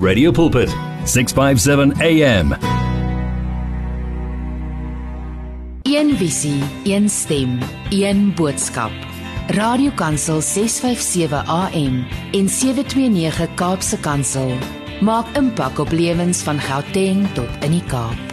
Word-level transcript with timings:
Radio 0.00 0.30
Pulpit, 0.30 0.74
657 1.04 1.92
AM. 2.00 2.54
Een 5.82 6.16
visie, 6.16 6.62
een 6.84 7.08
stem, 7.08 7.58
een 7.90 8.32
boodskap. 8.34 8.90
Radiokansel 9.46 10.40
657 10.40 11.44
AM 11.46 12.06
en 12.32 12.48
729 12.48 13.54
Kaapse 13.54 13.98
Kansel 14.00 14.52
maak 15.00 15.26
impak 15.36 15.78
op 15.78 15.90
lewens 15.90 16.42
van 16.42 16.60
Gauteng 16.60 17.26
tot 17.32 17.48
in 17.60 17.70
die 17.70 17.84
Kaap. 17.84 18.29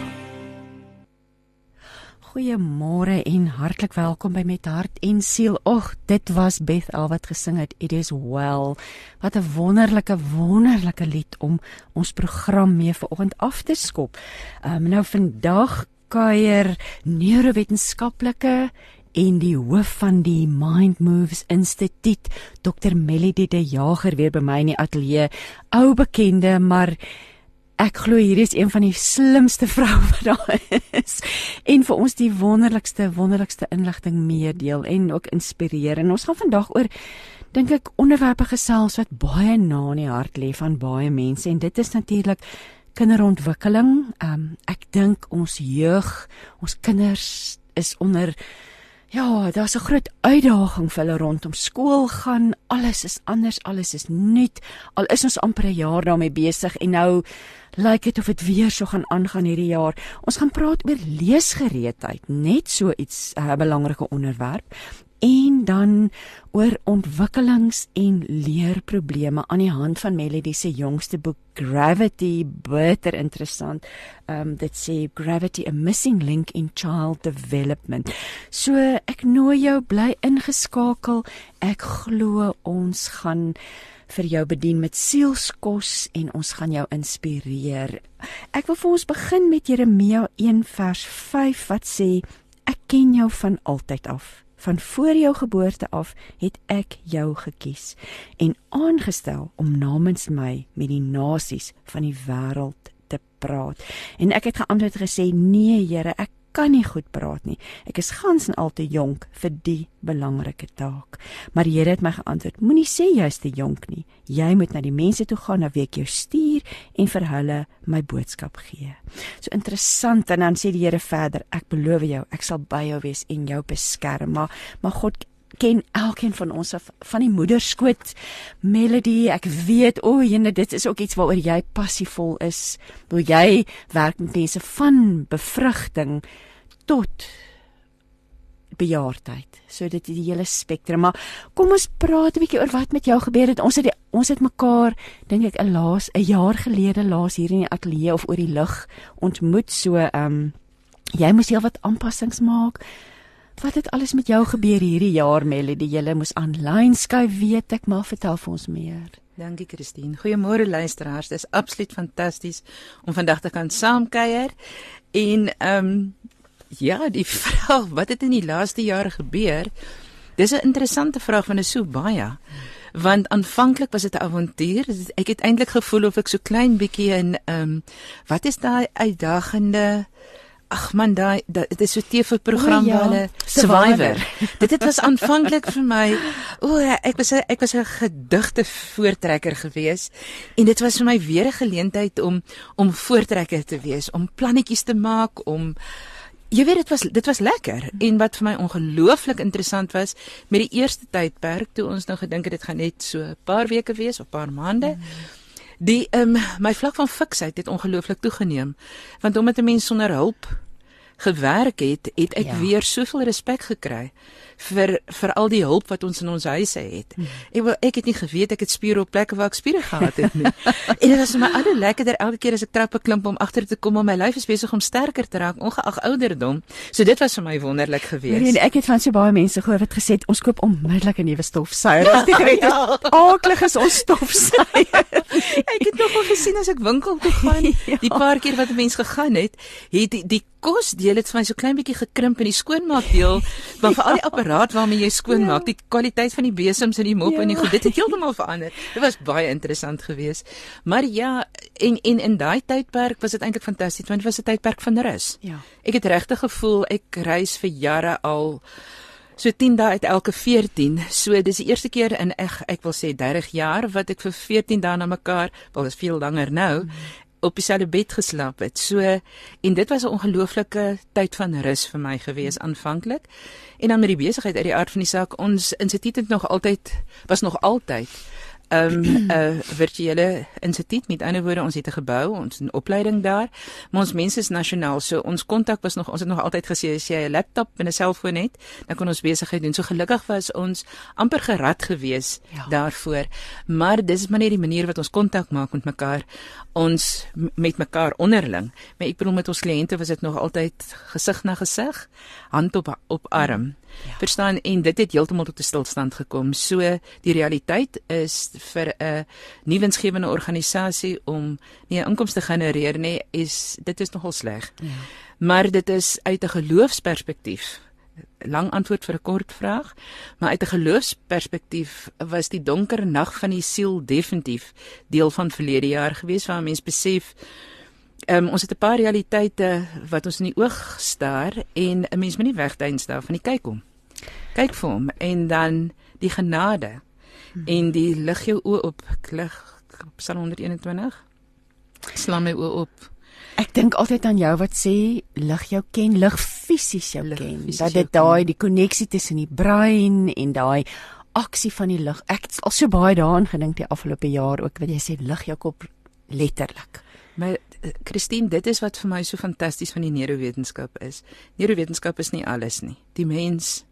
Goeiemôre 2.38 3.16
en 3.26 3.48
hartlik 3.50 3.96
welkom 3.98 4.36
by 4.36 4.44
Met 4.46 4.68
Hart 4.70 5.00
en 5.02 5.16
Siel. 5.26 5.56
Ag, 5.66 5.88
dit 6.06 6.30
was 6.36 6.60
Beth 6.62 6.86
Al 6.94 7.08
wat 7.10 7.26
gesing 7.26 7.56
het 7.58 7.72
It 7.82 7.90
is 7.90 8.12
well. 8.14 8.76
Wat 9.18 9.34
'n 9.34 9.42
wonderlike 9.56 10.14
wonderlike 10.36 11.06
lied 11.06 11.34
om 11.38 11.58
ons 11.98 12.12
program 12.12 12.76
mee 12.76 12.94
vanoggend 12.94 13.34
af 13.38 13.62
te 13.62 13.74
skop. 13.74 14.16
Ehm 14.62 14.74
um, 14.74 14.88
nou 14.88 15.04
vandag 15.04 15.86
kuier 16.08 16.78
neurowetenskaplike 17.02 18.70
en 19.12 19.38
die 19.38 19.56
hoof 19.56 19.98
van 19.98 20.22
die 20.22 20.46
Mind 20.46 20.98
Moves 20.98 21.44
Instituut, 21.46 22.28
Dr. 22.62 22.94
Melody 22.94 23.46
de 23.48 23.64
Jager 23.64 24.14
weer 24.16 24.30
by 24.30 24.38
my 24.38 24.60
in 24.60 24.66
die 24.66 24.78
ateljee. 24.78 25.28
Ou 25.68 25.94
bekende, 25.94 26.58
maar 26.58 26.94
ek 27.78 28.02
glo 28.04 28.18
hierdie 28.18 28.46
is 28.46 28.54
een 28.56 28.70
van 28.70 28.82
die 28.82 28.94
slimste 28.94 29.68
vroue 29.74 30.10
wat 30.10 30.24
daar 30.26 30.78
is 30.98 31.18
en 31.64 31.84
vir 31.86 32.04
ons 32.04 32.16
die 32.18 32.30
wonderlikste 32.34 33.10
wonderlikste 33.14 33.68
inligting 33.74 34.18
meedeel 34.26 34.84
en 34.84 35.12
ook 35.12 35.30
inspireer. 35.34 35.98
En 35.98 36.10
ons 36.10 36.24
gaan 36.24 36.40
vandag 36.42 36.72
oor 36.74 36.90
dink 37.56 37.70
ek 37.72 37.92
onderwerpe 37.96 38.48
gesels 38.50 38.98
wat 39.00 39.12
baie 39.14 39.56
na 39.56 39.80
in 39.94 40.02
die 40.02 40.10
hart 40.10 40.36
lê 40.40 40.50
van 40.56 40.76
baie 40.78 41.10
mense 41.10 41.48
en 41.48 41.60
dit 41.62 41.78
is 41.78 41.94
natuurlik 41.94 42.42
kinderontwikkeling. 42.98 43.92
Um, 44.24 44.44
ek 44.66 44.88
dink 44.94 45.28
ons 45.30 45.60
jeug, 45.62 46.08
ons 46.60 46.74
kinders 46.82 47.58
is 47.78 47.94
onder 48.02 48.34
Ja, 49.10 49.50
daar's 49.50 49.74
'n 49.74 49.78
groot 49.78 50.10
uitdaging 50.20 50.92
vir 50.92 51.04
hulle 51.04 51.16
rondom 51.16 51.52
skool 51.52 52.08
gaan. 52.08 52.52
Alles 52.66 53.04
is 53.04 53.18
anders, 53.24 53.62
alles 53.62 53.94
is 53.94 54.08
nuut. 54.08 54.60
Al 54.94 55.04
is 55.04 55.24
ons 55.24 55.40
amper 55.40 55.64
'n 55.64 55.72
jaar 55.72 56.02
daarmee 56.04 56.30
besig 56.30 56.76
en 56.76 56.90
nou 56.90 57.22
lyk 57.70 57.84
like 57.84 58.04
dit 58.04 58.18
of 58.18 58.26
dit 58.26 58.46
weer 58.46 58.70
so 58.70 58.84
gaan 58.84 59.10
aangaan 59.10 59.44
hierdie 59.44 59.66
jaar. 59.66 59.94
Ons 60.20 60.36
gaan 60.36 60.50
praat 60.50 60.88
oor 60.88 60.96
leesgereedheid, 61.20 62.28
net 62.28 62.70
so 62.70 62.92
iets 62.96 63.32
'n 63.34 63.40
uh, 63.40 63.54
belangrike 63.54 64.08
onderwerp 64.08 64.74
en 65.18 65.64
dan 65.64 66.10
oor 66.50 66.76
ontwikkelings 66.84 67.86
en 67.92 68.22
leerprobleme 68.26 69.44
aan 69.46 69.62
die 69.62 69.70
hand 69.70 69.98
van 69.98 70.14
Melody 70.14 70.52
se 70.52 70.70
jongste 70.70 71.18
boek 71.18 71.36
Gravity 71.58 72.46
bitter 72.46 73.14
interessant. 73.14 73.86
Ehm 74.26 74.40
um, 74.40 74.56
dit 74.56 74.74
sê 74.76 74.96
Gravity 75.14 75.66
a 75.66 75.72
missing 75.72 76.22
link 76.22 76.50
in 76.50 76.70
child 76.74 77.22
development. 77.22 78.10
So 78.50 78.74
ek 79.06 79.24
nooi 79.26 79.58
jou 79.62 79.80
bly 79.82 80.14
ingeskakel. 80.22 81.24
Ek 81.58 81.82
glo 81.82 82.54
ons 82.62 83.08
gaan 83.20 83.54
vir 84.08 84.24
jou 84.24 84.44
bedien 84.46 84.80
met 84.80 84.96
sielskos 84.96 86.08
en 86.16 86.32
ons 86.32 86.52
gaan 86.52 86.72
jou 86.72 86.86
inspireer. 86.94 87.98
Ek 88.54 88.66
wil 88.70 88.78
vir 88.78 88.90
ons 88.90 89.04
begin 89.04 89.50
met 89.50 89.68
Jeremia 89.68 90.28
1 90.36 90.62
vers 90.64 91.04
5 91.04 91.68
wat 91.68 91.84
sê 91.86 92.12
ek 92.64 92.78
ken 92.86 93.14
jou 93.18 93.30
van 93.30 93.58
altyd 93.64 94.06
af 94.08 94.47
van 94.58 94.80
voor 94.82 95.14
jou 95.14 95.34
geboorte 95.34 95.86
af 95.90 96.14
het 96.42 96.58
ek 96.66 96.98
jou 97.02 97.34
gekies 97.34 97.94
en 98.36 98.56
aangestel 98.68 99.50
om 99.56 99.78
namens 99.78 100.28
my 100.28 100.66
met 100.72 100.90
die 100.90 101.02
nasies 101.02 101.72
van 101.84 102.02
die 102.06 102.16
wêreld 102.26 102.92
te 103.08 103.20
praat. 103.38 103.80
En 104.18 104.34
ek 104.34 104.50
het 104.50 104.60
geantwoord 104.62 104.98
gesê: 104.98 105.30
"Nee, 105.32 105.86
Here, 105.86 106.12
ek 106.16 106.30
kan 106.58 106.74
nie 106.74 106.84
goed 106.86 107.06
praat 107.14 107.44
nie. 107.46 107.56
Ek 107.86 108.00
is 108.02 108.10
gans 108.18 108.48
en 108.50 108.56
al 108.58 108.72
te 108.74 108.86
jonk 108.90 109.28
vir 109.38 109.54
die 109.66 109.82
belangrike 110.06 110.66
taak. 110.78 111.20
Maar 111.54 111.68
die 111.68 111.76
Here 111.78 111.94
het 111.94 112.02
my 112.02 112.12
geantwoord: 112.16 112.60
Moenie 112.60 112.86
sê 112.88 113.06
jy's 113.14 113.38
te 113.42 113.52
jonk 113.54 113.86
nie. 113.92 114.04
Jy 114.26 114.50
moet 114.58 114.74
na 114.74 114.82
die 114.82 114.94
mense 114.94 115.24
toe 115.28 115.38
gaan 115.38 115.62
na 115.62 115.70
wie 115.74 115.86
ek 115.86 116.00
jou 116.00 116.06
stuur 116.08 116.66
en 116.98 117.10
vir 117.14 117.28
hulle 117.30 117.60
my 117.86 118.02
boodskap 118.02 118.58
gee. 118.68 118.92
So 119.40 119.54
interessant 119.54 120.30
en 120.34 120.42
dan 120.42 120.58
sê 120.58 120.74
die 120.74 120.84
Here 120.86 120.98
verder: 120.98 121.46
Ek 121.54 121.68
beloof 121.70 122.06
jou, 122.08 122.26
ek 122.34 122.46
sal 122.46 122.58
by 122.58 122.84
jou 122.90 123.02
wees 123.06 123.24
en 123.30 123.46
jou 123.46 123.62
beskerm. 123.62 124.34
Maar 124.34 124.50
maar 124.82 124.98
God 124.98 125.28
ken 125.58 125.82
elkeen 125.96 126.34
van 126.34 126.50
ons 126.50 126.74
af 126.74 126.90
van 127.10 127.22
die 127.24 127.32
moederskoot 127.32 128.12
melody 128.60 129.30
ek 129.32 129.48
weet 129.66 130.02
o, 130.02 130.18
oh, 130.18 130.24
jene 130.26 130.52
dit 130.52 130.74
is 130.76 130.86
ook 130.86 131.00
iets 131.00 131.16
waaroor 131.18 131.40
jy 131.40 131.62
passievol 131.72 132.36
is 132.44 132.76
wil 133.08 133.24
jy 133.24 133.64
werk 133.94 134.20
met 134.20 134.36
mense 134.36 134.60
van 134.76 135.00
bevrugting 135.32 136.20
tot 136.88 137.28
bejaardheid. 138.78 139.60
So 139.66 139.88
dit 139.90 140.08
is 140.08 140.20
die 140.20 140.26
hele 140.30 140.46
spektrum, 140.46 141.02
maar 141.06 141.18
kom 141.58 141.72
ons 141.74 141.88
praat 141.98 142.36
'n 142.36 142.44
bietjie 142.44 142.60
oor 142.60 142.70
wat 142.70 142.92
met 142.92 143.04
jou 143.04 143.18
gebeur 143.20 143.48
het. 143.48 143.60
Ons 143.60 143.76
het 143.76 143.84
die, 143.84 143.96
ons 144.10 144.28
het 144.28 144.40
mekaar 144.40 144.94
dink 145.26 145.44
ek 145.44 145.60
'n 145.60 145.72
laas 145.72 146.08
'n 146.14 146.22
jaar 146.22 146.54
gelede 146.54 147.04
laas 147.04 147.36
hier 147.36 147.50
in 147.50 147.66
die 147.66 147.68
ateljee 147.68 148.12
of 148.12 148.28
oor 148.28 148.36
die 148.36 148.54
lug 148.54 148.88
ontmoet. 149.18 149.70
So 149.70 149.96
ehm 149.96 150.24
um, 150.24 150.52
jy 151.12 151.32
moes 151.32 151.48
heel 151.48 151.60
wat 151.60 151.78
aanpassings 151.80 152.40
maak. 152.40 152.84
Wat 153.62 153.74
het 153.74 153.90
alles 153.90 154.12
met 154.12 154.26
jou 154.26 154.44
gebeur 154.44 154.80
hierdie 154.80 155.12
jaar 155.12 155.46
Melody? 155.46 155.84
Jy 155.84 156.14
moes 156.14 156.34
aanlyn 156.34 156.94
skuif, 156.94 157.38
weet 157.38 157.72
ek, 157.72 157.86
maar 157.86 158.04
vertel 158.04 158.36
vir 158.36 158.52
ons 158.52 158.66
meer. 158.66 159.10
Dankie 159.34 159.66
Christine. 159.66 160.16
Goeiemôre 160.16 160.68
luisteraars. 160.68 161.28
Dit 161.28 161.38
is 161.38 161.50
absoluut 161.50 161.92
fantasties 161.92 162.62
om 163.04 163.12
vandag 163.12 163.40
te 163.40 163.50
kan 163.50 163.70
saamkuier. 163.70 164.50
En 165.10 165.58
ehm 165.58 165.86
um, 165.86 166.14
ja, 166.68 167.08
die 167.08 167.26
vraag 167.44 167.88
wat 167.90 168.08
het 168.08 168.22
in 168.22 168.30
die 168.30 168.44
laaste 168.44 168.82
jare 168.82 169.10
gebeur? 169.10 169.66
Dis 170.36 170.52
'n 170.52 170.62
interessante 170.62 171.20
vraag 171.20 171.44
van 171.44 171.58
'n 171.58 171.64
so 171.64 171.84
baie. 171.84 172.36
Want 172.92 173.28
aanvanklik 173.28 173.92
was 173.92 174.02
dit 174.02 174.14
'n 174.14 174.22
avontuur. 174.22 174.86
Ek 175.14 175.26
het 175.26 175.40
eintlik 175.40 175.68
gevoel 175.68 176.04
of 176.04 176.16
ek 176.16 176.28
so 176.28 176.38
klein 176.42 176.76
bietjie 176.76 177.10
in 177.10 177.38
ehm 177.44 177.60
um, 177.60 177.82
wat 178.26 178.44
is 178.44 178.56
daai 178.56 178.86
uitdagende 178.92 180.06
Ag 180.68 180.92
man, 180.92 181.14
daai 181.16 181.40
dit 181.48 181.80
is 181.80 181.92
so 181.92 182.00
'n 182.00 182.08
TV-program 182.08 182.84
ja, 182.84 182.92
waar 182.92 183.02
hulle 183.02 183.28
Survivor. 183.46 184.16
dit 184.58 184.70
het 184.70 184.84
was 184.84 185.00
aanvanklik 185.00 185.66
vir 185.72 185.82
my, 185.82 186.18
o, 186.60 186.76
ek 186.76 187.16
was 187.16 187.32
a, 187.32 187.40
ek 187.48 187.60
was 187.60 187.72
'n 187.74 187.84
gedigte 187.84 188.64
voortrekker 188.64 189.56
gewees 189.56 190.10
en 190.56 190.64
dit 190.64 190.80
was 190.80 190.96
vir 190.96 191.06
my 191.06 191.18
weer 191.20 191.46
'n 191.46 191.52
geleentheid 191.52 192.20
om 192.20 192.42
om 192.76 192.92
voortrekker 192.92 193.64
te 193.64 193.80
wees, 193.80 194.10
om 194.10 194.28
plannetjies 194.34 194.82
te 194.82 194.94
maak, 194.94 195.46
om 195.46 195.74
Jy 196.48 196.64
weet 196.64 196.80
dit 196.80 196.88
was 196.88 197.00
dit 197.00 197.26
was 197.26 197.38
lekker 197.44 197.90
en 197.98 198.16
wat 198.18 198.36
vir 198.36 198.44
my 198.44 198.54
ongelooflik 198.56 199.40
interessant 199.44 199.92
was 199.92 200.14
met 200.48 200.64
die 200.64 200.80
eerste 200.80 201.04
tydperk 201.10 201.68
toe 201.76 201.84
ons 201.88 202.08
nou 202.08 202.16
gedink 202.18 202.48
het 202.48 202.56
dit 202.56 202.64
gaan 202.64 202.80
net 202.80 203.02
so 203.02 203.20
'n 203.20 203.36
paar 203.44 203.66
weke 203.66 203.92
wees 203.92 204.20
of 204.20 204.28
paar 204.28 204.52
maande. 204.52 204.96
Mm. 204.96 205.02
Die 205.78 206.06
ehm 206.10 206.36
um, 206.36 206.42
my 206.58 206.74
vlak 206.74 206.94
van 206.94 207.08
fiksheid 207.08 207.56
het 207.56 207.68
ongelooflik 207.68 208.20
toegeneem 208.20 208.76
want 209.20 209.36
omdat 209.36 209.58
'n 209.58 209.64
mens 209.64 209.84
sonder 209.84 210.10
hulp 210.10 210.46
gewerk 211.16 211.78
het, 211.78 212.10
het 212.14 212.34
ek 212.34 212.46
ja. 212.46 212.58
weer 212.58 212.82
soveel 212.82 213.22
respek 213.22 213.62
gekry 213.62 214.12
vir 214.58 214.98
vir 215.20 215.32
al 215.38 215.48
die 215.48 215.62
hulp 215.64 215.88
wat 215.92 216.04
ons 216.04 216.22
in 216.22 216.28
ons 216.32 216.44
huise 216.44 216.80
het. 216.80 217.14
Hmm. 217.16 217.28
Ek 217.52 217.62
wil 217.62 217.76
ek 217.88 218.00
het 218.00 218.08
nie 218.08 218.16
geweet 218.16 218.52
ek 218.52 218.64
het 218.64 218.72
spiere 218.72 219.04
op 219.04 219.10
plekke 219.14 219.38
waar 219.38 219.52
ek 219.52 219.58
spiere 219.58 219.82
gehad 219.82 220.18
het 220.18 220.34
nie. 220.34 220.50
en 221.02 221.06
dit 221.06 221.18
was 221.18 221.34
vir 221.36 221.42
my 221.44 221.50
al 221.60 221.70
lekkerder 221.78 222.18
elke 222.18 222.40
keer 222.42 222.58
as 222.58 222.64
ek 222.66 222.72
trappe 222.74 223.00
klim 223.02 223.22
om 223.28 223.38
agter 223.42 223.66
te 223.68 223.76
kom 223.76 223.96
om 224.00 224.06
my 224.06 224.16
lyf 224.18 224.36
is 224.40 224.48
besig 224.48 224.72
om 224.74 224.82
sterker 224.84 225.28
te 225.28 225.38
raak 225.38 225.60
ongeag 225.62 226.00
ouderdom. 226.08 226.62
So 226.90 227.06
dit 227.08 227.18
was 227.22 227.38
vir 227.38 227.46
my 227.46 227.56
wonderlik 227.62 228.08
geweest. 228.10 228.42
Nee, 228.44 228.58
ek 228.62 228.80
het 228.80 228.88
van 228.88 229.02
so 229.02 229.14
baie 229.14 229.32
mense 229.32 229.62
gehoor 229.62 229.82
wat 229.84 229.94
gesê 229.94 230.18
het 230.18 230.26
ons 230.28 230.42
koop 230.44 230.62
onmiddellik 230.66 231.18
'n 231.22 231.28
nuwe 231.30 231.42
stofsuier. 231.42 232.10
Dis 232.18 232.28
nie 232.30 232.38
geweet 232.42 232.66
ja. 232.66 232.98
aaklig 233.10 233.62
is 233.62 233.76
ons 233.76 234.02
stofsuier. 234.04 235.04
ek 235.74 235.82
het 235.86 235.96
nog 235.98 236.14
al 236.18 236.28
gesien 236.32 236.56
as 236.60 236.68
ek 236.68 236.82
winkel 236.82 237.18
toe 237.22 237.32
gaan, 237.42 237.64
ja. 237.86 237.98
die 238.00 238.12
paar 238.12 238.38
keer 238.38 238.56
wat 238.56 238.70
'n 238.70 238.78
mens 238.78 238.94
gegaan 238.94 239.34
het, 239.34 239.54
het 239.90 240.10
die, 240.10 240.24
die 240.26 240.42
kosdeel 240.64 241.20
het 241.20 241.28
vir 241.30 241.38
my 241.38 241.44
so 241.46 241.56
klein 241.58 241.76
bietjie 241.78 241.96
gekrimp 241.98 242.40
en 242.42 242.48
die 242.48 242.56
skoonmaakdeel, 242.56 243.40
maar 243.82 243.96
vir 243.96 244.04
al 244.10 244.18
die 244.18 244.24
apparaat 244.26 244.74
waarmee 244.76 245.04
jy 245.04 245.10
skoonmaak, 245.14 245.64
ja. 245.66 245.72
die 245.72 245.88
kwaliteit 245.88 246.34
van 246.34 246.48
die 246.48 246.54
besems 246.54 246.98
en 246.98 247.08
die 247.08 247.16
mop 247.18 247.36
ja. 247.36 247.44
en 247.44 247.52
die 247.52 247.58
goed, 247.58 247.70
dit 247.74 247.88
het 247.88 247.98
heeltemal 247.98 248.34
verander. 248.36 248.74
Dit 248.94 249.02
was 249.04 249.18
baie 249.24 249.48
interessant 249.52 250.02
geweest. 250.02 250.48
Maar 250.84 251.06
ja, 251.06 251.32
en 251.80 251.98
en 252.02 252.22
in 252.28 252.38
daai 252.40 252.60
tydperk 252.66 253.22
was 253.22 253.36
dit 253.36 253.42
eintlik 253.42 253.66
fantasties 253.66 254.08
want 254.08 254.22
dit 254.22 254.28
was 254.28 254.40
'n 254.40 254.48
tydperk 254.50 254.80
van 254.80 254.98
rus. 254.98 255.36
Ja. 255.40 255.60
Ek 255.82 255.94
het 255.94 256.04
regtig 256.04 256.38
gevoel 256.38 256.86
ek 256.86 257.22
reis 257.22 257.56
vir 257.56 257.70
jare 257.70 258.18
al 258.22 258.60
So 259.38 259.50
10 259.50 259.76
dae 259.76 259.94
uit 259.94 260.04
elke 260.04 260.32
14. 260.32 260.98
So 261.10 261.42
dis 261.42 261.56
die 261.56 261.66
eerste 261.66 261.88
keer 261.88 262.20
in 262.20 262.32
ek 262.34 262.64
ek 262.66 262.82
wil 262.82 262.92
sê 262.92 263.14
30 263.14 263.52
jaar 263.54 263.86
wat 263.94 264.10
ek 264.10 264.20
vir 264.20 264.32
14 264.32 264.80
dae 264.80 264.96
na 264.96 265.06
mekaar, 265.06 265.52
wel 265.72 265.84
is 265.84 265.94
veel 265.94 266.18
langer 266.18 266.50
nou, 266.50 266.82
mm 266.82 267.27
op 267.40 267.54
dieselfde 267.54 267.86
bed 267.86 268.12
geslaap 268.12 268.58
het. 268.58 268.78
So 268.78 268.98
en 269.60 269.74
dit 269.74 269.88
was 269.88 270.02
'n 270.02 270.06
ongelooflike 270.06 270.98
tyd 271.12 271.36
van 271.36 271.60
rus 271.60 271.86
vir 271.86 272.00
my 272.00 272.18
gewees 272.18 272.58
aanvanklik. 272.58 273.24
En 273.78 273.88
dan 273.88 273.98
met 273.98 274.08
die 274.08 274.16
besigheid 274.16 274.54
uit 274.54 274.64
die 274.64 274.74
aard 274.74 274.90
van 274.90 275.00
die 275.00 275.10
saak, 275.10 275.38
ons 275.38 275.72
instituut 275.72 276.16
het 276.16 276.28
nog 276.28 276.48
altyd 276.48 277.02
was 277.26 277.40
nog 277.40 277.60
altyd 277.60 278.08
'n 278.68 279.30
um, 279.30 279.62
virtuele 279.62 280.46
instituut. 280.60 281.08
Met 281.08 281.22
ander 281.22 281.42
woorde, 281.42 281.62
ons 281.62 281.74
het 281.74 281.86
'n 281.86 281.90
gebou, 281.90 282.36
ons 282.36 282.58
het 282.58 282.68
'n 282.68 282.76
opleiding 282.76 283.22
daar, 283.22 283.48
maar 283.90 284.00
ons 284.00 284.12
mense 284.12 284.38
is 284.38 284.48
nasionaal. 284.48 285.00
So 285.00 285.18
ons 285.18 285.46
kontak 285.46 285.82
was 285.82 285.94
nog 285.94 286.10
ons 286.10 286.20
het 286.20 286.28
nog 286.28 286.42
altyd 286.42 286.66
gesê 286.66 286.94
as 286.94 287.06
jy 287.08 287.26
'n 287.26 287.30
laptop 287.30 287.68
en 287.76 287.86
'n 287.86 287.92
selfoon 287.92 288.34
het, 288.34 288.58
dan 288.86 288.96
kan 288.96 289.08
ons 289.08 289.20
besigheid 289.20 289.62
doen. 289.62 289.74
So 289.74 289.82
gelukkig 289.82 290.26
was 290.26 290.52
ons 290.52 290.84
amper 291.14 291.40
gerad 291.40 291.82
gewees 291.82 292.40
ja. 292.48 292.66
daarvoor. 292.68 293.24
Maar 293.66 294.04
dis 294.04 294.26
maar 294.26 294.38
net 294.38 294.48
die 294.48 294.58
manier 294.58 294.86
wat 294.86 294.98
ons 294.98 295.10
kontak 295.10 295.50
maak 295.50 295.72
met 295.72 295.84
mekaar 295.84 296.24
ons 296.78 297.26
met 297.54 297.76
mekaar 297.76 298.14
onderling. 298.16 298.70
Maar 298.96 299.08
ek 299.08 299.18
bedoel 299.18 299.38
met 299.40 299.48
ons 299.48 299.60
kliënte 299.64 299.98
was 299.98 300.12
dit 300.12 300.20
nog 300.22 300.38
altyd 300.38 300.86
gesig 301.14 301.42
na 301.42 301.54
gesig, 301.58 302.08
hand 302.54 302.76
op 302.76 302.94
op 303.06 303.26
arm. 303.34 303.74
Ja. 304.04 304.14
Verstaan 304.20 304.60
en 304.60 304.82
dit 304.82 304.98
het 304.98 305.12
heeltemal 305.12 305.44
tot 305.44 305.58
'n 305.58 305.62
stilstand 305.62 306.14
gekom. 306.14 306.52
So 306.52 306.78
die 307.20 307.32
realiteit 307.32 308.00
is 308.06 308.50
vir 308.60 308.94
'n 308.98 309.26
nuwensgewende 309.64 310.28
organisasie 310.28 311.20
om 311.24 311.58
nie 311.88 312.00
'n 312.00 312.08
inkomste 312.08 312.40
genereer 312.40 312.98
nie, 312.98 313.22
is 313.30 313.76
dit 313.82 314.00
is 314.00 314.10
nogal 314.10 314.32
sleg. 314.32 314.72
Ja. 314.82 314.88
Maar 315.38 315.70
dit 315.70 315.88
is 315.88 316.18
uit 316.22 316.44
'n 316.44 316.48
geloofsperspektief 316.48 317.80
lang 318.38 318.70
antwoord 318.70 319.04
vir 319.04 319.14
'n 319.14 319.22
kort 319.22 319.52
vraag, 319.52 319.94
maar 320.38 320.48
uit 320.48 320.62
'n 320.62 320.66
geloofsperspektief 320.66 322.10
was 322.16 322.48
die 322.48 322.62
donker 322.62 323.06
nag 323.06 323.38
van 323.38 323.50
die 323.50 323.62
siel 323.62 324.04
definitief 324.04 324.72
deel 325.06 325.30
van 325.30 325.50
verlede 325.50 325.88
jaar 325.88 326.14
gewees 326.14 326.46
waar 326.46 326.62
mense 326.62 326.82
besef 326.82 327.34
Um, 328.26 328.48
ons 328.48 328.62
het 328.62 328.70
'n 328.70 328.78
paar 328.78 328.96
realiteite 328.96 329.86
wat 330.08 330.26
ons 330.26 330.38
in 330.38 330.44
die 330.44 330.56
oog 330.56 330.96
staar 330.98 331.52
en 331.72 332.04
'n 332.04 332.18
mens 332.18 332.36
moet 332.36 332.46
nie 332.46 332.54
wegduins 332.54 333.06
daarvan 333.06 333.32
nie 333.32 333.40
kyk 333.40 333.64
hom. 333.64 333.82
Kyk 334.54 334.74
vir 334.74 334.90
hom 334.90 335.08
en 335.08 335.46
dan 335.46 335.92
die 336.18 336.30
genade 336.30 337.00
hmm. 337.52 337.66
en 337.66 337.92
die 337.92 338.14
lig 338.14 338.44
jou 338.46 338.60
oë 338.64 338.82
op 338.90 339.02
lig 339.30 339.56
Psalm 340.16 340.44
121 340.46 341.14
slaan 342.14 342.46
my 342.46 342.54
oë 342.56 342.74
op 342.84 343.08
Ek 343.58 343.72
dink 343.74 343.96
altyd 343.98 344.26
aan 344.28 344.38
jou 344.38 344.52
wat 344.60 344.74
sê 344.78 344.94
lig 345.34 345.62
jou 345.72 345.80
ken, 345.94 346.14
lig 346.22 346.34
fisies 346.38 347.08
jou 347.16 347.24
lig 347.26 347.40
ken. 347.40 347.64
Dat 347.74 347.94
dit 347.94 348.10
daai 348.14 348.44
die 348.46 348.54
koneksie 348.54 349.08
tussen 349.10 349.40
die 349.40 349.50
brein 349.50 350.28
en 350.30 350.52
daai 350.54 350.86
aksie 351.38 351.72
van 351.74 351.90
die 351.90 351.98
lig. 352.02 352.20
Ek 352.30 352.46
het 352.46 352.60
al 352.62 352.74
so 352.74 352.90
baie 352.90 353.16
daaraan 353.18 353.48
gedink 353.50 353.78
die 353.80 353.88
afgelope 353.90 354.30
jaar 354.30 354.62
ook 354.62 354.78
wat 354.82 354.92
jy 354.92 355.00
sê 355.02 355.18
lig 355.18 355.44
jou 355.48 355.58
kop 355.58 355.86
letterlik. 356.30 357.02
Maar 357.38 357.56
eh, 357.82 357.92
Christine, 358.06 358.50
dit 358.50 358.66
is 358.66 358.82
wat 358.82 358.98
vir 358.98 359.10
my 359.10 359.22
so 359.26 359.38
fantasties 359.38 359.94
van 359.94 360.06
die 360.06 360.14
neurowetenskap 360.14 360.98
is. 361.02 361.22
Neurowetenskap 361.58 362.18
is 362.18 362.32
nie 362.34 362.44
alles 362.46 362.80
nie. 362.82 362.96
Die 363.18 363.26
mens, 363.26 363.84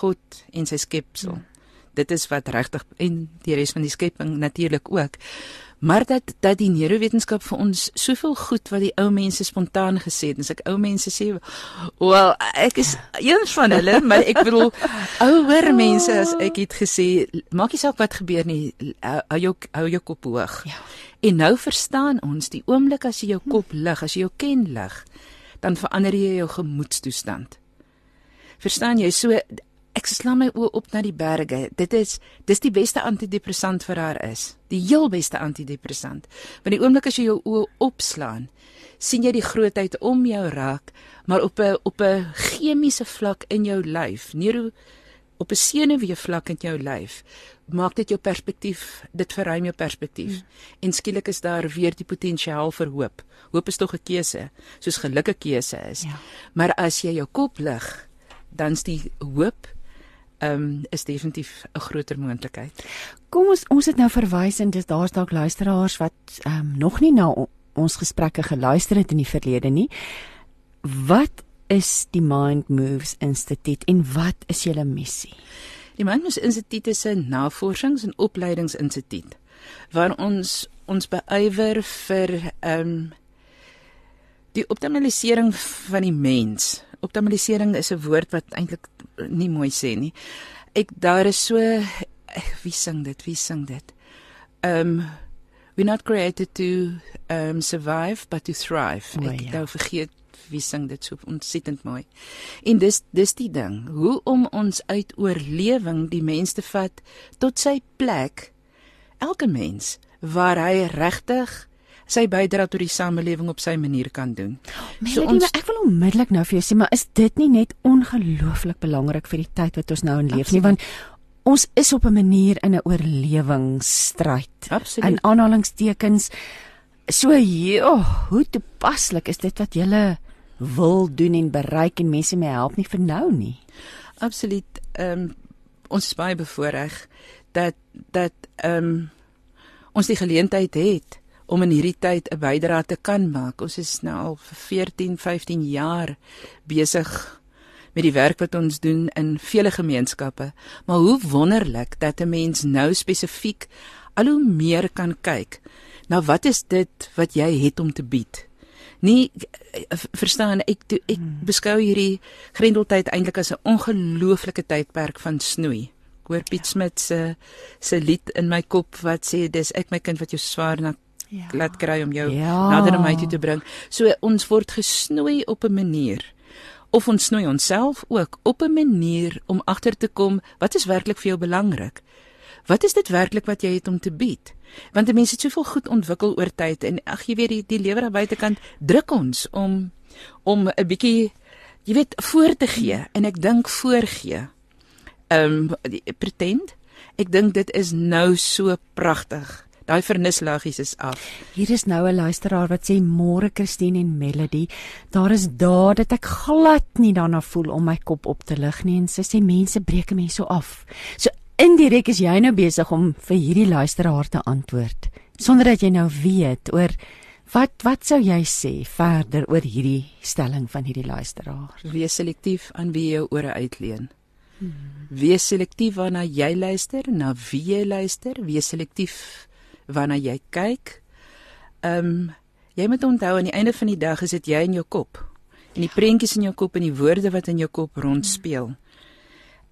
God 0.00 0.44
en 0.52 0.68
sy 0.68 0.80
skepsel. 0.80 1.36
Hmm. 1.36 1.53
Dit 1.94 2.10
is 2.10 2.26
wat 2.30 2.48
regtig 2.54 2.84
en 2.96 3.28
die 3.46 3.54
res 3.58 3.74
van 3.74 3.84
die 3.86 3.92
skepping 3.92 4.36
natuurlik 4.38 4.90
ook. 4.92 5.18
Maar 5.84 6.04
dat 6.04 6.34
dat 6.40 6.58
die 6.58 6.70
neurowetenskap 6.70 7.42
vir 7.44 7.58
ons 7.58 7.90
soveel 7.94 8.34
goed 8.34 8.70
wat 8.72 8.80
die 8.80 8.92
ou 8.96 9.10
mense 9.12 9.44
spontaan 9.44 9.98
gesê 10.00 10.30
het. 10.32 10.38
As 10.40 10.50
ek 10.54 10.62
ou 10.70 10.78
mense 10.80 11.10
sê 11.12 11.26
wel 12.00 12.30
ek 12.54 12.80
is 12.80 12.94
een 13.20 13.44
van 13.52 13.74
hulle 13.76 13.98
maar 14.08 14.24
ek 14.24 14.40
bedoel 14.46 14.72
ouer 15.26 15.68
mense 15.76 16.14
as 16.22 16.32
ek 16.40 16.62
het 16.62 16.78
gesê 16.80 17.08
maak 17.50 17.76
nie 17.76 17.82
saak 17.82 18.00
wat 18.00 18.16
gebeur 18.22 18.48
nie 18.48 18.72
hou 19.02 19.40
jou 19.42 19.54
hou 19.76 19.86
jou 19.88 20.02
kop 20.12 20.24
hoog. 20.24 20.62
Ja. 20.64 20.80
en 21.24 21.36
nou 21.36 21.54
verstaan 21.56 22.22
ons 22.22 22.48
die 22.52 22.62
oomblik 22.66 23.04
as 23.08 23.20
jy 23.22 23.34
jou 23.34 23.42
kop 23.50 23.72
lig 23.72 24.02
as 24.02 24.16
jy 24.16 24.24
jou 24.24 24.32
ken 24.36 24.66
lig 24.76 24.96
dan 25.64 25.76
verander 25.80 26.12
jy 26.12 26.34
jou 26.36 26.48
gemoedstoestand. 26.58 27.56
Verstaan 28.60 29.00
jy? 29.00 29.08
So 29.10 29.38
Ek 29.94 30.08
slaan 30.10 30.40
my 30.42 30.48
oë 30.50 30.72
op 30.74 30.90
na 30.92 31.02
die 31.02 31.14
berge. 31.14 31.68
Dit 31.78 31.94
is 31.94 32.18
dis 32.48 32.60
die 32.60 32.72
beste 32.74 33.02
antidepressant 33.02 33.84
vir 33.86 34.00
haar 34.02 34.18
is. 34.26 34.56
Die 34.68 34.80
heel 34.82 35.08
beste 35.08 35.38
antidepressant. 35.38 36.26
Want 36.64 36.74
die 36.74 36.80
oomblik 36.82 37.06
as 37.06 37.18
jy 37.18 37.28
jou 37.28 37.38
oë 37.44 37.68
opslaan, 37.78 38.48
sien 38.98 39.22
jy 39.22 39.32
die 39.36 39.44
grootheid 39.44 39.96
om 40.00 40.24
jou 40.26 40.48
raak, 40.50 40.92
maar 41.26 41.42
op 41.42 41.60
'n 41.60 41.76
op 41.84 42.00
'n 42.00 42.26
chemiese 42.34 43.04
vlak 43.04 43.44
in 43.48 43.64
jou 43.64 43.82
lyf, 43.82 44.34
neuro 44.34 44.70
op 45.38 45.50
'n 45.50 45.56
senuwee 45.56 46.16
vlak 46.16 46.48
in 46.48 46.56
jou 46.60 46.78
lyf, 46.78 47.22
maak 47.64 47.94
dit 47.94 48.08
jou 48.08 48.20
perspektief, 48.20 49.04
dit 49.12 49.32
verruim 49.32 49.64
jou 49.64 49.74
perspektief. 49.74 50.32
Mm. 50.32 50.46
En 50.80 50.92
skielik 50.92 51.28
is 51.28 51.40
daar 51.40 51.68
weer 51.68 51.94
die 51.94 52.04
potensiaal 52.04 52.72
vir 52.72 52.86
hoop. 52.86 53.22
Hoop 53.50 53.68
is 53.68 53.76
tog 53.76 53.94
'n 53.94 54.02
keuse, 54.02 54.50
soos 54.78 54.96
geluk 54.96 55.28
'n 55.28 55.38
keuse 55.38 55.76
is. 55.90 56.02
Ja. 56.02 56.18
Maar 56.52 56.72
as 56.74 57.02
jy 57.02 57.12
jou 57.12 57.26
kop 57.32 57.58
lig, 57.58 58.08
dan's 58.50 58.82
die 58.82 59.10
hoop 59.18 59.74
um, 60.38 60.82
is 60.90 61.04
definitief 61.04 61.64
'n 61.72 61.80
groter 61.80 62.18
moontlikheid. 62.18 62.84
Kom 63.28 63.48
ons 63.48 63.64
ons 63.68 63.86
het 63.86 63.96
nou 63.96 64.10
verwys 64.10 64.58
en 64.58 64.70
dis 64.70 64.86
daar's 64.86 65.10
dalk 65.10 65.30
luisteraars 65.30 65.96
wat 65.96 66.12
um, 66.46 66.74
nog 66.78 67.00
nie 67.00 67.12
na 67.12 67.34
ons 67.72 67.96
gesprekke 67.96 68.42
geluister 68.42 68.96
het 68.96 69.10
in 69.10 69.16
die 69.16 69.28
verlede 69.28 69.68
nie. 69.68 69.90
Wat 70.80 71.42
is 71.66 72.06
die 72.10 72.22
Mind 72.22 72.68
Moves 72.68 73.14
Instituut 73.18 73.84
en 73.84 74.04
wat 74.12 74.36
is 74.46 74.62
julle 74.62 74.84
missie? 74.84 75.34
Die 75.96 76.04
Mind 76.04 76.22
Moves 76.22 76.38
Instituut 76.38 76.86
is 76.86 77.04
'n 77.04 77.28
navorsings- 77.28 78.02
en 78.02 78.18
opleidingsinstituut 78.18 79.36
waar 79.90 80.16
ons 80.18 80.68
ons 80.84 81.08
beywer 81.08 81.82
vir 81.82 82.52
ehm 82.60 82.80
um, 82.80 83.12
die 84.54 84.64
optimalisering 84.70 85.54
van 85.56 86.02
die 86.02 86.12
mens. 86.12 86.84
Optimalisering 87.04 87.74
is 87.76 87.92
'n 87.92 88.00
woord 88.00 88.32
wat 88.32 88.56
eintlik 88.56 88.88
nie 89.28 89.50
mooi 89.50 89.70
sê 89.70 89.94
nie. 89.98 90.12
Ek 90.74 90.90
daar 90.96 91.26
is 91.26 91.38
so 91.38 91.58
wie 92.64 92.72
sing 92.72 93.04
dit? 93.04 93.24
Wie 93.24 93.36
sing 93.36 93.66
dit? 93.66 93.92
Um 94.62 95.04
we're 95.76 95.84
not 95.84 96.04
created 96.04 96.54
to 96.54 96.98
um 97.28 97.60
survive 97.60 98.26
but 98.28 98.44
to 98.44 98.52
thrive. 98.52 99.06
Oh, 99.18 99.30
ek 99.30 99.40
ja. 99.40 99.50
nou 99.58 99.66
vergeet 99.66 100.10
wie 100.50 100.60
sing 100.60 100.88
dit 100.88 101.04
so 101.04 101.16
ontsettend 101.26 101.84
mooi. 101.84 102.04
En 102.64 102.78
dis 102.78 103.02
dis 103.16 103.34
die 103.38 103.50
ding, 103.50 103.84
hoe 103.88 104.20
om 104.28 104.46
ons 104.52 104.82
uit 104.86 105.12
oorlewing 105.16 106.08
die 106.10 106.22
mens 106.22 106.52
te 106.52 106.62
vat 106.62 107.02
tot 107.38 107.58
sy 107.58 107.80
plek. 107.96 108.50
Elke 109.18 109.46
mens 109.46 109.98
waar 110.20 110.58
hy 110.60 110.88
regtig 110.92 111.68
sy 112.06 112.26
bydra 112.30 112.66
tot 112.66 112.82
die 112.82 112.90
samelewing 112.90 113.48
op 113.48 113.60
sy 113.60 113.76
manier 113.80 114.10
kan 114.10 114.34
doen. 114.34 114.58
Melody, 115.00 115.14
so 115.14 115.24
ons 115.30 115.44
ek 115.50 115.64
wil 115.68 115.80
onmiddellik 115.86 116.30
nou 116.34 116.44
vir 116.44 116.58
jou 116.58 116.64
sê 116.68 116.76
maar 116.76 116.92
is 116.92 117.06
dit 117.14 117.38
nie 117.40 117.48
net 117.48 117.74
ongelooflik 117.82 118.80
belangrik 118.80 119.28
vir 119.30 119.44
die 119.44 119.52
tyd 119.54 119.80
wat 119.80 119.90
ons 119.90 120.04
nou 120.04 120.18
in 120.20 120.28
leef 120.34 120.52
nie 120.52 120.62
want 120.64 120.84
ons 121.44 121.66
is 121.76 121.92
op 121.92 122.04
'n 122.06 122.14
manier 122.14 122.56
in 122.64 122.74
'n 122.74 122.84
oorlewingsstryd. 122.84 124.70
Absoluut. 124.70 125.10
In 125.10 125.18
aanhalingstekens 125.22 126.30
so 127.08 127.32
ja, 127.32 127.92
oh, 127.92 128.28
hoe 128.28 128.44
toepaslik 128.50 129.28
is 129.28 129.36
dit 129.36 129.58
wat 129.58 129.74
jy 129.74 130.16
wil 130.56 131.08
doen 131.14 131.34
en 131.34 131.50
bereik 131.50 132.00
en 132.00 132.10
mense 132.10 132.36
my 132.36 132.46
help 132.46 132.76
nie 132.76 132.88
vir 132.88 133.00
nou 133.00 133.32
nie. 133.32 133.58
Absoluut. 134.18 134.80
Ehm 134.92 135.10
um, 135.10 135.34
ons 135.88 136.06
is 136.06 136.14
baie 136.14 136.34
bevoordeel 136.34 136.94
dat 137.52 137.74
dat 138.10 138.32
ehm 138.56 138.84
um, 138.84 139.10
ons 139.92 140.06
die 140.06 140.16
geleentheid 140.16 140.74
het 140.74 141.20
om 141.46 141.62
in 141.62 141.70
hierdie 141.70 141.96
tyd 141.98 142.28
'n 142.30 142.38
bydrae 142.38 142.84
te 142.84 142.96
kan 142.96 143.30
maak. 143.30 143.60
Ons 143.60 143.78
is 143.78 144.00
nou 144.02 144.16
al 144.16 144.36
vir 144.36 144.56
14, 144.56 145.18
15 145.18 145.64
jaar 145.70 146.16
besig 146.66 147.40
met 147.94 148.02
die 148.02 148.12
werk 148.12 148.38
wat 148.38 148.54
ons 148.54 148.80
doen 148.80 149.08
in 149.08 149.38
vele 149.38 149.70
gemeenskappe. 149.70 150.52
Maar 150.86 150.98
hoe 150.98 151.20
wonderlik 151.20 151.94
dat 151.98 152.20
'n 152.20 152.28
mens 152.28 152.62
nou 152.62 152.94
spesifiek 152.94 153.68
al 154.14 154.26
hoe 154.26 154.44
meer 154.44 154.90
kan 154.90 155.16
kyk. 155.20 155.60
Nou 156.08 156.22
wat 156.22 156.44
is 156.44 156.62
dit 156.68 157.10
wat 157.14 157.34
jy 157.34 157.50
het 157.64 157.80
om 157.80 157.92
te 157.92 158.02
bied? 158.02 158.46
Nie 159.04 159.30
verstaan 160.16 160.60
ek 160.60 160.86
ek 160.92 161.16
hmm. 161.16 161.40
beskou 161.44 161.80
hierdie 161.80 162.20
grendeltyd 162.52 163.08
eintlik 163.08 163.38
as 163.38 163.52
'n 163.52 163.60
ongelooflike 163.62 164.66
tydperk 164.66 165.20
van 165.20 165.40
snoei. 165.40 165.90
Ek 166.24 166.28
hoor 166.28 166.42
Piet 166.50 166.66
Smit 166.66 167.00
se 167.00 167.36
se 167.80 168.00
lied 168.00 168.30
in 168.34 168.48
my 168.48 168.62
kop 168.62 168.96
wat 169.02 169.26
sê 169.26 169.48
dis 169.50 169.72
ek 169.72 169.90
my 169.90 169.98
kind 169.98 170.18
wat 170.18 170.30
jou 170.30 170.40
swaar 170.40 170.80
na 170.80 170.94
ja. 171.28 171.46
laat 171.52 171.76
kry 171.76 172.02
om 172.02 172.12
jou 172.12 172.28
ja. 172.32 172.68
nader 172.70 172.96
aan 172.96 173.04
my 173.04 173.14
toe 173.16 173.28
te 173.28 173.38
bring. 173.38 173.62
So 173.88 174.12
ons 174.20 174.48
word 174.48 174.76
gesnoei 174.76 175.42
op 175.46 175.64
'n 175.64 175.74
manier 175.74 176.32
of 176.94 177.08
ons 177.08 177.24
snoei 177.24 177.46
onsself 177.46 178.04
ook 178.08 178.38
op 178.42 178.62
'n 178.62 178.72
manier 178.72 179.42
om 179.46 179.62
agter 179.64 179.96
te 179.96 180.08
kom 180.08 180.40
wat 180.58 180.74
is 180.74 180.84
werklik 180.84 181.18
vir 181.18 181.28
jou 181.28 181.38
belangrik. 181.38 182.02
Wat 182.66 182.84
is 182.84 182.92
dit 182.92 183.08
werklik 183.08 183.46
wat 183.46 183.62
jy 183.62 183.74
het 183.74 183.88
om 183.88 183.98
te 183.98 184.12
bied? 184.12 184.54
Want 184.92 185.06
die 185.06 185.14
mense 185.14 185.32
het 185.32 185.40
soveel 185.40 185.64
goed 185.64 185.88
ontwikkel 185.88 186.36
oor 186.36 186.50
tyd 186.54 186.84
en 186.84 187.00
ag 187.04 187.26
jy 187.26 187.34
weet 187.34 187.48
die 187.48 187.64
die 187.66 187.78
lewer 187.78 188.02
aan 188.02 188.12
buitekant 188.12 188.58
druk 188.78 189.10
ons 189.10 189.48
om 189.50 189.90
om 190.42 190.68
'n 190.68 190.86
bietjie 190.86 191.32
jy 191.84 191.94
weet 191.94 192.14
voor 192.16 192.56
te 192.56 192.66
gee 192.66 193.06
en 193.12 193.24
ek 193.24 193.40
dink 193.40 193.68
voorgee. 193.68 194.48
Ehm 195.28 195.70
um, 195.70 195.70
pretend 196.18 196.74
Ek 197.14 197.30
dink 197.30 197.54
dit 197.54 197.70
is 197.78 197.92
nou 197.94 198.34
so 198.40 198.74
pragtig 198.98 199.46
Daai 199.84 200.00
vernislaggies 200.00 200.78
is 200.80 200.94
af. 200.96 201.20
Hier 201.52 201.70
is 201.70 201.84
nou 201.84 202.08
'n 202.08 202.14
luisteraar 202.16 202.68
wat 202.68 202.88
sê 202.88 203.02
môre 203.02 203.50
Christine 203.52 203.98
en 203.98 204.18
Melody, 204.18 204.66
daar 205.10 205.30
is 205.30 205.46
dae 205.46 205.94
dat 205.94 206.12
ek 206.12 206.24
glad 206.24 206.86
nie 206.98 207.12
daarna 207.12 207.40
voel 207.40 207.70
om 207.70 207.84
my 207.84 207.98
kop 208.04 208.26
op 208.26 208.44
te 208.44 208.56
lig 208.56 208.84
nie 208.84 208.96
en 208.96 209.08
sy 209.08 209.22
sê 209.22 209.42
mense 209.42 209.80
breek 209.80 210.12
mense 210.12 210.34
so 210.34 210.44
af. 210.44 210.86
So 211.18 211.28
indirek 211.58 212.08
is 212.08 212.18
jy 212.18 212.40
nou 212.40 212.52
besig 212.52 212.90
om 212.92 213.14
vir 213.18 213.36
hierdie 213.36 213.68
luisteraar 213.68 214.28
te 214.28 214.40
antwoord 214.44 215.10
sonder 215.36 215.64
dat 215.64 215.80
jy 215.82 215.90
nou 215.90 216.08
weet 216.08 216.72
oor 216.72 216.90
wat 217.52 217.82
wat 217.82 218.04
sou 218.06 218.20
jy 218.20 218.42
sê 218.42 218.86
verder 218.86 219.44
oor 219.48 219.60
hierdie 219.60 220.04
stelling 220.22 220.70
van 220.70 220.84
hierdie 220.84 221.06
luisteraar? 221.06 221.80
Wees 221.82 222.14
selektief 222.14 222.70
aan 222.74 222.92
wie 222.92 223.10
jy 223.10 223.14
jou 223.14 223.26
ore 223.30 223.52
uitleen. 223.52 224.08
Hmm. 224.58 224.72
Wees 225.10 225.46
selektief 225.46 225.94
waarna 225.94 226.24
jy 226.24 226.54
luister, 226.54 227.02
na 227.08 227.34
wie 227.50 227.62
jy 227.62 227.84
luister, 227.84 228.34
wees 228.40 228.68
selektief 228.68 229.46
waarna 229.86 230.16
jy 230.16 230.40
kyk. 230.50 231.02
Ehm 231.80 232.06
um, 232.06 232.32
jy 232.74 232.88
moet 232.90 233.04
onthou 233.06 233.36
aan 233.38 233.46
die 233.46 233.54
einde 233.54 233.72
van 233.72 233.86
die 233.86 233.98
dag 233.98 234.22
is 234.22 234.30
dit 234.30 234.46
jy 234.46 234.64
in 234.66 234.72
jou 234.72 234.84
kop. 234.88 235.20
En 235.74 235.80
die 235.80 235.90
prentjies 235.94 236.36
in 236.36 236.42
jou 236.42 236.54
kop 236.54 236.74
en 236.74 236.82
die 236.82 236.94
woorde 236.94 237.30
wat 237.30 237.48
in 237.48 237.58
jou 237.58 237.68
kop 237.68 237.96
rondspeel. 237.96 238.74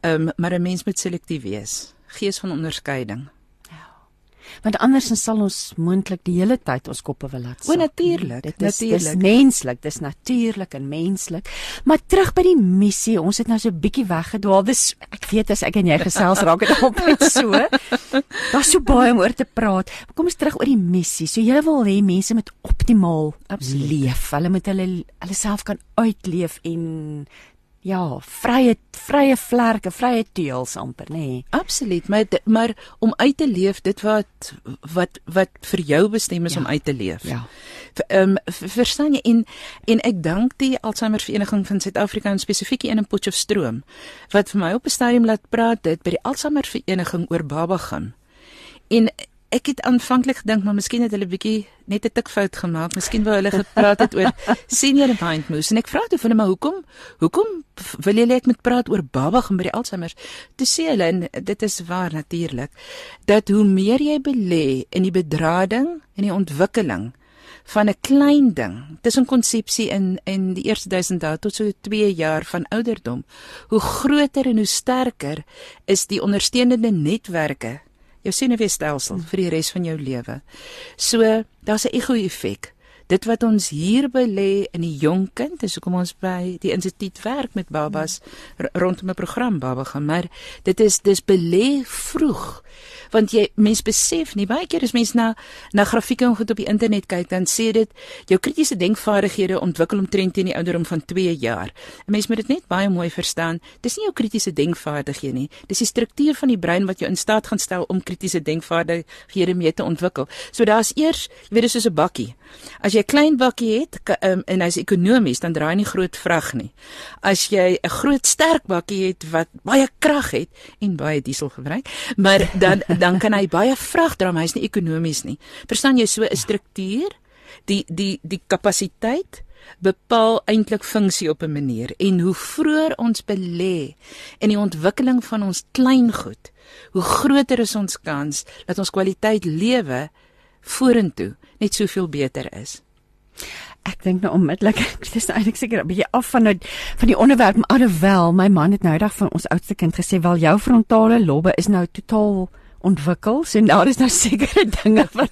Ehm 0.02 0.28
um, 0.28 0.32
maar 0.36 0.54
'n 0.54 0.62
mens 0.62 0.84
moet 0.84 0.98
selektief 0.98 1.42
wees. 1.42 1.94
Gees 2.06 2.38
van 2.38 2.50
onderskeiding. 2.50 3.28
Want 4.64 4.78
andersins 4.84 5.22
sal 5.22 5.40
ons 5.44 5.72
moontlik 5.76 6.22
die 6.24 6.38
hele 6.40 6.58
tyd 6.58 6.88
ons 6.88 7.02
koppe 7.02 7.28
wil 7.32 7.40
laat 7.46 7.64
sak. 7.64 7.72
O 7.72 7.78
natuurlik, 7.78 8.42
dit 8.42 8.62
is, 8.62 8.80
natuurlik. 8.80 9.02
Dis 9.02 9.22
menslik, 9.22 9.82
dis 9.82 10.00
natuurlik 10.00 10.74
en 10.74 10.88
menslik. 10.88 11.48
Maar 11.84 11.98
terug 12.06 12.32
by 12.36 12.42
die 12.42 12.56
missie, 12.58 13.20
ons 13.20 13.38
het 13.38 13.48
nou 13.48 13.58
so 13.58 13.68
'n 13.68 13.80
bietjie 13.80 14.06
weggedwaal. 14.06 14.64
Dis 14.64 14.94
ek 15.10 15.30
weet 15.30 15.50
as 15.50 15.62
ek 15.62 15.76
en 15.76 15.86
jy 15.86 15.98
gesels 15.98 16.40
raak 16.42 16.60
dit 16.60 16.82
op 16.82 16.96
net 17.06 17.22
so. 17.22 17.50
Daar's 18.52 18.70
so 18.70 18.80
baie 18.80 19.12
om 19.12 19.18
oor 19.18 19.34
te 19.34 19.44
praat. 19.44 19.90
Kom 20.14 20.26
ons 20.26 20.34
terug 20.36 20.58
oor 20.58 20.66
die 20.66 20.76
missie. 20.76 21.26
So 21.26 21.40
jy 21.40 21.62
wil 21.62 21.84
hê 21.84 22.02
mense 22.02 22.34
moet 22.34 22.50
optimaal 22.62 23.34
Absoluut. 23.48 23.88
leef. 23.90 24.30
Hulle 24.30 24.48
moet 24.48 24.66
hulle 24.66 25.04
hulle 25.22 25.34
self 25.34 25.62
kan 25.62 25.78
uitleef 25.96 26.58
en 26.64 27.26
ja, 27.82 28.18
vrye 28.20 28.76
vrye 29.02 29.36
vlerke, 29.36 29.90
vrye 29.90 30.24
teels 30.32 30.76
amper, 30.78 31.08
nê. 31.10 31.18
Nee. 31.18 31.44
Absoluut, 31.50 32.08
maar 32.08 32.24
maar 32.44 32.74
om 32.98 33.12
uit 33.16 33.36
te 33.36 33.48
leef 33.48 33.80
dit 33.80 34.00
wat 34.00 34.52
wat 34.94 35.18
wat 35.24 35.48
vir 35.60 35.80
jou 35.80 36.08
bestem 36.08 36.46
is 36.46 36.54
Ja. 36.54 36.60
om 36.60 36.66
uit 36.66 36.84
te 36.84 36.94
leef. 36.94 37.22
Ja. 37.26 37.46
Ehm 38.06 38.36
um, 38.36 38.36
verstaan 38.68 39.12
jy 39.12 39.20
en 39.22 39.44
en 39.84 40.00
ek 40.00 40.22
dank 40.22 40.52
die 40.56 40.78
Alzheimer 40.80 41.20
Vereniging 41.20 41.66
van 41.66 41.80
Suid-Afrika 41.80 42.30
en 42.30 42.38
spesifiek 42.38 42.82
een 42.82 42.98
in 42.98 43.06
Potchefstroom 43.06 43.82
wat 44.30 44.50
vir 44.50 44.60
my 44.60 44.72
op 44.72 44.84
'n 44.86 44.90
stadium 44.90 45.24
laat 45.24 45.42
praat 45.48 45.82
dit 45.82 46.02
by 46.02 46.10
die 46.10 46.22
Alzheimer 46.22 46.64
Vereniging 46.66 47.30
oor 47.30 47.44
baba 47.44 47.76
gaan. 47.76 48.14
En 48.88 49.10
ek 49.52 49.68
het 49.68 49.80
aanvanklik 49.84 50.40
gedink 50.40 50.64
maar 50.64 50.76
miskien 50.76 51.04
het 51.04 51.12
hulle 51.12 51.28
bietjie 51.28 51.66
net 51.84 52.06
'n 52.06 52.14
tikfout 52.16 52.56
gemaak. 52.56 52.94
Miskien 52.94 53.24
wou 53.24 53.34
hulle 53.34 53.50
gepraat 53.50 53.98
het 53.98 54.14
oor 54.14 54.32
senior 54.80 55.12
mind 55.20 55.48
moves 55.48 55.70
en 55.70 55.76
ek 55.76 55.88
vra 55.92 56.00
toe 56.08 56.18
vir 56.18 56.28
hulle 56.28 56.40
maar 56.40 56.52
hoekom 56.52 56.84
hoekom 57.20 57.48
wil 58.04 58.16
julle 58.16 58.34
ek 58.34 58.46
moet 58.46 58.62
praat 58.62 58.88
oor 58.88 59.02
baba 59.02 59.40
gaan 59.40 59.56
by 59.56 59.68
die 59.68 59.76
Alzheimer? 59.76 60.12
Toe 60.56 60.66
sê 60.66 60.88
hulle 60.92 61.04
en 61.04 61.28
dit 61.44 61.62
is 61.62 61.80
waar 61.86 62.12
natuurlik 62.12 62.70
dat 63.26 63.48
hoe 63.48 63.64
meer 63.64 64.00
jy 64.00 64.18
belê 64.20 64.84
in 64.90 65.02
die 65.02 65.14
bedrading 65.14 66.00
en 66.16 66.22
die 66.22 66.32
ontwikkeling 66.32 67.12
van 67.64 67.88
'n 67.88 68.00
klein 68.00 68.54
ding 68.54 68.98
tussen 69.02 69.24
konsepsie 69.24 69.88
in 69.88 70.18
in 70.24 70.54
die 70.54 70.64
eerste 70.64 70.88
1000 70.88 71.20
dae 71.20 71.38
tot 71.38 71.54
so 71.54 71.70
2 71.80 72.14
jaar 72.14 72.44
van 72.44 72.64
ouderdom 72.68 73.24
hoe 73.68 73.80
groter 73.80 74.46
en 74.46 74.56
hoe 74.56 74.66
sterker 74.66 75.44
is 75.84 76.06
die 76.06 76.22
ondersteunende 76.22 76.90
netwerke 76.90 77.80
jou 78.22 78.32
senuweestelsel 78.32 79.22
vir 79.30 79.42
die 79.44 79.48
res 79.48 79.70
van 79.74 79.84
jou 79.84 79.96
lewe. 79.98 80.40
So 80.96 81.44
daar's 81.64 81.86
'n 81.86 81.94
ego-effek. 81.96 82.71
Dit 83.12 83.26
wat 83.28 83.42
ons 83.44 83.66
hier 83.68 84.06
belê 84.08 84.64
in 84.72 84.80
die 84.86 84.94
jong 84.96 85.26
kind, 85.36 85.58
dis 85.60 85.74
hoekom 85.76 85.98
ons 86.00 86.14
by 86.16 86.54
die 86.62 86.70
instituut 86.72 87.18
werk 87.26 87.52
met 87.58 87.68
babas 87.68 88.20
r- 88.56 88.70
rondom 88.80 89.10
'n 89.10 89.14
program 89.14 89.58
baba 89.60 89.84
gaan, 89.84 90.06
maar 90.06 90.30
dit 90.64 90.80
is 90.80 90.98
dis 91.00 91.20
belê 91.20 91.84
vroeg. 91.84 92.62
Want 93.12 93.30
jy 93.32 93.50
mens 93.56 93.82
besef 93.82 94.34
nie 94.34 94.46
baie 94.46 94.66
keer 94.66 94.82
as 94.82 94.92
mens 94.94 95.12
na 95.12 95.34
na 95.72 95.84
grafieke 95.84 96.24
en 96.24 96.36
goed 96.36 96.50
op 96.50 96.56
die 96.56 96.64
internet 96.66 97.06
kyk, 97.06 97.28
dan 97.28 97.44
sê 97.44 97.72
dit 97.72 97.90
jou 98.26 98.38
kritiese 98.38 98.76
denkvaardighede 98.76 99.60
ontwikkel 99.60 99.98
omtrent 99.98 100.32
teen 100.34 100.46
die 100.46 100.56
ouderdom 100.56 100.84
van 100.86 101.04
2 101.04 101.36
jaar. 101.36 101.68
'n 102.08 102.12
Mens 102.12 102.28
moet 102.28 102.36
dit 102.36 102.48
net 102.48 102.66
baie 102.68 102.88
mooi 102.88 103.10
verstaan. 103.10 103.60
Dis 103.82 103.96
nie 103.96 104.04
jou 104.04 104.12
kritiese 104.14 104.52
denkvaardighede 104.52 105.34
nie. 105.34 105.50
Dis 105.66 105.78
die 105.78 105.86
struktuur 105.86 106.34
van 106.34 106.48
die 106.48 106.58
brein 106.58 106.86
wat 106.86 106.98
jou 107.00 107.10
in 107.10 107.16
staat 107.16 107.46
gaan 107.46 107.58
stel 107.58 107.84
om 107.88 108.02
kritiese 108.02 108.40
denkvaardighede 108.42 109.54
mee 109.54 109.72
te 109.72 109.84
ontwikkel. 109.84 110.26
So 110.50 110.64
daar's 110.64 110.92
eers, 110.96 111.28
jy 111.50 111.54
weet 111.54 111.62
dis 111.62 111.72
soos 111.72 111.86
'n 111.86 111.94
bakkie. 111.94 112.34
As 112.80 112.92
jy 112.92 113.01
'n 113.02 113.10
klein 113.10 113.36
bakkie 113.36 113.80
het 113.80 113.98
um, 114.22 114.42
en 114.46 114.60
hy's 114.60 114.78
ekonomies, 114.78 115.40
dan 115.42 115.52
draai 115.52 115.72
hy 115.74 115.76
nie 115.82 115.88
groot 115.88 116.16
vrag 116.16 116.52
nie. 116.54 116.70
As 117.20 117.48
jy 117.50 117.78
'n 117.82 117.88
groot 117.98 118.26
sterk 118.26 118.66
bakkie 118.66 119.06
het 119.10 119.26
wat 119.30 119.48
baie 119.64 119.88
krag 119.98 120.30
het 120.30 120.50
en 120.80 120.96
baie 120.96 121.22
diesel 121.22 121.48
gebruik, 121.48 121.88
maar 122.16 122.46
dan 122.58 122.82
dan 123.04 123.18
kan 123.18 123.34
hy 123.34 123.48
baie 123.48 123.76
vrag 123.76 124.16
dra, 124.16 124.32
maar 124.32 124.42
hy's 124.46 124.54
nie 124.54 124.68
ekonomies 124.68 125.24
nie. 125.24 125.38
Verstaan 125.66 125.98
jy 125.98 126.06
so 126.06 126.22
'n 126.22 126.36
struktuur, 126.36 127.10
die 127.66 127.84
die 127.88 128.20
die 128.22 128.40
kapasiteit 128.46 129.42
bepaal 129.78 130.42
eintlik 130.46 130.84
funksie 130.84 131.30
op 131.30 131.42
'n 131.42 131.52
manier 131.52 131.94
en 131.98 132.20
hoe 132.20 132.34
vroeër 132.34 132.96
ons 132.96 133.24
belê 133.24 133.94
in 134.38 134.48
die 134.48 134.58
ontwikkeling 134.58 135.24
van 135.24 135.42
ons 135.42 135.64
klein 135.72 136.12
goed, 136.12 136.52
hoe 136.92 137.02
groter 137.02 137.58
is 137.58 137.74
ons 137.74 138.00
kans 138.00 138.44
dat 138.66 138.78
ons 138.78 138.90
kwaliteit 138.90 139.44
lewe 139.44 140.10
vorentoe 140.60 141.36
net 141.58 141.74
soveel 141.74 142.08
beter 142.08 142.52
is. 142.54 142.82
Ek 143.82 144.02
dink 144.02 144.22
nou 144.22 144.32
onmiddellik, 144.34 144.78
dit 145.02 145.14
is 145.16 145.26
nou 145.26 145.36
eintlik 145.36 145.56
seker 145.56 145.82
'n 145.82 145.86
bietjie 145.86 146.10
af 146.10 146.30
van 146.30 146.42
nou 146.42 146.56
van 146.96 147.08
die 147.08 147.18
onderwerp, 147.18 147.56
maar 147.56 147.78
alhoewel 147.78 148.32
my 148.32 148.48
man 148.48 148.72
het 148.72 148.82
nou 148.82 148.92
eendag 148.92 149.14
van 149.14 149.30
ons 149.30 149.48
oudste 149.48 149.74
kind 149.74 149.94
gesê, 149.94 150.20
"Wel 150.20 150.36
jou 150.36 150.58
frontale 150.58 151.24
lobbe 151.24 151.52
is 151.56 151.66
nou 151.66 151.86
totaal 151.92 152.48
ontwikkel, 152.80 153.44
so 153.44 153.60
daar 153.60 153.86
is 153.86 153.96
nou 153.96 154.08
sekere 154.22 154.66
dinge 154.82 155.06
wat 155.12 155.30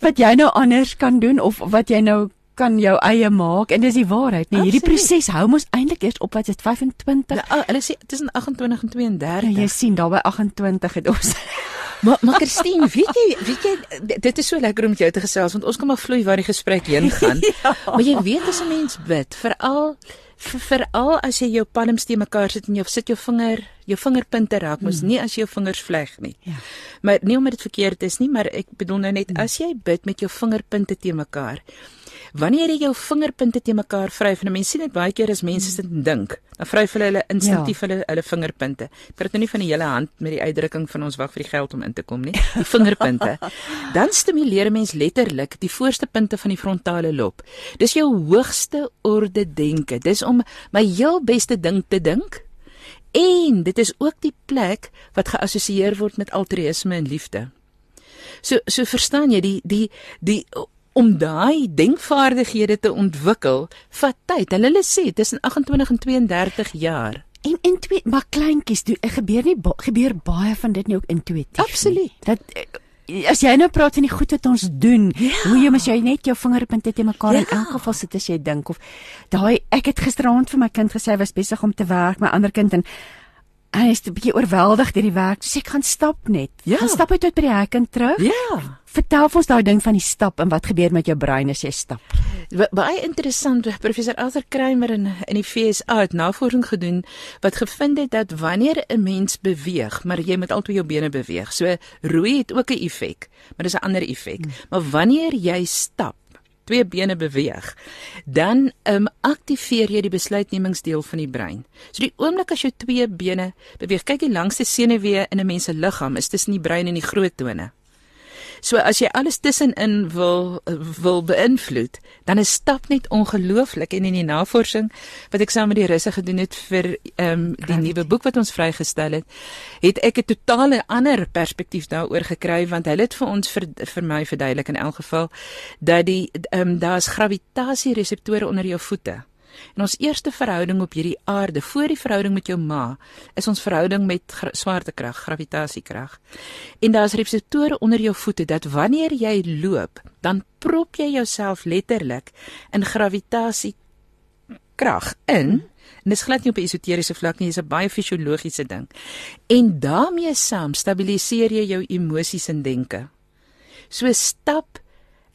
wat 0.00 0.18
jy 0.18 0.34
nou 0.34 0.50
anders 0.52 0.96
kan 0.96 1.18
doen 1.18 1.40
of 1.40 1.58
wat 1.58 1.90
jy 1.90 2.00
nou 2.00 2.28
kan 2.58 2.78
jou 2.82 2.96
eie 3.06 3.30
maak 3.30 3.72
en 3.74 3.84
dis 3.84 3.94
die 3.98 4.06
waarheid, 4.10 4.50
nee, 4.50 4.64
hierdie 4.66 4.82
proses 4.84 5.30
hou 5.34 5.46
mos 5.50 5.66
eintlik 5.76 6.02
eers 6.08 6.18
op 6.24 6.34
wat 6.38 6.50
dit 6.50 6.62
25 6.64 7.38
Ja, 7.38 7.62
hulle 7.70 7.82
sê 7.84 7.96
tussen 8.10 8.30
28 8.34 8.82
en 8.82 8.94
32. 8.94 9.50
Ja, 9.50 9.62
jy 9.62 9.68
sien 9.72 9.94
daar 9.98 10.10
by 10.16 10.22
28 10.26 10.98
het 11.00 11.08
ons 11.14 11.34
Maar 12.06 12.18
maar 12.22 12.38
Christine, 12.38 12.86
weet 12.86 13.16
jy, 13.18 13.26
weet 13.42 13.64
jy 13.66 13.74
dit 14.22 14.38
is 14.38 14.46
so 14.46 14.60
lekker 14.62 14.86
om 14.86 14.94
met 14.94 15.02
jou 15.02 15.10
te 15.10 15.22
gesels 15.24 15.56
want 15.56 15.66
ons 15.66 15.78
kan 15.80 15.90
maar 15.90 15.98
vloei 15.98 16.20
waar 16.26 16.38
die 16.38 16.46
gesprek 16.46 16.86
heen 16.86 17.10
gaan. 17.20 17.42
ja. 17.42 17.74
Maar 17.86 18.06
jy 18.06 18.16
weet 18.22 18.48
as 18.48 18.62
'n 18.62 18.68
mens 18.70 18.98
bid, 19.08 19.34
veral 19.34 19.96
veral 20.38 21.18
as 21.26 21.40
jy 21.42 21.48
jou 21.56 21.64
palms 21.64 22.04
te 22.06 22.16
mekaar 22.16 22.50
sit 22.50 22.68
en 22.70 22.76
jy 22.78 22.84
sit 22.86 23.10
jou 23.10 23.16
vinger, 23.18 23.64
jou 23.90 23.98
vingerpunte 23.98 24.58
raak, 24.62 24.80
mos 24.86 25.02
nie 25.02 25.18
as 25.18 25.34
jy 25.34 25.42
jou 25.42 25.50
vingers 25.50 25.80
vleg 25.82 26.12
nie. 26.22 26.36
Ja. 26.46 26.54
Maar 27.02 27.18
nie 27.22 27.36
omdat 27.36 27.58
dit 27.58 27.66
verkeerd 27.66 28.02
is 28.06 28.18
nie, 28.22 28.28
maar 28.30 28.46
ek 28.46 28.70
bedoel 28.78 28.98
nou 28.98 29.12
net 29.12 29.34
as 29.38 29.58
jy 29.58 29.72
bid 29.74 30.06
met 30.06 30.20
jou 30.20 30.30
vingerpunte 30.30 30.94
te 30.96 31.12
mekaar. 31.12 31.58
Wanneer 32.38 32.70
jy 32.70 32.84
jou 32.84 32.92
vingerpunte 32.94 33.58
te 33.58 33.72
mekaar 33.74 34.12
vryf 34.14 34.44
en 34.44 34.52
mense 34.54 34.70
sien 34.70 34.84
dit 34.84 34.92
baie 34.94 35.10
keer 35.10 35.32
as 35.32 35.40
mense 35.42 35.72
sit 35.72 35.88
en 35.90 36.04
dink, 36.06 36.36
dan 36.54 36.68
vryf 36.70 36.92
hulle 36.94 37.08
hulle 37.08 37.22
instinktief 37.34 37.80
hulle 37.82 37.96
hulle 38.04 38.22
vingerpunte. 38.22 38.86
Ek 39.10 39.16
praat 39.18 39.34
nou 39.34 39.40
nie 39.42 39.48
van 39.50 39.64
die 39.64 39.70
hele 39.72 39.88
hand 39.90 40.12
met 40.22 40.36
die 40.36 40.38
uitdrukking 40.44 40.84
van 40.92 41.06
ons 41.08 41.18
wag 41.18 41.32
vir 41.34 41.42
die 41.42 41.48
geld 41.48 41.74
om 41.74 41.82
in 41.82 41.96
te 41.96 42.04
kom 42.06 42.22
nie, 42.22 42.36
die 42.54 42.68
vingerpunte. 42.74 43.34
Dan 43.96 44.14
stimuleer 44.14 44.70
'n 44.70 44.76
mens 44.78 44.94
letterlik 44.94 45.58
die 45.58 45.72
voorste 45.72 46.06
punte 46.06 46.38
van 46.38 46.54
die 46.54 46.60
frontale 46.60 47.12
lob. 47.12 47.42
Dis 47.82 47.98
jou 47.98 48.06
hoogste 48.30 48.86
orde 49.02 49.42
denke. 49.42 49.98
Dis 49.98 50.22
om 50.22 50.42
my 50.70 50.84
heel 50.86 51.18
beste 51.18 51.58
ding 51.58 51.82
te 51.88 51.98
dink. 52.00 52.44
En 53.18 53.62
dit 53.62 53.78
is 53.78 53.94
ook 53.98 54.14
die 54.20 54.34
plek 54.46 54.90
wat 55.14 55.34
geassosieer 55.34 55.98
word 55.98 56.16
met 56.16 56.30
altruïsme 56.30 56.94
en 56.94 57.08
liefde. 57.08 57.48
So 58.42 58.62
so 58.66 58.84
verstaan 58.84 59.30
jy 59.30 59.40
die 59.40 59.60
die 59.64 59.90
die 60.20 60.44
om 60.98 61.12
daai 61.20 61.68
denkvaardighede 61.78 62.78
te 62.82 62.90
ontwikkel 62.92 63.68
vat 64.00 64.16
tyd. 64.30 64.52
En 64.56 64.66
hulle 64.66 64.82
sê 64.86 65.08
tussen 65.14 65.40
28 65.46 65.90
en 65.94 65.98
32 65.98 66.72
jaar. 66.82 67.24
En 67.46 67.56
en 67.62 67.78
twee 67.80 68.02
maar 68.04 68.24
kleintjies 68.34 68.82
doen 68.88 68.98
ek 69.06 69.12
gebeur 69.20 69.46
nie 69.46 69.56
ba 69.56 69.72
gebeur 69.84 70.16
baie 70.26 70.56
van 70.58 70.72
dit 70.74 70.86
nie 70.90 70.96
ook 70.98 71.06
intuïtief. 71.06 71.62
Absoluut. 71.62 72.10
Nie. 72.10 72.26
Dat 72.26 72.40
eh, 72.54 73.30
as 73.30 73.40
jy 73.40 73.54
nou 73.56 73.68
praat 73.72 73.94
van 73.96 74.04
die 74.04 74.10
goed 74.12 74.30
wat 74.34 74.46
ons 74.50 74.66
doen, 74.72 75.12
Ja. 75.16 75.30
hoe 75.48 75.58
jy 75.62 75.70
mos 75.72 75.86
jy 75.86 76.00
net 76.04 76.26
jou 76.26 76.34
vingerpunte 76.36 76.92
te 76.92 77.04
mekaar 77.06 77.32
Ja. 77.38 77.44
in 77.46 77.46
elk 77.58 77.70
geval 77.78 77.92
sit 77.96 78.14
as 78.14 78.26
jy 78.28 78.36
dink 78.42 78.68
of 78.68 78.78
daai 79.30 79.60
ek 79.70 79.86
het 79.86 80.00
gisteraand 80.00 80.50
vir 80.50 80.58
my 80.58 80.68
kind 80.68 80.92
gesê 80.92 81.12
hy 81.14 81.16
was 81.22 81.32
besig 81.32 81.62
om 81.62 81.72
te 81.72 81.84
werk, 81.88 82.20
my 82.20 82.28
ander 82.28 82.50
kind 82.50 82.72
en 82.74 82.84
hy 83.76 83.90
is 83.90 84.00
'n 84.06 84.12
bietjie 84.12 84.34
oorweldig 84.34 84.92
deur 84.92 85.02
die 85.02 85.12
werk. 85.12 85.42
So 85.42 85.58
sê 85.58 85.62
ek 85.62 85.68
gaan 85.68 85.82
stap 85.82 86.28
net. 86.28 86.50
Ja. 86.64 86.76
Gaan 86.76 86.88
stap 86.88 87.10
uit 87.10 87.20
tot 87.20 87.34
by 87.34 87.40
die 87.42 87.50
hek 87.52 87.74
en 87.74 87.86
terug. 87.90 88.18
Ja. 88.18 88.78
Vertel 88.84 89.28
ons 89.34 89.46
daai 89.46 89.62
ding 89.62 89.82
van 89.82 89.92
die 89.92 90.00
stap 90.02 90.40
en 90.40 90.48
wat 90.48 90.66
gebeur 90.66 90.92
met 90.92 91.06
jou 91.06 91.16
brein 91.16 91.50
as 91.50 91.60
jy 91.62 91.70
stap. 91.70 92.00
Ba- 92.50 92.68
Baie 92.72 93.00
interessant. 93.02 93.68
Professor 93.80 94.14
Arthur 94.14 94.42
Kramer 94.48 94.90
in 94.90 95.06
in 95.26 95.34
die 95.34 95.42
FSA 95.44 96.00
het 96.00 96.12
navorsing 96.12 96.64
gedoen 96.66 97.04
wat 97.40 97.56
gevind 97.56 97.98
het 97.98 98.10
dat 98.10 98.32
wanneer 98.40 98.84
'n 98.88 99.02
mens 99.02 99.36
beweeg, 99.40 100.04
maar 100.04 100.20
jy 100.20 100.36
moet 100.36 100.50
altyd 100.50 100.74
jou 100.76 100.86
bene 100.86 101.10
beweeg. 101.10 101.52
So 101.52 101.76
roei 102.02 102.38
het 102.38 102.52
ook 102.52 102.70
'n 102.70 102.78
effek, 102.84 103.28
maar 103.56 103.64
dis 103.64 103.74
'n 103.74 103.84
ander 103.84 104.02
effek. 104.08 104.40
Maar 104.70 104.82
wanneer 104.90 105.34
jy 105.34 105.64
stap, 105.64 106.14
twee 106.68 106.84
bene 106.84 107.16
beweeg, 107.16 107.72
dan 108.24 108.68
ehm 108.84 109.08
um, 109.08 109.10
aktiveer 109.26 109.90
jy 109.92 110.04
die 110.04 110.12
besluitnemingsdeel 110.12 111.02
van 111.02 111.22
die 111.22 111.28
brein. 111.28 111.64
So 111.90 112.04
die 112.04 112.12
oomblik 112.20 112.52
as 112.52 112.66
jou 112.66 112.72
twee 112.76 113.08
bene 113.08 113.52
beweeg, 113.80 114.04
kyk 114.04 114.20
die 114.26 114.32
langste 114.32 114.64
senuwee 114.68 115.26
in 115.30 115.40
'n 115.40 115.46
mens 115.46 115.64
se 115.64 115.74
liggaam 115.74 116.16
is 116.16 116.28
tussen 116.28 116.52
die 116.52 116.64
brein 116.68 116.86
en 116.86 116.94
die 116.94 117.08
groot 117.10 117.36
tone. 117.36 117.70
So 118.60 118.76
as 118.76 118.98
jy 119.02 119.08
alles 119.14 119.38
tussenin 119.38 120.08
wil 120.14 120.60
wil 121.02 121.22
beïnvloed, 121.24 121.98
dan 122.24 122.38
is 122.38 122.52
stap 122.52 122.88
net 122.88 123.08
ongelooflik 123.14 123.92
en 123.92 124.04
in 124.04 124.16
die 124.18 124.26
navorsing 124.26 124.90
wat 125.32 125.44
ek 125.44 125.52
saam 125.54 125.70
met 125.72 125.80
die 125.80 125.86
russe 125.90 126.12
gedoen 126.12 126.42
het 126.42 126.56
vir 126.68 126.96
ehm 127.16 127.32
um, 127.32 127.46
die 127.68 127.78
nuwe 127.78 128.04
boek 128.08 128.26
wat 128.26 128.36
ons 128.36 128.52
vrygestel 128.54 129.20
het, 129.20 129.38
het 129.82 129.98
ek 130.02 130.18
'n 130.18 130.28
totale 130.34 130.82
ander 130.86 131.26
perspektief 131.26 131.86
daaroor 131.86 132.24
gekry 132.24 132.66
want 132.68 132.86
hulle 132.86 133.02
het 133.02 133.14
vir 133.14 133.28
ons 133.28 133.48
vir, 133.48 133.68
vir 133.94 134.04
my 134.04 134.24
verduidelik 134.26 134.68
in 134.68 134.76
elk 134.76 134.96
geval 134.96 135.30
dat 135.80 136.06
die 136.06 136.30
ehm 136.50 136.60
um, 136.60 136.78
daar's 136.78 137.06
gravitasie 137.06 137.94
reseptore 137.94 138.46
onder 138.46 138.66
jou 138.66 138.80
voete. 138.80 139.24
En 139.74 139.82
ons 139.86 139.96
eerste 139.98 140.30
verhouding 140.34 140.80
op 140.82 140.92
hierdie 140.92 141.18
aarde, 141.24 141.62
voor 141.62 141.88
die 141.92 141.98
verhouding 141.98 142.34
met 142.34 142.46
jou 142.46 142.58
ma, 142.58 142.98
is 143.34 143.48
ons 143.48 143.62
verhouding 143.62 144.06
met 144.06 144.22
swaartekrag, 144.52 145.16
gravitasiekrag. 145.26 146.20
En 146.80 146.92
daar's 146.92 147.12
reseptore 147.18 147.78
onder 147.78 148.00
jou 148.00 148.14
voete 148.14 148.44
dat 148.44 148.64
wanneer 148.64 149.14
jy 149.14 149.42
loop, 149.62 150.02
dan 150.20 150.44
prop 150.58 150.96
jy 150.96 151.10
jouself 151.12 151.64
letterlik 151.64 152.30
in 152.72 152.84
gravitasiekrag 152.84 155.14
in. 155.24 155.62
En 156.04 156.10
dis 156.14 156.22
glad 156.22 156.42
nie 156.42 156.50
op 156.50 156.58
'n 156.58 156.62
esoteriese 156.62 157.14
vlak 157.14 157.38
nie, 157.38 157.48
dis 157.48 157.58
'n 157.58 157.68
baie 157.68 157.90
fisiologiese 157.90 158.64
ding. 158.64 158.88
En 159.46 159.80
daarmee 159.80 160.34
saam 160.34 160.74
stabiliseer 160.74 161.52
jy 161.52 161.66
jou 161.66 161.84
emosies 161.88 162.48
en 162.48 162.62
denke. 162.62 163.08
So 163.88 164.12
stap 164.12 164.78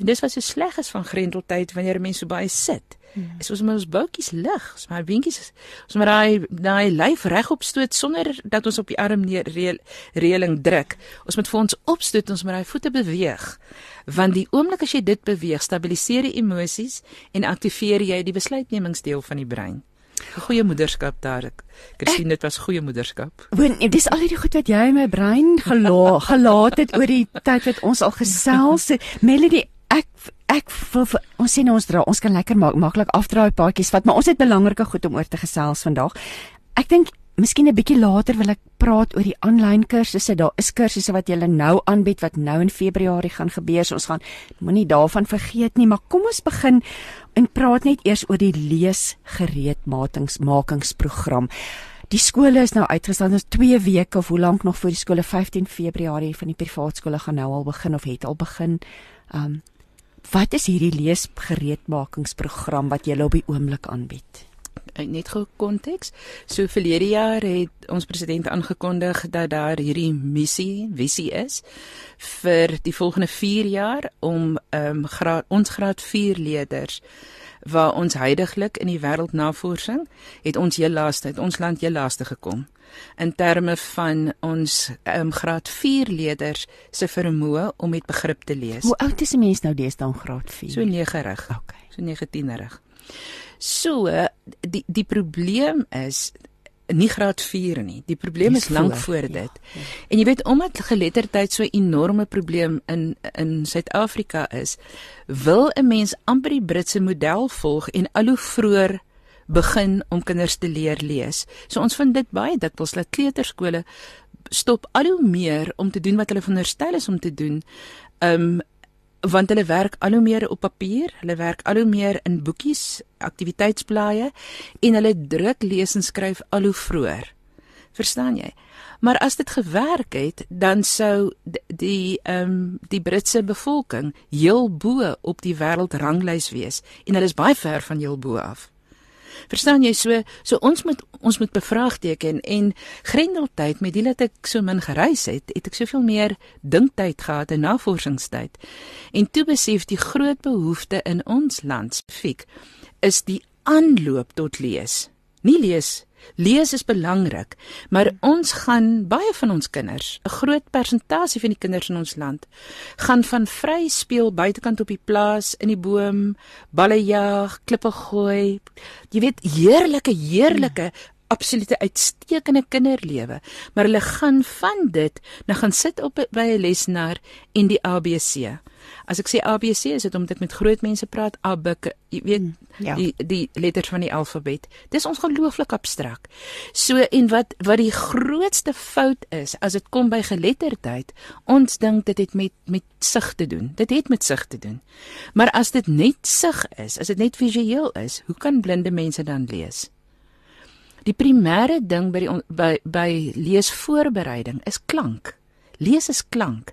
En 0.03 0.10
dis 0.10 0.20
wat 0.20 0.34
so 0.34 0.44
sleg 0.44 0.75
is 0.82 0.89
van 0.92 1.06
grendeltyd 1.06 1.72
wanneer 1.77 2.01
mense 2.01 2.25
so 2.25 2.27
baie 2.27 2.50
sit. 2.50 2.98
Hmm. 3.13 3.36
Is 3.39 3.51
ons 3.53 3.62
met 3.62 3.75
ons 3.75 3.86
boutjies 3.89 4.32
lig, 4.34 4.65
ons 4.74 4.88
maar 4.89 5.05
winkies 5.05 5.39
is. 5.39 5.51
Ons 5.86 6.00
maar 6.01 6.10
daai 6.10 6.46
daai 6.50 6.89
lyf 6.91 7.25
regop 7.29 7.63
stoot 7.63 7.93
sonder 7.93 8.32
dat 8.43 8.65
ons 8.65 8.79
op 8.82 8.89
die 8.89 8.98
arm 8.98 9.22
neer 9.27 9.46
reëling 10.13 10.60
druk. 10.65 10.98
Ons 11.27 11.38
moet 11.38 11.50
vir 11.51 11.60
ons 11.60 11.77
opstoot, 11.93 12.34
ons 12.34 12.43
moet 12.43 12.58
daai 12.58 12.70
voete 12.74 12.91
beweeg. 12.91 13.48
Want 14.20 14.38
die 14.38 14.48
oomblik 14.51 14.86
as 14.86 14.98
jy 14.98 15.03
dit 15.05 15.22
beweeg, 15.24 15.62
stabiliseer 15.62 16.25
die 16.29 16.38
emosies 16.41 17.01
en 17.34 17.46
aktiveer 17.46 18.01
jy 18.01 18.24
die 18.25 18.36
besluitnemingsdeel 18.36 19.22
van 19.22 19.41
die 19.41 19.50
brein. 19.50 19.82
Goeie 20.46 20.63
moederskap 20.63 21.15
daar. 21.22 21.50
Christine, 21.98 22.29
dit 22.29 22.41
was 22.41 22.58
goeie 22.58 22.82
moederskap. 22.82 23.48
Want 23.50 23.82
dis 23.91 24.08
al 24.10 24.25
die 24.25 24.38
goed 24.38 24.53
wat 24.58 24.70
jy 24.70 24.88
in 24.89 24.98
my 24.98 25.08
brein 25.12 25.58
gela 25.62 26.20
gelaat 26.24 26.79
het 26.82 26.96
oor 26.98 27.10
die 27.10 27.25
tyd 27.43 27.67
wat 27.70 27.82
ons 27.86 28.01
al 28.05 28.13
gesels 28.15 28.88
het. 28.93 29.05
Melody, 29.22 29.65
ek 29.93 30.08
ek 30.53 30.69
vir, 30.69 31.07
vir, 31.10 31.22
ons 31.41 31.55
sien 31.57 31.69
ons 31.72 31.88
dra 31.89 32.03
ons 32.10 32.19
kan 32.22 32.33
lekker 32.33 32.57
maak 32.60 32.75
maklik 32.79 33.10
afdraai 33.17 33.51
paadjies 33.57 33.91
vat 33.93 34.05
maar 34.05 34.17
ons 34.22 34.29
het 34.29 34.38
belangrike 34.38 34.86
goed 34.86 35.05
om 35.10 35.15
oor 35.17 35.27
te 35.27 35.41
gesels 35.41 35.83
vandag 35.88 36.13
ek 36.79 36.88
dink 36.89 37.07
miskien 37.36 37.67
'n 37.67 37.75
bietjie 37.75 38.00
later 38.00 38.38
wil 38.38 38.50
ek 38.50 38.60
praat 38.77 39.15
oor 39.17 39.24
die 39.24 39.36
aanlyn 39.41 39.83
kursusse 39.89 40.36
daar 40.36 40.51
is 40.57 40.72
kursusse 40.72 41.13
wat 41.13 41.29
jy 41.29 41.36
nou 41.48 41.81
aanbied 41.86 42.22
wat 42.22 42.38
nou 42.38 42.62
in 42.62 42.69
Februarie 42.69 43.33
gaan 43.33 43.50
gebeur 43.50 43.86
so 43.86 43.95
ons 43.95 44.05
gaan 44.05 44.22
moenie 44.60 44.86
daarvan 44.86 45.25
vergeet 45.25 45.77
nie 45.77 45.88
maar 45.88 46.00
kom 46.10 46.22
ons 46.22 46.41
begin 46.41 46.81
en 47.36 47.48
praat 47.48 47.83
net 47.86 48.00
eers 48.05 48.29
oor 48.29 48.38
die 48.38 48.53
leesgereedmakingsprogram 48.53 51.50
Die 52.13 52.19
skole 52.19 52.62
is 52.62 52.75
nou 52.75 52.86
uitgestel. 52.86 53.33
Is 53.33 53.45
2 53.50 53.79
weke 53.79 54.17
of 54.17 54.27
hoe 54.27 54.39
lank 54.39 54.63
nog 54.63 54.77
voor 54.77 54.89
die 54.89 55.00
skole 55.00 55.24
15 55.24 55.65
Februarie 55.65 56.38
van 56.38 56.48
die 56.48 56.55
privaat 56.55 56.98
skole 56.98 57.19
gaan 57.19 57.36
nou 57.36 57.53
al 57.53 57.63
begin 57.63 57.95
of 57.95 58.03
het 58.03 58.25
al 58.25 58.36
begin. 58.36 58.79
Um 59.33 59.62
Wat 60.32 60.53
is 60.53 60.65
hierdie 60.72 60.94
leesgereedmakingsprogram 60.96 62.89
wat 62.89 63.06
julle 63.06 63.24
op 63.27 63.36
die 63.36 63.44
oomblik 63.51 63.88
aanbied? 63.92 64.46
Net 64.94 65.30
gou 65.34 65.46
konteks. 65.58 66.12
So 66.46 66.68
verlede 66.70 67.08
jaar 67.10 67.42
het 67.42 67.88
ons 67.92 68.06
president 68.06 68.48
aangekondig 68.48 69.25
dat 69.34 69.50
daar 69.50 69.77
hierdie 69.82 70.13
missie, 70.13 70.89
visie 70.94 71.32
is 71.34 71.62
vir 72.42 72.77
die 72.86 72.94
volgende 72.96 73.27
4 73.27 73.65
jaar 73.65 74.10
om 74.20 74.58
ehm 74.70 75.03
um, 75.03 75.08
graad 75.08 75.46
ons 75.50 75.70
graad 75.70 76.01
4 76.01 76.38
leerders 76.38 77.01
waar 77.70 77.93
ons 77.93 78.13
heidaglik 78.13 78.77
in 78.77 78.88
die 78.88 79.00
wêreldnavorsing 79.00 80.08
het 80.43 80.56
ons 80.58 80.78
heel 80.78 80.91
laaste 80.91 81.28
het 81.28 81.39
ons 81.39 81.60
land 81.60 81.82
heel 81.82 81.91
laaste 81.91 82.26
gekom 82.26 82.65
in 83.17 83.36
terme 83.36 83.78
van 83.78 84.34
ons 84.39 84.91
um, 85.04 85.32
graad 85.32 85.69
4 85.69 86.08
leerders 86.08 86.67
se 86.91 87.08
vermoë 87.08 87.71
om 87.78 87.89
met 87.89 88.06
begrip 88.06 88.43
te 88.43 88.56
lees. 88.56 88.84
Hoe 88.84 88.97
oud 88.97 89.21
is 89.21 89.34
'n 89.34 89.39
mens 89.39 89.62
nou 89.62 89.73
deesdae 89.73 90.08
in 90.08 90.19
graad 90.19 90.52
4? 90.52 90.71
So 90.71 90.82
9rig. 90.82 91.49
Okay. 91.49 91.84
So 91.89 92.02
19rig. 92.02 92.82
So 93.58 94.28
die 94.60 94.84
die 94.88 95.04
probleem 95.04 95.86
is 95.89 96.32
nie 96.88 97.10
graad 97.10 97.41
4 97.41 97.84
nie. 97.84 98.02
Die 98.06 98.15
probleem 98.15 98.56
is, 98.56 98.67
is 98.67 98.69
lank 98.69 98.96
voor 98.96 99.22
dit. 99.22 99.34
Ja, 99.34 99.72
ja. 99.74 99.82
En 100.10 100.17
jy 100.17 100.26
weet 100.26 100.43
omdat 100.43 100.80
geletterdheid 100.80 101.54
so 101.54 101.63
'n 101.63 101.72
enorme 101.72 102.26
probleem 102.26 102.82
in 102.86 103.15
in 103.36 103.65
Suid-Afrika 103.65 104.50
is, 104.52 104.78
wil 105.28 105.72
'n 105.76 105.88
mens 105.88 106.15
amper 106.24 106.50
die 106.50 106.63
Britse 106.63 107.00
model 107.00 107.48
volg 107.48 107.89
en 107.89 108.10
al 108.12 108.26
hoe 108.26 108.38
vroeër 108.38 109.00
begin 109.48 110.04
om 110.10 110.24
kinders 110.24 110.56
te 110.56 110.67
leer 110.67 110.98
lees. 111.02 111.46
So 111.67 111.82
ons 111.82 111.96
vind 111.96 112.13
dit 112.13 112.30
baie 112.30 112.58
dikwels 112.58 112.91
dat 112.91 113.10
kleuterskole 113.10 113.84
stop 114.50 114.88
al 114.91 115.06
hoe 115.06 115.28
meer 115.28 115.74
om 115.76 115.91
te 115.91 116.00
doen 116.00 116.15
wat 116.15 116.30
hulle 116.30 116.41
veronderstel 116.41 116.93
is 116.93 117.08
om 117.08 117.19
te 117.19 117.34
doen. 117.34 117.62
Um 118.19 118.62
want 119.29 119.49
hulle 119.49 119.63
werk 119.65 119.95
al 119.99 120.17
hoe 120.17 120.21
meer 120.21 120.47
op 120.49 120.59
papier, 120.59 121.13
hulle 121.21 121.36
werk 121.39 121.62
al 121.69 121.79
hoe 121.81 121.88
meer 121.88 122.19
in 122.27 122.41
boekies, 122.43 123.01
aktiwiteitsblaaie 123.23 124.31
en 124.79 124.99
hulle 124.99 125.13
druk 125.15 125.63
lees 125.63 125.95
en 125.95 126.03
skryf 126.03 126.41
al 126.49 126.67
hoe 126.67 126.75
vroeër. 126.75 127.29
Verstaan 127.93 128.38
jy? 128.38 128.51
Maar 129.03 129.19
as 129.21 129.36
dit 129.36 129.49
gewerk 129.49 130.15
het, 130.17 130.45
dan 130.49 130.83
sou 130.83 131.31
die 131.67 132.19
ehm 132.23 132.51
um, 132.51 132.79
die 132.89 133.01
Britse 133.01 133.43
bevolking 133.43 134.13
heel 134.29 134.69
bo 134.69 135.15
op 135.21 135.41
die 135.41 135.55
wêreldranglys 135.55 136.49
wees 136.51 136.81
en 137.05 137.13
hulle 137.13 137.29
is 137.29 137.38
baie 137.38 137.55
ver 137.55 137.81
van 137.81 137.99
heel 137.99 138.17
bo 138.17 138.38
af. 138.38 138.72
Verstaan 139.52 139.84
jy 139.84 139.93
so 139.98 140.22
so 140.43 140.60
ons 140.62 140.84
moet 140.84 141.02
ons 141.22 141.39
moet 141.39 141.52
bevraagteken 141.52 142.39
en 142.41 142.74
grendeltyd 143.08 143.80
met 143.80 143.93
die 143.96 144.04
dat 144.04 144.22
ek 144.28 144.50
so 144.50 144.62
min 144.62 144.82
gereis 144.84 145.26
het, 145.32 145.52
het 145.56 145.67
ek 145.67 145.78
soveel 145.78 146.04
meer 146.04 146.36
dinktyd 146.62 147.22
gehad 147.22 147.52
en 147.52 147.63
navorsingstyd. 147.63 148.58
En 149.13 149.30
toe 149.32 149.46
besef 149.48 149.86
die 149.86 150.00
groot 150.00 150.41
behoefte 150.41 151.02
in 151.08 151.24
ons 151.26 151.62
land 151.63 151.96
spesifiek 151.96 152.46
is 153.04 153.24
die 153.28 153.41
aanloop 153.63 154.34
tot 154.36 154.60
lees. 154.60 155.10
Nie 155.43 155.60
lees 155.60 156.04
Lees 156.36 156.73
is 156.73 156.86
belangrik, 156.86 157.55
maar 157.89 158.12
ons 158.19 158.51
gaan 158.65 159.07
baie 159.07 159.33
van 159.33 159.51
ons 159.51 159.69
kinders, 159.69 160.19
'n 160.25 160.29
groot 160.29 160.65
persentasie 160.71 161.41
van 161.41 161.49
die 161.49 161.59
kinders 161.59 161.89
in 161.89 161.97
ons 161.97 162.15
land, 162.15 162.47
gaan 162.97 163.23
van 163.23 163.47
vry 163.47 163.88
speel 163.88 164.33
buitekant 164.33 164.79
op 164.79 164.88
die 164.88 164.99
plaas, 165.05 165.55
in 165.59 165.67
die 165.67 165.77
boom, 165.77 166.36
balle 166.69 167.05
jag, 167.05 167.59
klippe 167.65 167.91
gooi. 167.91 168.59
Jy 169.09 169.19
weet, 169.19 169.39
heerlike, 169.43 170.12
heerlike 170.12 170.91
absolute 171.34 171.80
uitstekende 171.82 172.63
kinderlewe, 172.69 173.39
maar 173.74 173.89
hulle 173.89 174.04
gaan 174.04 174.43
van 174.43 174.88
dit 174.91 175.22
na 175.50 175.58
gaan 175.58 175.74
sit 175.74 176.02
op 176.02 176.22
by 176.32 176.46
'n 176.54 176.62
lesenaar 176.62 177.22
en 177.52 177.67
die 177.67 177.82
ABC. 177.82 178.60
As 179.06 179.19
ek 179.19 179.30
sê 179.32 179.39
ABC 179.43 179.91
is 179.98 180.06
dit 180.08 180.15
omdat 180.15 180.38
ek 180.38 180.43
met 180.43 180.56
groot 180.56 180.82
mense 180.82 181.06
praat, 181.06 181.38
abk, 181.41 181.91
jy 182.13 182.22
weet, 182.24 182.41
hmm, 182.41 182.86
ja. 182.86 182.96
die 182.96 183.13
die 183.17 183.50
letters 183.54 183.89
van 183.89 184.04
die 184.06 184.13
alfabet. 184.13 184.67
Dis 184.89 185.08
ongelooflik 185.10 185.74
abstrakt. 185.76 186.28
So 186.72 186.98
en 186.98 187.28
wat 187.28 187.56
wat 187.63 187.82
die 187.82 187.91
grootste 187.91 188.74
fout 188.74 189.26
is 189.30 189.56
as 189.60 189.78
dit 189.78 189.89
kom 189.89 190.10
by 190.10 190.22
geletterdheid, 190.22 191.13
ons 191.46 191.78
dink 191.78 192.06
dit 192.06 192.17
het 192.17 192.34
met 192.34 192.54
met 192.65 192.84
sig 193.00 193.34
te 193.34 193.48
doen. 193.48 193.72
Dit 193.76 193.89
het 193.89 194.10
met 194.10 194.24
sig 194.24 194.46
te 194.46 194.60
doen. 194.60 194.82
Maar 195.34 195.52
as 195.52 195.72
dit 195.72 195.88
net 195.88 196.28
sig 196.28 196.65
is, 196.78 197.00
as 197.00 197.08
dit 197.08 197.17
net 197.17 197.36
visueel 197.36 197.91
is, 197.91 198.22
hoe 198.26 198.36
kan 198.36 198.62
blinde 198.62 198.91
mense 198.91 199.24
dan 199.24 199.48
lees? 199.50 199.89
Die 201.04 201.13
primêre 201.13 201.82
ding 201.82 202.12
by 202.13 202.22
die 202.24 202.36
by 202.48 202.72
by 202.84 203.10
leesvoorbereiding 203.36 204.62
is 204.70 204.80
klank. 204.88 205.36
Lees 205.84 206.10
is 206.10 206.24
klank. 206.24 206.72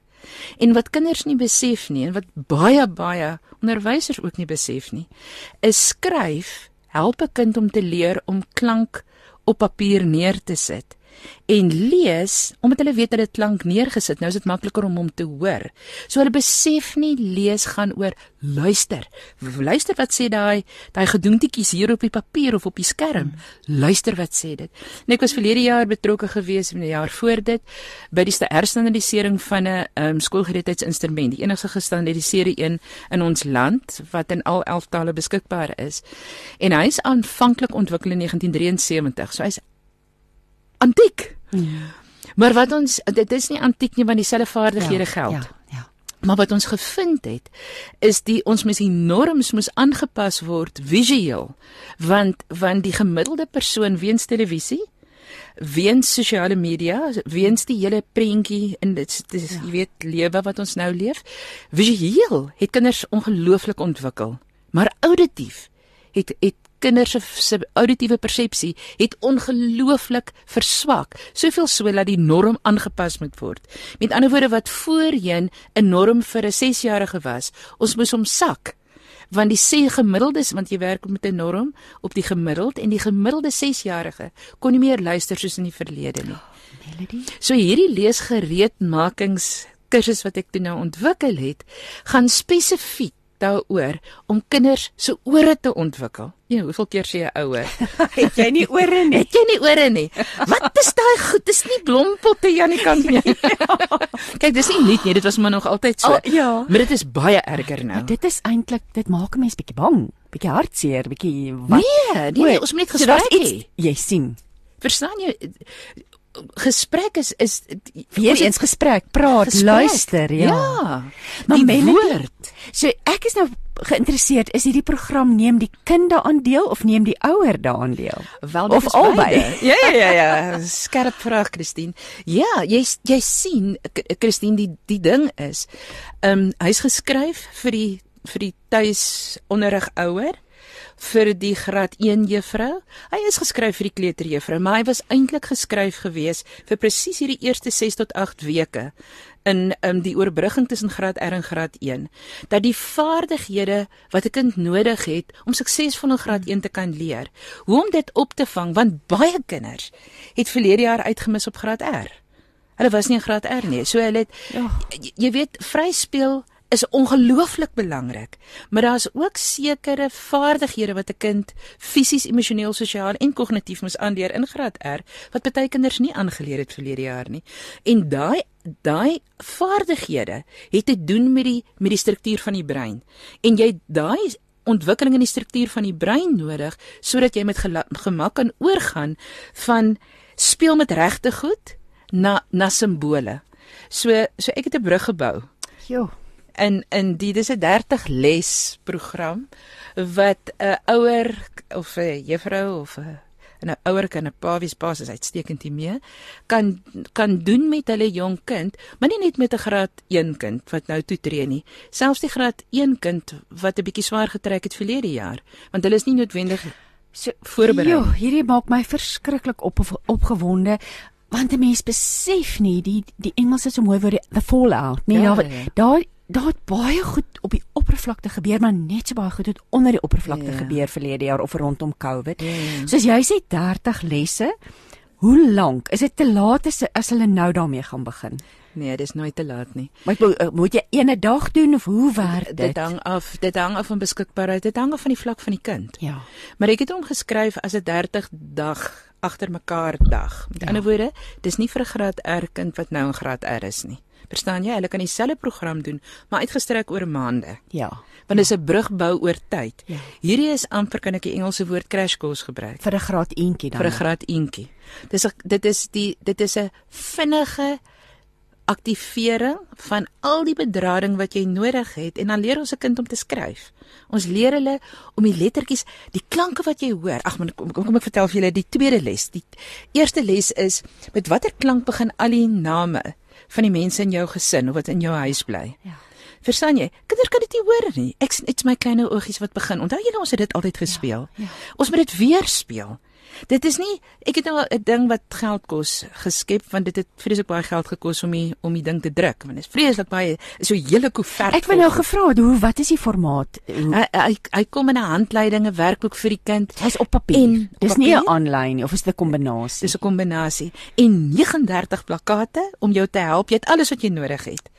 En 0.60 0.74
wat 0.76 0.92
kinders 0.94 1.24
nie 1.26 1.36
besef 1.36 1.88
nie 1.90 2.06
en 2.06 2.14
wat 2.14 2.28
baie 2.34 2.86
baie 2.86 3.38
onderwysers 3.60 4.20
ook 4.22 4.38
nie 4.38 4.46
besef 4.46 4.92
nie, 4.92 5.08
is 5.60 5.80
skryf 5.90 6.70
help 6.88 7.22
'n 7.22 7.32
kind 7.32 7.56
om 7.56 7.70
te 7.70 7.82
leer 7.82 8.22
om 8.26 8.42
klank 8.54 9.04
op 9.44 9.58
papier 9.58 10.04
neer 10.04 10.38
te 10.44 10.54
sit 10.54 10.96
en 11.50 11.70
lees 11.72 12.52
omdat 12.60 12.78
hulle 12.82 12.94
weet 12.94 13.10
dat 13.10 13.18
dit 13.18 13.30
klank 13.30 13.64
neergesit. 13.64 14.20
Nou 14.20 14.30
is 14.30 14.38
dit 14.38 14.46
makliker 14.48 14.84
om 14.86 14.96
hom 14.96 15.08
te 15.14 15.26
hoor. 15.26 15.66
So 16.06 16.20
hulle 16.20 16.32
besef 16.34 16.94
nie 17.00 17.16
lees 17.18 17.66
gaan 17.74 17.94
oor 17.98 18.14
luister. 18.40 19.06
Luister 19.40 19.96
wat 19.98 20.14
sê 20.14 20.28
daai 20.32 20.62
daai 20.96 21.06
gedoentjies 21.10 21.74
hier 21.76 21.92
op 21.92 22.04
die 22.04 22.12
papier 22.12 22.54
of 22.54 22.66
op 22.66 22.78
die 22.78 22.86
skerm. 22.86 23.32
Luister 23.66 24.16
wat 24.16 24.36
sê 24.36 24.54
dit. 24.56 24.70
En 25.06 25.16
ek 25.16 25.24
was 25.26 25.34
verlede 25.36 25.64
jaar 25.66 25.88
betrokke 25.90 26.28
gewees 26.30 26.72
in 26.74 26.84
die 26.84 26.92
jaar 26.94 27.10
voor 27.10 27.42
dit 27.44 27.62
by 28.10 28.24
die 28.28 28.36
herstandardisering 28.40 29.40
van 29.42 29.68
'n 29.68 29.86
um, 29.94 30.20
skoolgereedheidsinstrument, 30.20 31.36
die 31.36 31.42
enigste 31.42 31.68
gestandardiseerde 31.68 32.54
een 32.56 32.80
in 33.10 33.22
ons 33.22 33.44
land 33.44 34.00
wat 34.10 34.30
in 34.30 34.42
al 34.42 34.62
11 34.62 34.86
tale 34.86 35.12
beskikbaar 35.12 35.72
is. 35.76 36.02
En 36.58 36.72
hy 36.72 36.86
is 36.86 37.00
aanvanklik 37.00 37.74
ontwikkel 37.74 38.10
in 38.10 38.18
1973. 38.18 39.32
So 39.32 39.42
hy's 39.42 39.60
antiek. 40.80 41.36
Ja. 41.50 41.88
Maar 42.34 42.52
wat 42.56 42.72
ons 42.72 43.00
dit 43.04 43.32
is 43.32 43.48
nie 43.52 43.60
antiek 43.60 43.96
nie 43.96 44.06
want 44.08 44.20
dieselfde 44.20 44.48
vaardighede 44.48 45.06
ja, 45.06 45.12
geld. 45.14 45.32
Ja, 45.32 45.76
ja. 45.76 45.88
Maar 46.20 46.36
wat 46.36 46.52
ons 46.52 46.68
gevind 46.68 47.24
het 47.24 47.50
is 47.98 48.22
die 48.22 48.40
ons 48.44 48.64
moet 48.64 48.76
die 48.76 48.90
norms 48.90 49.52
moet 49.56 49.70
aangepas 49.74 50.40
word 50.44 50.80
visueel 50.84 51.54
want 51.98 52.44
want 52.48 52.84
die 52.84 52.92
gemiddelde 52.92 53.46
persoon 53.50 53.98
weens 53.98 54.24
televisie 54.24 54.82
weens 55.54 56.12
sosiale 56.14 56.56
media 56.56 57.12
weens 57.24 57.64
die 57.64 57.78
hele 57.80 58.02
prentjie 58.12 58.76
in 58.80 58.94
dit 58.94 59.20
is 59.32 59.50
ja. 59.50 59.60
jy 59.64 59.70
weet 59.70 60.08
lewe 60.16 60.44
wat 60.44 60.58
ons 60.58 60.76
nou 60.80 60.90
leef 60.94 61.22
visueel 61.72 62.50
het 62.56 62.70
kinders 62.76 63.04
ongelooflik 63.08 63.80
ontwikkel 63.80 64.38
maar 64.76 64.92
auditief 65.00 65.68
het 66.12 66.34
het 66.40 66.56
kinders 66.80 67.16
se 67.36 67.60
auditiewe 67.78 68.18
persepsie 68.18 68.74
het 68.96 69.16
ongelooflik 69.20 70.32
verswak, 70.46 71.14
soveel 71.32 71.68
so 71.70 71.92
dat 71.92 72.06
die 72.08 72.18
norm 72.18 72.58
aangepas 72.62 73.20
moet 73.20 73.38
word. 73.40 73.62
Met 74.00 74.12
ander 74.12 74.30
woorde 74.30 74.48
wat 74.48 74.68
voorheen 74.68 75.50
'n 75.74 75.88
norm 75.88 76.22
vir 76.22 76.46
'n 76.46 76.52
6-jarige 76.52 77.20
was, 77.22 77.52
ons 77.78 77.96
moes 77.96 78.10
hom 78.10 78.24
sak 78.24 78.76
want 79.30 79.50
die 79.50 79.58
sê 79.58 79.86
gemiddeldes 79.88 80.52
want 80.52 80.70
jy 80.70 80.78
werk 80.78 81.06
met 81.06 81.24
'n 81.24 81.36
norm 81.36 81.74
op 82.00 82.14
die 82.14 82.22
gemiddeld 82.22 82.78
en 82.78 82.90
die 82.90 82.98
gemiddelde 82.98 83.50
6-jarige 83.50 84.30
kon 84.58 84.72
nie 84.72 84.80
meer 84.80 84.98
luister 84.98 85.38
soos 85.38 85.58
in 85.58 85.64
die 85.64 85.74
verlede 85.74 86.22
nie. 86.26 86.40
Melody. 86.86 87.24
So 87.38 87.54
hierdie 87.54 87.90
leesgereedmakings 87.94 89.66
kursus 89.88 90.22
wat 90.22 90.36
ek 90.36 90.50
toe 90.50 90.62
nou 90.62 90.76
ontwikkel 90.80 91.36
het, 91.36 91.64
gaan 92.04 92.28
spesifiek 92.28 93.14
daaroor 93.40 93.98
om 94.30 94.42
kinders 94.48 94.90
se 94.96 95.16
ore 95.24 95.56
te 95.60 95.72
ontwikkel. 95.74 96.32
Ja, 96.50 96.64
hoeveel 96.66 96.86
keer 96.90 97.06
sê 97.06 97.20
jy 97.22 97.30
ouer? 97.38 97.68
het 98.18 98.38
jy 98.38 98.48
nie 98.54 98.64
ore 98.66 99.04
nie? 99.06 99.20
Het 99.22 99.36
jy 99.38 99.42
nie 99.52 99.58
ore 99.62 99.86
nie? 99.94 100.06
Wat 100.50 100.80
is 100.82 100.90
daai 100.98 101.16
goed? 101.22 101.44
Dis 101.46 101.62
nie 101.68 101.78
blompotte 101.86 102.50
Janie 102.50 102.80
kan 102.82 102.98
nie. 103.06 103.22
Kyk, 104.42 104.54
dis 104.56 104.70
nie 104.72 104.80
nuut 104.88 105.06
nie, 105.06 105.14
dit 105.20 105.26
was 105.26 105.38
maar 105.38 105.54
nog 105.54 105.68
altyd 105.70 106.02
so. 106.02 106.16
Oh, 106.16 106.32
ja. 106.32 106.50
Maar 106.66 106.84
dit 106.86 106.96
is 106.98 107.06
baie 107.06 107.40
erger 107.40 107.84
nou. 107.84 108.00
Maar 108.00 108.10
dit 108.10 108.28
is 108.30 108.40
eintlik 108.48 108.82
dit 108.98 109.08
maak 109.08 109.38
'n 109.38 109.46
mens 109.46 109.54
bietjie 109.54 109.78
bang, 109.78 110.10
bietjie 110.34 110.50
hartseer, 110.50 111.08
bietjie 111.08 111.54
wat? 111.54 111.80
Nee, 111.84 112.30
nee, 112.30 112.44
nee 112.44 112.60
ons 112.60 112.72
moet 112.72 112.86
net 112.86 112.94
gespreek 112.98 113.34
hê. 113.38 113.66
Jy 113.76 113.94
sien. 113.94 114.32
Verstaan 114.80 115.18
jy? 115.20 115.36
Gesprek 116.62 117.16
is 117.16 117.32
is 117.38 117.62
weer 118.14 118.38
eens 118.40 118.56
gesprek, 118.56 119.04
praat, 119.10 119.44
gesprek. 119.44 119.64
luister, 119.64 120.32
ja. 120.32 120.46
Ja. 120.46 121.02
Maar 121.46 121.64
die 121.66 121.84
woord. 121.84 122.52
So 122.72 122.92
ek 123.04 123.24
is 123.24 123.34
nou 123.34 123.48
geïnteresseerd, 123.80 124.50
is 124.54 124.66
hierdie 124.68 124.84
program 124.84 125.32
neem 125.36 125.58
die 125.58 125.70
kind 125.88 126.10
daaraan 126.12 126.42
deel 126.44 126.68
of 126.68 126.84
neem 126.84 127.04
die 127.04 127.16
ouer 127.24 127.56
daaraan 127.60 127.94
deel? 127.94 128.22
Wel, 128.40 128.68
of 128.68 128.86
albei. 128.94 129.40
Ja 129.70 129.76
ja 129.82 129.90
ja 129.90 130.10
ja, 130.12 130.60
skerp 130.64 131.14
vraag 131.14 131.50
Christine. 131.50 131.92
Ja, 132.24 132.62
jy 132.62 132.84
jy 133.08 133.20
sien 133.24 133.78
Christine 134.18 134.56
die 134.56 134.70
die 134.86 135.00
ding 135.00 135.30
is, 135.36 135.66
ehm 136.20 136.50
um, 136.50 136.52
hy's 136.60 136.84
geskryf 136.84 137.46
vir 137.62 137.76
die 137.76 137.90
vir 138.28 138.40
die 138.46 138.54
tuisonderrig 138.68 139.88
ouer 139.96 140.36
vir 141.00 141.32
die 141.38 141.54
graad 141.56 141.96
1 141.98 142.26
juffrou. 142.28 142.80
Hy 143.10 143.20
is 143.28 143.40
geskryf 143.40 143.80
vir 143.80 143.88
die 143.88 143.96
kleuterjuffrou, 144.00 144.60
maar 144.60 144.80
hy 144.80 144.84
was 144.90 145.02
eintlik 145.08 145.48
geskryf 145.50 146.02
gewees 146.04 146.44
vir 146.68 146.80
presies 146.80 147.22
hierdie 147.22 147.40
eerste 147.40 147.72
6 147.72 148.00
tot 148.02 148.14
8 148.18 148.44
weke 148.44 148.90
in 149.48 149.70
um, 149.80 150.02
die 150.04 150.12
oorbrugging 150.18 150.68
tussen 150.68 150.92
graad 150.92 151.16
R 151.16 151.32
en 151.32 151.42
graad 151.42 151.76
1 151.80 152.08
dat 152.52 152.62
die 152.62 152.76
vaardighede 152.76 153.86
wat 154.12 154.24
'n 154.28 154.30
kind 154.36 154.56
nodig 154.56 155.04
het 155.04 155.32
om 155.44 155.56
suksesvol 155.56 156.10
in 156.10 156.18
graad 156.18 156.44
1 156.46 156.60
te 156.60 156.68
kan 156.68 156.92
leer, 156.92 157.30
hoe 157.64 157.82
om 157.82 157.90
dit 157.90 158.10
op 158.12 158.34
te 158.34 158.46
vang 158.46 158.74
want 158.74 159.06
baie 159.06 159.40
kinders 159.46 159.90
het 160.34 160.48
verlede 160.48 160.82
jaar 160.82 161.02
uitgemis 161.02 161.46
op 161.46 161.56
graad 161.56 161.80
R. 161.80 162.10
Hulle 162.76 162.90
was 162.90 163.06
nie 163.06 163.16
in 163.16 163.22
graad 163.22 163.44
R 163.44 163.66
nie. 163.66 163.84
So 163.84 164.00
hulle 164.00 164.18
het 164.18 164.28
ja. 164.52 164.70
jy 165.16 165.30
weet 165.30 165.56
vryspeel 165.60 166.44
is 166.70 166.88
ongelooflik 166.88 167.70
belangrik, 167.74 168.36
maar 168.70 168.82
daar's 168.82 169.08
ook 169.12 169.36
sekere 169.36 170.10
vaardighede 170.10 170.94
wat 170.94 171.10
'n 171.10 171.18
kind 171.18 171.52
fisies, 171.78 172.24
emosioneel, 172.24 172.72
sosiaal 172.72 173.14
en 173.14 173.32
kognitief 173.32 173.80
moet 173.80 173.98
aanleer 173.98 174.34
in 174.34 174.46
graad 174.46 174.76
R 174.84 175.00
wat 175.32 175.52
baie 175.52 175.68
kinders 175.68 175.98
nie 175.98 176.14
aangeleer 176.14 176.58
het 176.58 176.72
verlede 176.72 177.02
jaar 177.02 177.30
nie. 177.30 177.42
En 177.82 178.08
daai 178.08 178.42
daai 178.82 179.18
vaardighede 179.38 180.44
het 180.70 180.86
te 180.86 181.04
doen 181.04 181.32
met 181.32 181.44
die 181.44 181.64
met 181.78 181.90
die 181.90 181.98
struktuur 181.98 182.38
van 182.38 182.52
die 182.52 182.64
brein. 182.64 183.02
En 183.40 183.56
jy 183.56 183.78
daai 183.86 184.34
ontwikkeling 184.64 185.14
in 185.14 185.24
die 185.24 185.28
struktuur 185.28 185.68
van 185.68 185.82
die 185.82 185.94
brein 185.94 186.36
nodig 186.36 186.78
sodat 187.00 187.34
jy 187.34 187.44
met 187.44 187.58
gemak 187.92 188.34
kan 188.34 188.52
oorgaan 188.58 189.16
van 189.52 189.96
speel 190.34 190.76
met 190.76 190.90
regte 190.90 191.32
goed 191.32 191.76
na 192.10 192.44
na 192.50 192.68
simbole. 192.68 193.40
So 193.88 194.26
so 194.38 194.52
ek 194.54 194.64
het 194.64 194.74
'n 194.74 194.82
brug 194.82 195.04
gebou. 195.04 195.42
Jo 195.88 196.10
in 196.58 196.84
in 196.90 197.16
die 197.16 197.32
dis 197.32 197.50
'n 197.50 197.58
30 197.58 198.06
les 198.08 198.78
program 198.84 199.48
wat 199.94 200.52
'n 200.58 200.78
ouer 200.86 201.34
of 201.74 201.96
'n 201.96 202.24
juffrou 202.24 202.80
of 202.80 202.98
'n 202.98 203.18
'n 203.62 203.76
ouer 203.84 204.08
kan 204.08 204.26
'n 204.26 204.34
pa 204.38 204.58
wies 204.58 204.76
basis 204.76 205.08
uitstekend 205.08 205.62
hiermee 205.62 206.00
kan 206.46 206.82
kan 207.12 207.38
doen 207.38 207.68
met 207.68 207.88
hulle 207.88 208.10
jong 208.10 208.40
kind, 208.44 208.76
maar 208.98 209.08
nie 209.08 209.18
net 209.18 209.36
met 209.36 209.52
'n 209.52 209.58
graad 209.58 209.90
1 210.08 210.36
kind 210.36 210.70
wat 210.70 210.86
nou 210.86 211.02
toe 211.02 211.20
tree 211.20 211.46
nie. 211.46 211.64
Selfs 211.90 212.20
die 212.20 212.30
graad 212.30 212.64
1 212.70 212.98
kind 212.98 213.34
wat 213.48 213.78
'n 213.78 213.84
bietjie 213.84 214.04
swaar 214.04 214.28
getrek 214.28 214.64
het 214.64 214.74
verlede 214.74 215.12
jaar, 215.12 215.42
want 215.70 215.84
hulle 215.84 215.96
is 215.96 216.06
nie 216.06 216.14
noodwendig 216.14 216.64
so 217.12 217.30
voorberei. 217.42 217.90
Jo, 217.90 218.02
hierdie 218.12 218.44
maak 218.44 218.68
my 218.68 218.84
verskriklik 218.84 219.62
op 219.62 219.80
opgewonde 220.06 220.78
want 221.30 221.52
'n 221.52 221.58
mens 221.58 221.82
besef 221.82 222.58
nie 222.60 222.82
die 222.82 223.04
die 223.16 223.32
Engels 223.34 223.66
is 223.66 223.74
so 223.74 223.82
mooi 223.82 223.98
vir 223.98 224.18
the 224.32 224.40
fallout, 224.40 225.00
nee, 225.06 225.20
ja, 225.20 225.34
daar 225.34 225.44
daar 225.74 226.02
daar 226.30 226.46
het 226.46 226.64
baie 226.64 227.02
goed 227.02 227.38
op 227.40 227.50
die 227.50 227.62
oppervlakte 227.72 228.28
gebeur, 228.28 228.60
maar 228.60 228.72
net 228.72 229.08
so 229.08 229.14
baie 229.14 229.30
goed 229.30 229.46
het 229.46 229.60
onder 229.68 229.96
die 229.96 230.02
oppervlakte 230.02 230.50
ja. 230.50 230.56
gebeur 230.56 230.88
verlede 230.88 231.24
jaar 231.24 231.40
of 231.40 231.52
rondom 231.52 231.94
COVID. 231.96 232.42
Ja. 232.42 232.86
Soos 232.86 233.04
jy 233.04 233.20
sê 233.26 233.40
30 233.48 234.02
lesse. 234.02 234.54
Hoe 235.20 235.50
lank? 235.52 235.88
Is 235.88 236.00
dit 236.00 236.16
te 236.16 236.32
laat 236.32 236.66
as, 236.66 236.82
as 236.92 237.10
hulle 237.12 237.26
nou 237.26 237.52
daarmee 237.52 237.82
gaan 237.82 238.04
begin? 238.04 238.38
Nee, 238.72 238.96
dit 238.96 239.06
is 239.06 239.12
nooit 239.12 239.34
te 239.34 239.44
laat 239.44 239.74
nie. 239.74 239.90
Maar 240.04 240.16
moet, 240.18 240.36
eh, 240.36 240.48
moet 240.48 240.74
jy 240.74 240.82
ene 240.90 241.18
dag 241.18 241.50
doen 241.50 241.74
of 241.74 241.84
hoe 241.84 242.12
werk 242.14 242.46
dit? 242.46 242.56
Dit 242.56 242.76
hang 242.76 243.02
af, 243.02 243.36
dit 243.38 243.54
hang 243.54 243.76
af 243.76 243.86
van 243.86 243.98
beskikbaarheid. 243.98 244.62
Dit 244.62 244.76
hang 244.76 244.92
af 244.92 245.00
van 245.00 245.10
die 245.10 245.20
vlak 245.20 245.40
van 245.40 245.52
die 245.52 245.62
kind. 245.62 245.96
Ja. 246.00 246.22
Maar 246.58 246.68
ek 246.68 246.78
het 246.78 246.90
hom 246.90 247.04
geskryf 247.04 247.58
as 247.58 247.74
'n 247.74 247.82
30 247.82 248.28
dag 248.30 249.10
agter 249.20 249.50
mekaar 249.50 249.96
dag. 249.98 250.46
Met 250.52 250.60
ja. 250.60 250.66
ander 250.66 250.82
woorde, 250.82 251.12
dis 251.40 251.56
nie 251.56 251.68
vir 251.68 251.80
'n 251.80 251.84
graad 251.84 252.20
R 252.22 252.46
kind 252.52 252.76
wat 252.76 252.90
nou 252.90 253.06
in 253.06 253.14
graad 253.14 253.44
R 253.44 253.64
is 253.64 253.82
nie. 253.82 253.98
Verstaan 254.30 254.62
jy? 254.66 254.76
Hulle 254.78 254.88
kan 254.90 255.02
dieselfde 255.02 255.34
program 255.34 255.82
doen, 255.82 255.98
maar 256.30 256.44
uitgestrek 256.46 256.90
oor 256.94 257.06
maande. 257.08 257.56
Ja. 257.74 257.88
Want 258.28 258.38
dit 258.38 258.46
is 258.46 258.52
'n 258.54 258.64
brug 258.64 258.90
bou 258.90 259.18
oor 259.18 259.36
tyd. 259.48 259.82
Ja. 259.86 259.98
Hierdie 260.20 260.52
is 260.52 260.68
amper 260.68 261.00
kan 261.00 261.14
ek 261.14 261.22
die 261.22 261.34
Engelse 261.34 261.66
woord 261.66 261.88
crash 261.88 262.16
course 262.16 262.44
gebruik 262.44 262.80
vir 262.82 262.94
'n 262.94 262.98
graad 263.00 263.32
eentjie 263.34 263.70
dan. 263.70 263.80
Vir 263.80 263.90
'n 263.90 263.98
graad 263.98 264.22
eentjie. 264.28 264.68
Dis 265.08 265.26
dit 265.44 265.64
is 265.64 265.88
die 265.90 266.16
dit 266.22 266.40
is 266.40 266.56
'n 266.56 266.70
vinnige 266.88 267.78
aktivering 268.70 269.58
van 269.74 270.06
al 270.20 270.44
die 270.44 270.54
bedrading 270.54 271.16
wat 271.16 271.34
jy 271.34 271.44
nodig 271.44 271.94
het 271.94 272.18
en 272.18 272.30
dan 272.30 272.40
leer 272.40 272.58
ons 272.58 272.72
'n 272.72 272.78
kind 272.78 272.98
om 272.98 273.06
te 273.06 273.16
skryf. 273.16 273.72
Ons 274.08 274.26
leer 274.26 274.52
hulle 274.52 274.78
om 275.14 275.24
die 275.24 275.36
lettertjies, 275.36 275.84
die 276.10 276.22
klanke 276.28 276.62
wat 276.62 276.80
jy 276.80 276.92
hoor. 276.92 277.20
Ag, 277.22 277.36
kom, 277.36 277.54
kom 277.54 277.84
kom 277.84 277.96
ek 277.96 278.02
vertel 278.02 278.28
vir 278.28 278.40
julle 278.40 278.52
die 278.52 278.66
tweede 278.68 279.02
les. 279.02 279.30
Die 279.30 279.44
eerste 279.92 280.22
les 280.22 280.52
is 280.52 280.82
met 281.12 281.28
watter 281.28 281.52
klank 281.58 281.84
begin 281.84 282.12
al 282.16 282.30
die 282.30 282.48
name 282.48 283.02
van 283.50 283.66
die 283.66 283.72
mense 283.74 284.02
in 284.02 284.14
jou 284.14 284.26
gesin 284.30 284.70
of 284.70 284.78
wat 284.78 284.88
in 284.92 285.02
jou 285.02 285.14
huis 285.24 285.42
bly. 285.46 285.66
Ja. 285.86 285.98
Verstaan 286.46 286.78
jy? 286.80 286.88
Kinders 287.10 287.28
kan 287.28 287.42
dit 287.44 287.52
nie 287.58 287.62
hoor 287.68 287.88
nie. 287.96 288.10
Ek 288.24 288.32
dit's 288.46 288.64
my 288.64 288.76
klein 288.80 289.02
ougies 289.04 289.40
wat 289.42 289.52
begin. 289.56 289.82
Onthou 289.84 289.98
julle 290.00 290.22
ons 290.22 290.30
het 290.32 290.40
dit 290.40 290.54
altyd 290.56 290.78
gespeel. 290.80 291.26
Ja, 291.36 291.44
ja. 291.44 291.50
Ons 291.76 291.90
moet 291.92 292.06
dit 292.06 292.16
weer 292.16 292.48
speel. 292.48 292.96
Dit 293.48 293.64
is 293.64 293.78
nie 293.80 294.00
ek 294.28 294.40
het 294.40 294.44
nou 294.44 294.60
'n 294.60 294.82
ding 294.84 295.08
wat 295.08 295.22
geld 295.28 295.66
kos 295.66 296.04
geskep 296.24 296.62
want 296.70 296.84
dit 296.84 296.96
het 296.96 297.06
vreeslik 297.16 297.46
baie 297.46 297.62
geld 297.62 297.86
gekos 297.88 298.22
om 298.22 298.30
die 298.30 298.54
om 298.60 298.72
die 298.72 298.82
ding 298.82 299.00
te 299.02 299.12
druk 299.12 299.44
want 299.44 299.56
dit 299.56 299.64
is 299.64 299.70
vreeslik 299.70 300.08
baie 300.08 300.36
so 300.60 300.74
hele 300.74 301.10
koevert. 301.10 301.54
Ek 301.54 301.66
wil 301.66 301.78
nou 301.78 301.90
gevra 301.90 302.28
het 302.28 302.38
hoe 302.38 302.58
wat 302.58 302.78
is 302.78 302.88
die 302.88 302.98
formaat? 302.98 303.58
Hy, 303.66 304.06
hy 304.12 304.36
hy 304.50 304.64
kom 304.70 304.88
in 304.88 304.96
'n 304.96 305.10
handleiding, 305.10 305.66
'n 305.66 305.74
werkboek 305.74 306.14
vir 306.14 306.30
die 306.30 306.40
kind. 306.44 306.72
Hy's 306.78 306.98
op 306.98 307.10
papier. 307.10 307.36
En 307.36 307.70
dis 307.78 307.96
nie 307.96 308.14
'n 308.14 308.24
papier? 308.24 308.28
aanlyn 308.28 308.76
nie 308.76 308.84
of 308.84 308.92
is 308.92 309.02
dit 309.02 309.14
'n 309.14 309.16
kombinasie? 309.16 309.86
Dis 309.86 309.94
'n 309.94 309.98
kombinasie 309.98 310.72
en 310.96 311.32
39 311.32 312.04
plakkate 312.04 312.72
om 312.78 312.92
jou 312.92 313.06
te 313.06 313.18
help. 313.18 313.48
Jy 313.48 313.56
het 313.56 313.66
alles 313.66 313.90
wat 313.90 314.02
jy 314.02 314.08
nodig 314.08 314.44
het 314.44 314.70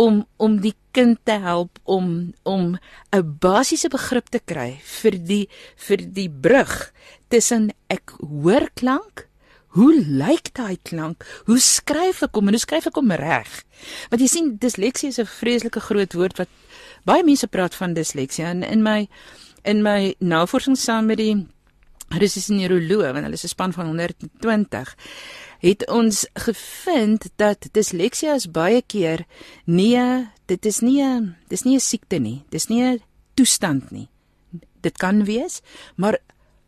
om 0.00 0.22
om 0.40 0.60
die 0.64 0.74
kind 0.96 1.18
te 1.28 1.36
help 1.44 1.78
om 1.84 2.32
om 2.42 2.78
'n 3.12 3.36
basiese 3.40 3.88
begrip 3.88 4.30
te 4.30 4.40
kry 4.40 4.80
vir 4.82 5.14
die 5.30 5.48
vir 5.76 6.00
die 6.18 6.30
brug 6.30 6.92
tussen 7.28 7.70
ek 7.88 8.16
hoor 8.20 8.70
klank 8.74 9.28
Hoe 9.70 9.94
lyk 9.94 10.50
daai 10.58 10.78
klank? 10.82 11.22
Hoe 11.46 11.60
skryf 11.62 12.24
ek 12.26 12.34
hom? 12.34 12.48
En 12.50 12.56
hoe 12.56 12.62
skryf 12.62 12.88
ek 12.90 12.96
hom 12.98 13.12
reg? 13.14 13.50
Want 14.10 14.22
jy 14.22 14.26
sien 14.26 14.56
disleksie 14.58 15.08
is 15.08 15.20
'n 15.20 15.30
vreeslike 15.30 15.80
groot 15.80 16.12
woord 16.12 16.38
wat 16.38 16.48
baie 17.04 17.22
mense 17.22 17.46
praat 17.46 17.74
van 17.74 17.94
disleksie 17.94 18.44
en 18.44 18.62
in 18.62 18.82
my 18.82 19.08
in 19.64 19.82
my 19.82 20.14
navorsing 20.18 20.76
saam 20.76 21.06
met 21.06 21.18
die 21.18 21.46
Russiese 22.18 22.52
neuroloog 22.52 23.12
want 23.12 23.24
hulle 23.24 23.38
is 23.38 23.44
'n 23.44 23.54
span 23.54 23.72
van 23.72 23.86
120 23.86 24.94
het 25.60 25.84
ons 25.88 26.26
gevind 26.34 27.28
dat 27.36 27.68
disleksia 27.72 28.34
is 28.34 28.50
baie 28.50 28.82
keer 28.82 29.26
nee, 29.64 30.26
dit 30.46 30.66
is 30.66 30.80
nie 30.80 31.02
'n 31.02 31.36
dis 31.48 31.62
nie 31.62 31.76
'n 31.76 31.80
siekte 31.80 32.18
nie. 32.18 32.44
Dis 32.50 32.66
nie 32.68 32.82
'n 32.82 33.02
toestand 33.34 33.90
nie. 33.90 34.08
Dit 34.80 34.96
kan 34.96 35.24
wees, 35.24 35.60
maar 35.96 36.18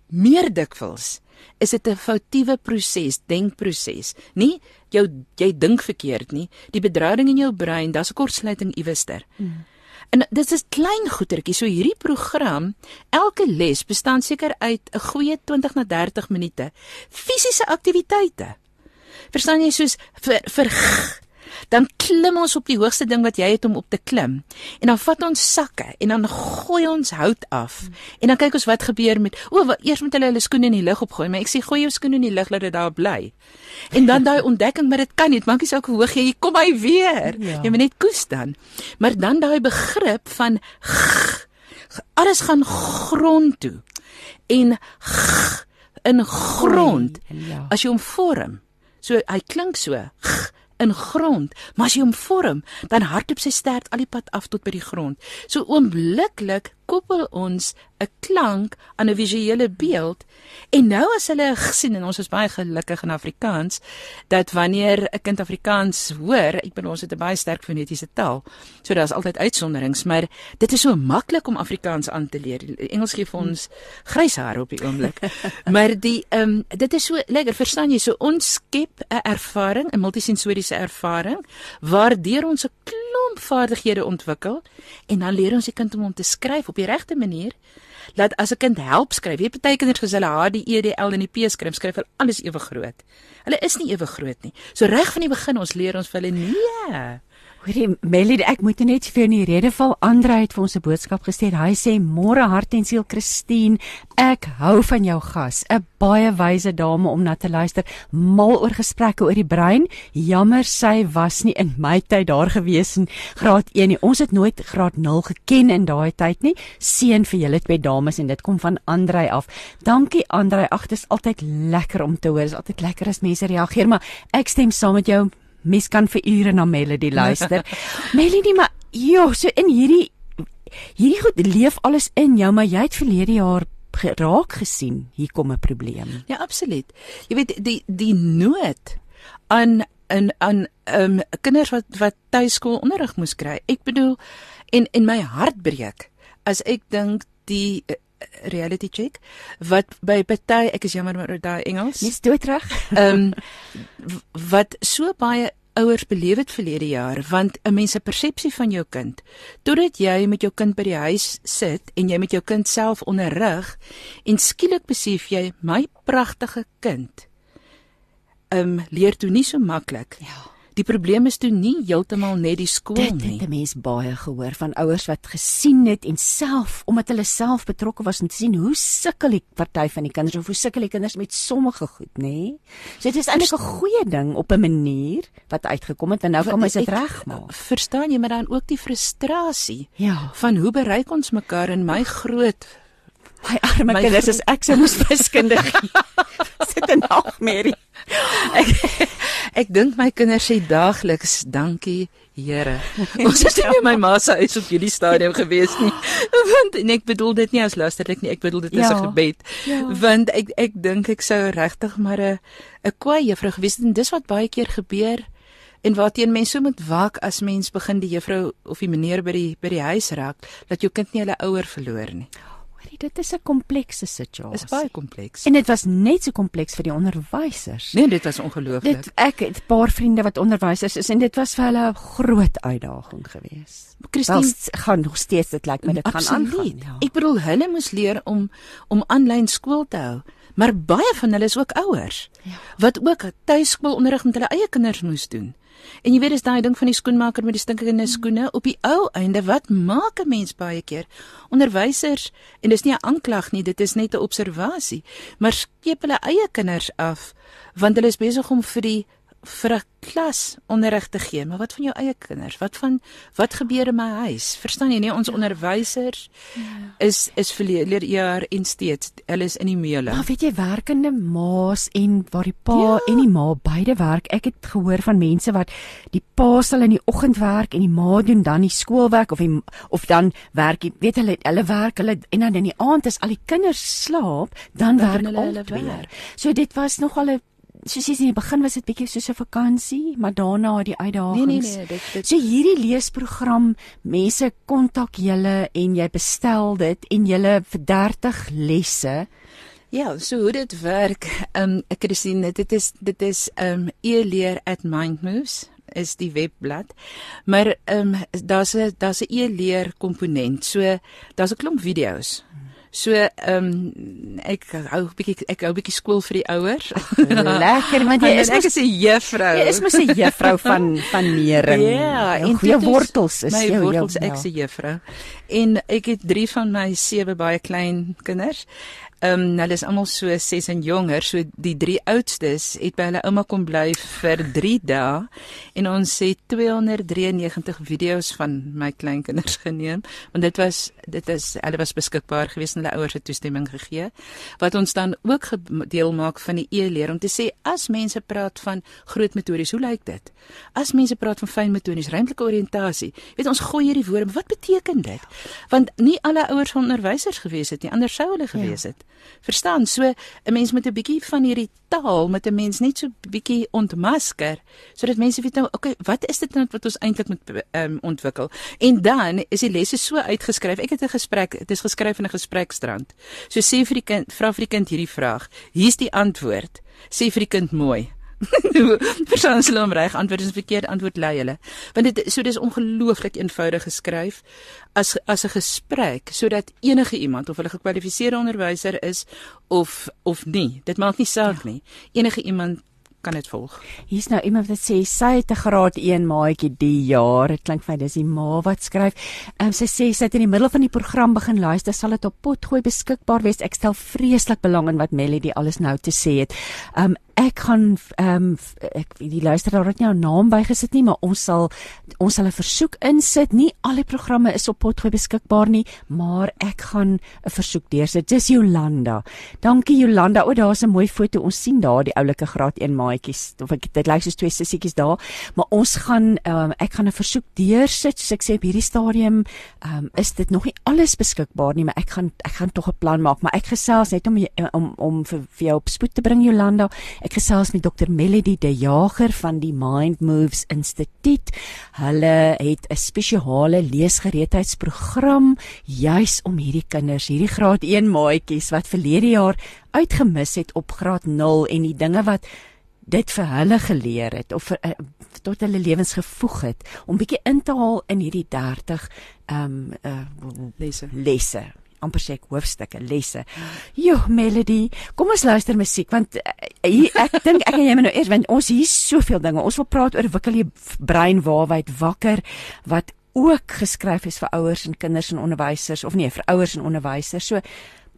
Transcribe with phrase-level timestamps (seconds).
[0.06, 1.20] meer dikwels
[1.58, 4.14] is dit 'n foutiewe proses, denkproses.
[4.34, 6.48] Nie jou jy dink verkeerd nie.
[6.70, 9.24] Die bedrading in jou brein, daar's 'n kortsluiting iewerster.
[9.36, 9.64] Hmm.
[10.12, 11.54] En dit is klein goetertjie.
[11.56, 12.74] So hierdie program,
[13.16, 16.72] elke les bestaan seker uit 'n goeie 20 na 30 minute
[17.08, 18.56] fisiese aktiwiteite.
[19.30, 20.68] Verstaan jy soos vir vir
[21.68, 24.42] dan klim ons op die hoogste ding wat jy het om op te klim.
[24.80, 27.82] En dan vat ons sakke en dan gooi ons hout af.
[28.20, 30.72] En dan kyk ons wat gebeur met o, wat eers moet hulle hulle skoene in
[30.78, 32.92] die lug opgooi, maar ek sê gooi jou skoene in die lug laat dit daar
[32.92, 33.32] bly.
[33.92, 36.56] En dan daai ontdekking maar dit kan nie, maak nie saak hoe hoog jy kom
[36.56, 37.36] hy weer.
[37.38, 37.60] Ja.
[37.62, 38.54] Jy moet net koes dan.
[38.98, 40.58] Maar dan daai begrip van
[42.14, 43.80] alles gaan grond toe.
[44.46, 44.78] En
[46.02, 47.66] in grond Ja.
[47.70, 48.60] as jy hom vorm.
[49.00, 49.94] So hy klink so
[50.82, 54.48] in grond, maar as jy hom vorm, dan hardloop sy stert al die pad af
[54.52, 55.18] tot by die grond.
[55.46, 60.24] So oombliklik koppel ons 'n klank aan 'n visuele beeld
[60.70, 63.80] en nou as hulle gesien en ons is baie gelukkig in Afrikaans
[64.28, 68.42] dat wanneer 'n kind Afrikaans hoor, ek bedoel ons het 'n baie sterk fonetiese taal.
[68.82, 70.26] So daar's altyd uitsonderings, maar
[70.58, 72.60] dit is so maklik om Afrikaans aan te leer.
[72.90, 73.68] Engels gee vir ons
[74.04, 75.18] grys hare op die oomblik.
[75.74, 77.98] maar die ehm um, dit is so lekker, verstaan jy?
[77.98, 81.46] So ons skep 'n ervaring, 'n multisensoriese ervaring
[81.80, 82.70] waardeur ons 'n
[83.32, 84.62] klomp vaardighede ontwikkel
[85.06, 87.52] en dan leer ons die kind om hom te skryf op die regte manier.
[88.14, 90.94] Laat as 'n kind help skryf, jy party kinders as hulle H, die E, die
[90.96, 93.02] L en die P skryf, skryf hulle alles ewe groot.
[93.44, 94.52] Hulle is nie ewe groot nie.
[94.74, 97.20] So reg van die begin ons leer ons vir hulle nee.
[97.62, 99.92] Hoorie Melody, ek moet net vir jou in die rede val.
[100.02, 101.54] Andre het vir ons 'n boodskap gestuur.
[101.54, 103.78] Hy sê: "Môre hart en siel Christine,
[104.16, 105.64] ek hou van jou gas.
[105.70, 107.84] 'n Baie wyse dame om na te luister.
[108.10, 109.86] Mal oor gesprekke oor die brein.
[110.12, 113.98] Jammer sy was nie in my tyd daar gewees in graad 1 nie.
[114.02, 116.56] Ons het nooit graad 0 geken in daai tyd nie.
[116.78, 119.46] Seën vir julle twee dames en dit kom van Andre af.
[119.84, 120.68] Dankie Andre.
[120.70, 122.40] Ag, dit is altyd lekker om te hoor.
[122.40, 125.30] Dit is altyd lekker as mense reageer, maar ek stem saam met jou.
[125.62, 127.64] Mens kan vir ure na Melody luister.
[128.18, 130.10] Melody, maar jo, so in hierdie
[130.96, 135.52] hierdie goed leef alles in jou, maar jy het verlede jaar geraak gesien hier kom
[135.52, 136.24] 'n probleem.
[136.26, 136.92] Ja, absoluut.
[137.28, 138.96] Jy weet die die nood
[139.46, 143.60] aan in aan ehm um, kinders wat wat tuiskool onderrig moes kry.
[143.66, 144.16] Ek bedoel
[144.72, 146.10] en en my hart breek
[146.44, 147.84] as ek dink die
[148.52, 149.18] reality check
[149.58, 152.00] wat by party ek is jammer maar daai Engels.
[152.00, 152.68] Jy's doodreg.
[152.92, 158.54] Ehm um, wat so baie ouers beleef het verlede jaar want 'n mens se persepsie
[158.54, 159.22] van jou kind
[159.62, 163.02] totdat jy met jou kind by die huis sit en jy met jou kind self
[163.02, 163.78] onderrig
[164.24, 167.28] en skielik besef jy my pragtige kind
[168.48, 170.16] ehm um, leer toe nie so maklik.
[170.20, 170.51] Ja.
[170.74, 173.32] Die probleem is toe nie heeltemal net die skool Dit nie.
[173.38, 177.64] het 'n mens baie gehoor van ouers wat gesien het en self omdat hulle self
[177.64, 180.80] betrokke was om te sien hoe sukkel die party van die kinders of hoe sukkel
[180.80, 182.52] die kinders met sommige goed, nê?
[182.98, 186.44] So dit is eintlik 'n goeie ding op 'n manier wat uitgekom het en nou
[186.44, 187.52] kan ons dit regmaak.
[187.52, 190.30] Verstaan jy, maar dan ook die frustrasie Ja.
[190.34, 192.66] van hoe bereik ons mekaar in my groot
[193.50, 195.90] My arme My kinders vriend- as ek sou moes wiskunde gee.
[196.72, 197.74] Sit 'n nagmerrie.
[198.54, 198.68] Ek
[199.54, 202.78] ek dink my kinders sê daagliks dankie Here.
[203.28, 205.90] Ons het nie by my ma se huis op hierdie stadium gewees nie.
[206.52, 209.02] Want en ek bedoel dit nie as lasterlik nie, ek bedoel dit is 'n Ja.
[209.04, 209.36] gebed.
[209.68, 209.80] Ja.
[210.00, 212.38] Want ek ek dink ek sou regtig maar 'n
[212.88, 215.20] 'n kwaai juffrou gewees het en dis wat baie keer gebeur
[215.84, 219.32] en waarteen mense so moet waak as mens begin die juffrou of die meneer by
[219.32, 220.36] die by die huis raak
[220.68, 222.28] dat jou kind nie hulle ouer verloor nie.
[222.82, 224.64] Hoorie, dit is 'n komplekse situasie.
[224.64, 225.44] Is baie kompleks.
[225.46, 227.92] En dit was net so kompleks vir die onderwysers.
[227.92, 229.02] Nee, dit was ongelooflik.
[229.02, 231.94] Dit ek het 'n paar vriende wat onderwysers is en dit was vir hulle 'n
[231.94, 233.96] groot uitdaging geweest.
[234.10, 236.64] Christine gaan nog steeds dit lyk my dit gaan aangaan.
[236.78, 236.96] Ja.
[237.00, 238.50] Ek bedoel hulle moes leer om
[238.88, 240.20] om aanlyn skool te hou,
[240.54, 242.52] maar baie van hulle is ook ouers Ja.
[242.78, 245.54] wat ook tuiskoolonderrig met hulle eie kinders moes doen.
[246.02, 248.78] En jy weet dis daai ding van die skoenmaker met die stinkende skoene op die
[248.80, 251.06] ou einde wat maak 'n mens baie keer?
[251.50, 255.02] Onderwysers en dis nie 'n aanklag nie dit is net 'n observasie
[255.38, 257.34] maar skeep hulle eie kinders af
[257.74, 259.06] want hulle is besig om vir die
[259.44, 263.00] vir 'n klas onderrig te gee maar wat van jou eie kinders wat van
[263.36, 266.28] wat gebeur in my huis verstaan jy nie ons onderwysers
[266.98, 271.10] is is verlede jaar en steeds hulle is in die meule Maar weet jy werkende
[271.12, 272.98] ma's en waar die pa Ja.
[273.08, 274.26] en die ma beide werk.
[274.32, 275.70] Ek het gehoor van mense wat
[276.10, 279.38] die pa sal in die oggend werk en die ma doen dan die skoolwerk of
[279.38, 283.06] die, of dan werk die weet hulle hulle werk hulle en dan in die aand
[283.06, 285.84] as al die kinders slaap, dan Dan werk hulle hulle hulle twee.
[285.84, 286.08] werk.
[286.36, 287.40] So dit was nogal 'n
[287.84, 290.96] soos jy sê in die begin was dit bietjie soos 'n vakansie, maar daarna die
[290.96, 291.46] uitdagings.
[291.46, 296.98] nee nee nee dit dit So hierdie leesprogram, mense kontak julle en jy bestel dit
[297.10, 299.26] en julle vir 30 lesse.
[299.90, 303.72] Ja, so hoe dit werk, ehm um, ek het gesien dit is dit is ehm
[303.72, 306.94] um, e-leer at mindmoves is die webblad.
[307.44, 310.64] Maar ehm um, daar's 'n daar's 'n e-leer komponent.
[310.64, 310.98] So
[311.34, 312.44] daar's 'n klomp video's.
[312.92, 316.90] So ehm um, ek hou 'n bietjie ek hou 'n bietjie skool vir die ouers.
[317.64, 319.54] Lekker, want jy is ek mos is 'n juffrou.
[319.56, 321.84] jy is mos 'n juffrou van van Nering.
[321.88, 325.00] Ja, en jou is wortels is my jou wortels jou, ek se juffrou.
[325.48, 328.66] En ek het 3 van my sewe baie klein kinders.
[329.22, 333.04] Ehm um, hulle is almal so 6 en jonger, so die 3 oudstes het by
[333.06, 335.20] hulle ouma kom bly vir 3 dae
[335.78, 341.78] en ons het 293 video's van my kleinkinders geneem want dit was dit is hulle
[341.78, 344.08] was beskikbaar geweest en hulle ouers het toestemming gegee
[344.58, 345.52] wat ons dan ook
[345.94, 348.82] deel maak van die e-leer om te sê as mense praat van
[349.14, 350.32] groot metodes, hoe lyk dit?
[350.74, 354.50] As mense praat van fyn metodes, ruimtelike oriëntasie, weet ons gooi hierdie woorde, maar wat
[354.50, 355.30] beteken dit?
[355.70, 359.06] Want nie alle ouers van onderwysers gewees het nie, anders sou hulle gewees het.
[359.42, 359.86] Verstaan?
[359.86, 360.02] So
[360.44, 364.58] 'n mens moet 'n bietjie van hierdie taal met 'n mens net so bietjie ontmasker
[364.94, 368.50] sodat mense weet nou, okay, wat is dit nou wat ons eintlik moet um, ontwikkel?
[368.78, 370.78] En dan is die lesse so uitgeskryf.
[370.78, 373.14] Ek het 'n gesprek, dit is geskryf in 'n gesprekstrand.
[373.48, 375.48] So sê vir die kind, vra vir die kind hierdie vraag.
[375.72, 376.80] Hier's die antwoord.
[377.10, 378.12] Sê vir die kind mooi.
[379.30, 381.58] Verstaan hulle hom reg antwoord is 'n verkeerde antwoord lei hulle.
[381.94, 384.42] Want dit so dis ongelooflik eenvoudig geskryf
[384.92, 389.24] as as 'n gesprek sodat enige iemand of hulle gekwalifiseerde onderwyser is
[389.68, 391.82] of of nie, dit maak nie saak nie.
[392.12, 392.82] Enige iemand
[393.22, 393.78] kan dit volg.
[394.10, 397.48] Hier's nou iemand wat sê sy het 'n graad 1 maatjie die jaar.
[397.48, 399.14] Dit klink vir my dis die ma wat skryf.
[399.56, 402.10] Ehm um, sy sê sy het in die middel van die program begin luister, sal
[402.10, 403.60] dit op potgooi beskikbaar wees.
[403.60, 406.52] Ek stel vreeslik belang in wat Melody alles nou te sê het.
[406.96, 408.56] Ehm um, ek gaan ehm um,
[408.94, 411.70] ek die luisteraar het jou naam bygesit nie, maar ons sal
[412.18, 413.52] ons sal 'n versoek insit.
[413.52, 418.28] Nie al die programme is op potgooi beskikbaar nie, maar ek gaan 'n versoek deursit.
[418.28, 419.22] Dis Jolanda.
[419.60, 420.42] Dankie Jolanda.
[420.44, 421.40] O, daar's 'n mooi foto.
[421.40, 423.54] Ons sien daar die oulike graad 1 maatjies.
[423.60, 425.18] Of ek dit lyk soos twee sissietjies daar,
[425.54, 428.18] maar ons gaan ehm um, ek gaan 'n versoek deursit.
[428.18, 429.44] Soos ek sê op hierdie stadium
[429.80, 432.88] ehm um, is dit nog nie alles beskikbaar nie, maar ek gaan ek gaan tog
[432.88, 434.36] 'n plan maak, maar ek gesels net om
[434.72, 436.88] om om vir, vir jou op spoed te bring Jolanda.
[437.22, 441.52] Ek gesels met Dr Melody De Jager van die Mind Moves Instituut.
[441.96, 449.28] Hulle het 'n spesiale leesgereedheidsprogram juis om hierdie kinders, hierdie graad 1 maatjies wat verlede
[449.28, 449.56] jaar
[449.90, 452.46] uitgemis het op graad 0 en die dinge wat
[453.00, 454.90] dit vir hulle geleer het of vir, uh,
[455.42, 459.10] tot hulle lewens gevoeg het om bietjie in te haal in hierdie 30
[459.46, 460.26] ehm um, uh,
[460.76, 461.08] lesse.
[461.12, 463.44] Lesse amper sê hoofstukke lesse.
[463.98, 464.88] Jo, Melody,
[465.18, 468.30] kom ons luister musiek want uh, hier, ek dink ek en jy moet nou eers
[468.32, 469.62] want ons hier soveel dinge.
[469.62, 472.44] Ons wil praat oor wikkel jy brein waarwyd wakker
[472.90, 476.84] wat ook geskryf is vir ouers en kinders en onderwysers of nee, vir ouers en
[476.84, 477.48] onderwysers.
[477.48, 477.62] So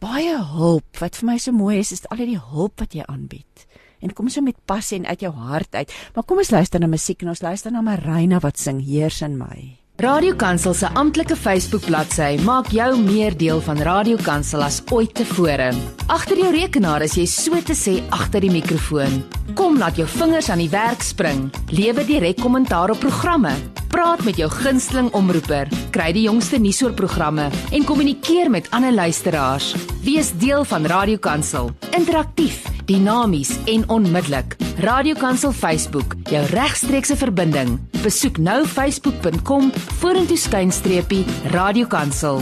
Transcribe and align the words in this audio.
baie 0.03 0.35
hulp. 0.55 0.99
Wat 0.99 1.15
vir 1.19 1.29
my 1.29 1.37
so 1.39 1.55
mooi 1.55 1.79
is, 1.79 1.93
is 1.95 2.05
al 2.11 2.23
die 2.23 2.39
hulp 2.39 2.83
wat 2.83 2.95
jy 2.97 3.05
aanbied. 3.07 3.65
En 4.03 4.13
kom 4.13 4.29
so 4.29 4.43
met 4.43 4.59
passie 4.67 4.99
en 4.99 5.07
uit 5.07 5.23
jou 5.23 5.31
hart 5.33 5.75
uit. 5.75 5.95
Maar 6.15 6.27
kom 6.27 6.43
ons 6.43 6.51
luister 6.53 6.83
na 6.83 6.91
musiek 6.91 7.23
en 7.23 7.33
ons 7.33 7.41
luister 7.41 7.73
na 7.73 7.81
Marina 7.85 8.41
wat 8.43 8.59
sing 8.61 8.83
Heers 8.83 9.21
in 9.25 9.39
my. 9.39 9.84
Radio 9.97 10.35
Kansel 10.35 10.73
se 10.73 10.89
amptelike 10.91 11.37
Facebook-bladsy 11.39 12.41
maak 12.43 12.67
jou 12.75 12.97
meer 12.99 13.31
deel 13.39 13.61
van 13.63 13.79
Radio 13.79 14.17
Kansel 14.19 14.65
as 14.65 14.81
ooit 14.91 15.13
tevore. 15.15 15.69
Agter 16.11 16.41
jou 16.41 16.49
rekenaar 16.51 17.05
is 17.05 17.15
jy 17.15 17.23
so 17.31 17.61
te 17.63 17.71
sê 17.79 17.93
agter 18.11 18.43
die 18.43 18.51
mikrofoon. 18.51 19.21
Kom 19.55 19.79
laat 19.79 19.95
jou 19.95 20.07
vingers 20.17 20.51
aan 20.51 20.59
die 20.65 20.73
werk 20.73 20.99
spring. 20.99 21.47
Lewe 21.71 22.03
direk 22.03 22.43
kommentaar 22.43 22.91
op 22.91 22.99
programme. 22.99 23.55
Praat 23.87 24.25
met 24.27 24.35
jou 24.35 24.49
gunsteling 24.51 25.07
omroeper, 25.15 25.71
kry 25.95 26.11
die 26.11 26.25
jongste 26.27 26.59
nuusoorprogramme 26.59 27.47
en 27.71 27.87
kommunikeer 27.87 28.51
met 28.51 28.67
ander 28.75 28.91
luisteraars. 28.91 29.71
Wees 30.03 30.35
deel 30.43 30.67
van 30.67 30.91
Radio 30.91 31.23
Kansel. 31.23 31.71
Interaktief, 31.95 32.65
dinamies 32.91 33.55
en 33.71 33.87
onmiddellik. 33.87 34.59
Radio 34.83 35.15
Kansel 35.15 35.53
Facebook, 35.55 36.17
jou 36.27 36.43
regstreekse 36.51 37.15
verbinding. 37.15 37.77
Besoek 38.03 38.37
nou 38.43 38.65
facebook.com 38.67 39.71
vorentoe 39.99 40.37
skynstreepie 40.37 41.25
Radio 41.53 41.87
Kansel. 41.87 42.41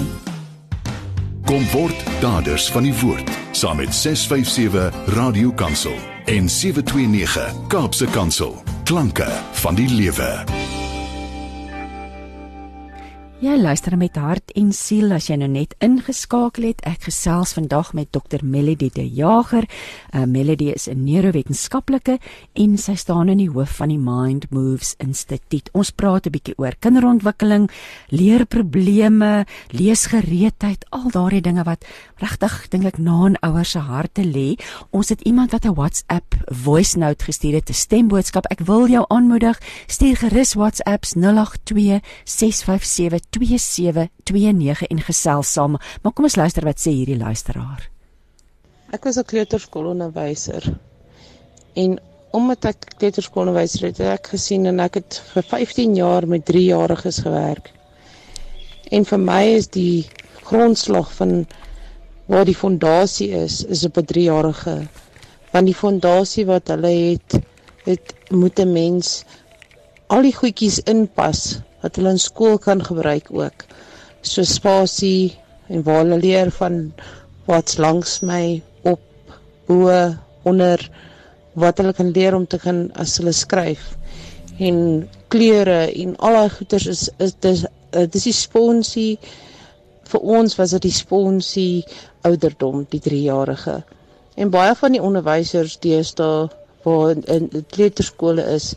Kom 1.46 1.64
word 1.72 2.04
daders 2.22 2.70
van 2.72 2.88
die 2.88 2.96
woord 3.02 3.30
saam 3.52 3.78
met 3.78 3.96
657 3.96 5.16
Radio 5.16 5.52
Kansel 5.52 5.96
en 6.26 6.50
729 6.50 7.68
Kaapse 7.68 8.06
Kansel. 8.06 8.64
Klanke 8.84 9.30
van 9.52 9.76
die 9.76 9.90
lewe. 9.90 10.73
Jy 13.44 13.58
luister 13.60 13.98
met 14.00 14.16
hart 14.16 14.54
en 14.56 14.70
siel 14.72 15.12
as 15.12 15.26
jy 15.28 15.36
nou 15.42 15.50
net 15.52 15.74
ingeskakel 15.84 16.70
het. 16.70 16.80
Ek 16.88 17.10
gesels 17.10 17.52
vandag 17.58 17.90
met 17.92 18.08
Dr 18.16 18.40
Melody 18.40 18.88
De 18.96 19.04
Jager. 19.04 19.66
Uh, 20.14 20.24
Melody 20.24 20.70
is 20.72 20.88
'n 20.88 21.04
neurowetenskaplike 21.04 22.20
en 22.54 22.78
sy 22.78 22.96
staan 22.96 23.28
in 23.28 23.40
die 23.40 23.50
hoof 23.50 23.76
van 23.82 23.90
die 23.90 24.00
Mind 24.00 24.48
Moves 24.52 24.96
Instituut. 24.98 25.70
Ons 25.74 25.92
praat 25.92 26.26
'n 26.26 26.32
bietjie 26.32 26.56
oor 26.58 26.72
kinderontwikkeling, 26.80 27.70
leerprobleme, 28.12 29.46
leesgereedheid, 29.72 30.86
al 30.92 31.12
daardie 31.12 31.42
dinge 31.42 31.64
wat 31.64 31.84
regtig 32.20 32.70
dink 32.70 32.86
ek 32.86 32.98
na 32.98 33.26
in 33.26 33.38
ouers 33.42 33.72
se 33.72 33.80
harte 33.80 34.24
lê. 34.24 34.56
Ons 34.92 35.10
het 35.10 35.22
iemand 35.22 35.52
wat 35.52 35.66
'n 35.66 35.76
WhatsApp 35.76 36.34
voice 36.48 36.98
note 36.98 37.26
gestuur 37.26 37.56
het, 37.56 37.70
'n 37.70 37.74
stemboodskap. 37.74 38.46
Ek 38.46 38.62
wil 38.62 38.88
jou 38.88 39.06
aanmoedig, 39.10 39.60
stuur 39.88 40.16
gerus 40.16 40.54
WhatsApps 40.54 41.14
082 41.16 42.00
657 42.24 43.33
2729 43.36 44.86
en 44.88 45.02
gesels 45.02 45.52
saam. 45.52 45.78
Maar 46.02 46.14
kom 46.14 46.30
ons 46.30 46.40
luister 46.40 46.66
wat 46.68 46.82
sê 46.82 46.94
hierdie 46.94 47.18
luisteraar. 47.18 47.90
Ek 48.94 49.04
was 49.04 49.18
'n 49.18 49.26
kleuterskoolonderwyser. 49.26 50.74
En 51.74 52.00
omdat 52.32 52.66
ek 52.66 52.86
kleuterskoolonderwyser 52.98 53.88
het, 53.88 53.98
het 53.98 54.20
ek 54.20 54.28
gesien 54.36 54.66
en 54.66 54.80
ek 54.80 54.94
het 55.02 55.22
vir 55.34 55.44
15 55.44 55.96
jaar 55.96 56.28
met 56.28 56.46
3-jariges 56.50 57.22
gewerk. 57.26 57.72
En 58.92 59.06
vir 59.06 59.20
my 59.20 59.44
is 59.58 59.68
die 59.68 60.06
grondslag 60.44 61.14
van 61.14 61.46
waar 62.26 62.46
die 62.46 62.58
fondasie 62.58 63.32
is, 63.38 63.64
is 63.66 63.86
op 63.86 63.98
'n 63.98 64.06
3-jarige. 64.06 64.88
Want 65.52 65.66
die 65.66 65.76
fondasie 65.76 66.46
wat 66.46 66.68
hulle 66.68 66.94
het, 67.12 67.40
dit 67.86 68.14
moet 68.30 68.60
'n 68.60 68.72
mens 68.72 69.24
al 70.08 70.22
die 70.22 70.36
goedjies 70.36 70.80
inpas 70.80 71.60
wat 71.84 72.00
hulle 72.00 72.16
in 72.16 72.22
skool 72.22 72.58
kan 72.58 72.84
gebruik 72.84 73.30
ook. 73.32 73.66
So 74.22 74.44
spasie 74.48 75.36
en 75.68 75.84
waar 75.84 76.04
hulle 76.04 76.20
leer 76.24 76.52
van 76.52 76.94
wat's 77.46 77.78
langs 77.78 78.22
my 78.24 78.62
op 78.88 79.02
bo 79.68 79.92
onder 80.44 80.90
wat 81.54 81.78
hulle 81.78 81.94
kan 81.94 82.12
leer 82.12 82.36
om 82.36 82.48
te 82.48 82.60
kan 82.60 82.86
as 83.00 83.18
hulle 83.20 83.34
skryf 83.36 83.94
en 84.60 84.78
kleure 85.34 85.80
en 85.92 86.16
al 86.18 86.38
daai 86.40 86.54
goeders 86.58 86.88
is 86.94 87.04
is 87.26 87.36
dis 87.46 87.66
dis 88.16 88.28
die 88.30 88.36
sponsie 88.38 89.12
vir 90.12 90.26
ons 90.38 90.58
was 90.60 90.76
dit 90.76 90.88
die 90.88 90.98
sponsie 90.98 91.84
ouderdom 92.28 92.86
die 92.90 93.02
3-jarige 93.08 93.78
en 94.36 94.54
baie 94.54 94.74
van 94.80 94.96
die 94.96 95.04
onderwysers 95.04 95.78
deesdae 95.86 96.50
waar 96.84 97.16
in 97.36 97.50
kleuterskole 97.76 98.46
is 98.56 98.74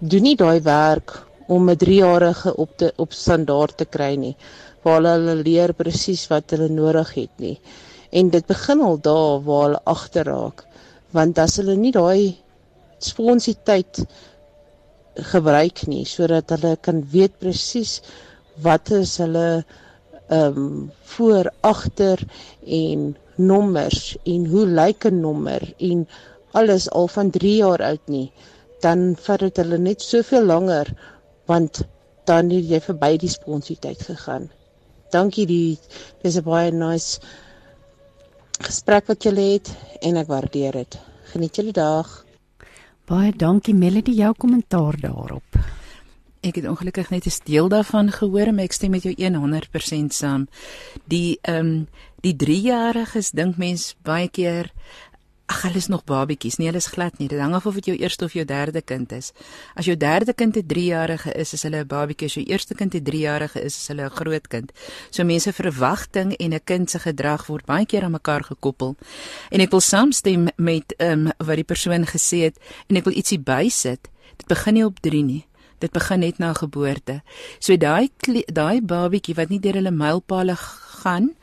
doen 0.00 0.24
nie 0.28 0.36
daai 0.36 0.60
werk 0.64 1.18
om 1.56 1.70
'n 1.70 1.78
3-jarige 1.84 2.54
op 2.64 2.76
te 2.80 2.92
op 3.04 3.12
standaard 3.12 3.76
te 3.76 3.86
kry 3.96 4.14
nie 4.24 4.36
waar 4.86 5.02
hulle 5.02 5.34
leer 5.42 5.72
presies 5.82 6.26
wat 6.32 6.50
hulle 6.54 6.68
nodig 6.72 7.10
het 7.14 7.34
nie. 7.36 7.56
En 8.10 8.30
dit 8.30 8.46
begin 8.46 8.80
al 8.80 8.98
daar 9.00 9.42
waar 9.48 9.64
hulle 9.66 9.80
agterraak 9.84 10.64
want 11.16 11.38
as 11.38 11.56
hulle 11.60 11.76
nie 11.76 11.92
daai 11.92 12.36
sponsiteit 13.02 14.02
gebruik 15.32 15.86
nie 15.90 16.04
sodat 16.08 16.52
hulle 16.54 16.76
kan 16.86 17.02
weet 17.12 17.38
presies 17.42 17.98
wat 18.66 18.90
is 19.02 19.16
hulle 19.22 19.46
ehm 20.30 20.58
um, 20.64 20.90
voor 21.16 21.50
agter 21.66 22.20
en 22.66 23.16
nommers 23.36 24.16
en 24.24 24.46
hoe 24.52 24.66
lyk 24.66 25.04
'n 25.10 25.20
nommer 25.20 25.62
en 25.78 26.06
alles 26.52 26.90
al 26.90 27.08
van 27.08 27.30
3 27.30 27.56
jaar 27.56 27.82
oud 27.82 28.06
nie 28.06 28.28
dan 28.80 29.16
vat 29.26 29.40
dit 29.40 29.56
hulle 29.56 29.78
net 29.78 30.00
soveel 30.02 30.44
langer 30.44 30.86
want 31.50 31.82
dan 32.30 32.50
het 32.54 32.68
jy 32.70 32.80
verby 32.84 33.16
die 33.18 33.30
sponsietyd 33.32 34.02
gegaan. 34.06 34.50
Dankie 35.10 35.46
die 35.46 35.78
dis 36.22 36.36
'n 36.38 36.46
baie 36.46 36.70
nice 36.70 37.20
gesprek 38.60 39.06
wat 39.10 39.24
julle 39.24 39.46
het 39.54 39.72
en 40.00 40.16
ek 40.16 40.28
waardeer 40.28 40.72
dit. 40.72 40.98
Geniet 41.32 41.56
julle 41.56 41.72
dag. 41.72 42.24
Baie 43.06 43.32
dankie 43.32 43.74
Melody 43.74 44.12
jou 44.12 44.34
kommentaar 44.34 44.94
daarop. 45.00 45.58
Ek 46.40 46.54
het 46.54 46.68
ongelukkig 46.68 47.10
net 47.10 47.26
'n 47.26 47.44
deel 47.44 47.68
daarvan 47.68 48.12
gehoor, 48.12 48.54
maar 48.54 48.64
ek 48.64 48.72
stem 48.72 48.90
met 48.90 49.02
jou 49.02 49.14
100% 49.14 50.14
saam. 50.14 50.48
Die 51.04 51.38
ehm 51.42 51.66
um, 51.66 51.88
die 52.20 52.36
3-jariges 52.36 53.30
dink 53.30 53.56
mens 53.56 53.96
baie 54.02 54.28
keer 54.28 54.72
Ag, 55.50 55.62
hulle 55.66 55.80
is 55.82 55.88
nog 55.90 56.04
babetjies. 56.06 56.56
Nee, 56.60 56.68
hulle 56.68 56.78
is 56.78 56.86
glad 56.86 57.18
nie. 57.18 57.26
Dit 57.28 57.40
hang 57.42 57.54
af 57.58 57.66
of 57.66 57.74
dit 57.74 57.88
jou 57.90 57.96
eerste 57.98 58.24
of 58.24 58.34
jou 58.38 58.44
derde 58.46 58.82
kind 58.86 59.12
is. 59.12 59.32
As 59.74 59.88
jou 59.88 59.96
derde 59.96 60.34
kind 60.34 60.56
'n 60.56 60.66
3-jarige 60.66 61.32
is, 61.34 61.52
is 61.52 61.62
hulle 61.62 61.80
'n 61.82 61.86
babetjie. 61.86 62.26
As 62.26 62.34
jou 62.34 62.44
eerste 62.44 62.74
kind 62.74 62.94
'n 62.94 63.02
3-jarige 63.02 63.60
is, 63.60 63.74
is 63.76 63.88
hulle 63.88 64.04
'n 64.04 64.10
groot 64.10 64.46
kind. 64.48 64.72
So 65.10 65.24
mense 65.24 65.52
verwagting 65.52 66.32
en 66.36 66.54
'n 66.54 66.60
kind 66.64 66.90
se 66.90 66.98
gedrag 66.98 67.46
word 67.46 67.66
baie 67.66 67.86
keer 67.86 68.02
aan 68.02 68.10
mekaar 68.10 68.44
gekoppel. 68.44 68.96
En 69.50 69.60
ek 69.60 69.70
wil 69.70 69.80
saamstem 69.80 70.48
met 70.56 70.94
ehm 70.98 71.26
um, 71.26 71.32
wat 71.38 71.56
die 71.56 71.64
persoon 71.64 72.06
gesê 72.06 72.38
het 72.46 72.58
en 72.86 72.96
ek 72.96 73.04
wil 73.04 73.16
ietsie 73.16 73.40
bysit. 73.40 74.08
Dit 74.36 74.46
begin 74.46 74.74
nie 74.74 74.84
op 74.84 75.00
3 75.00 75.22
nie. 75.22 75.46
Dit 75.78 75.92
begin 75.92 76.18
net 76.20 76.38
na 76.38 76.52
geboorte. 76.52 77.22
So 77.58 77.76
daai 77.76 78.10
daai 78.52 78.80
babetjie 78.82 79.34
wat 79.34 79.48
nie 79.48 79.60
deur 79.60 79.74
hulle 79.74 79.90
mylpale 79.90 80.56
gaan 81.02 81.34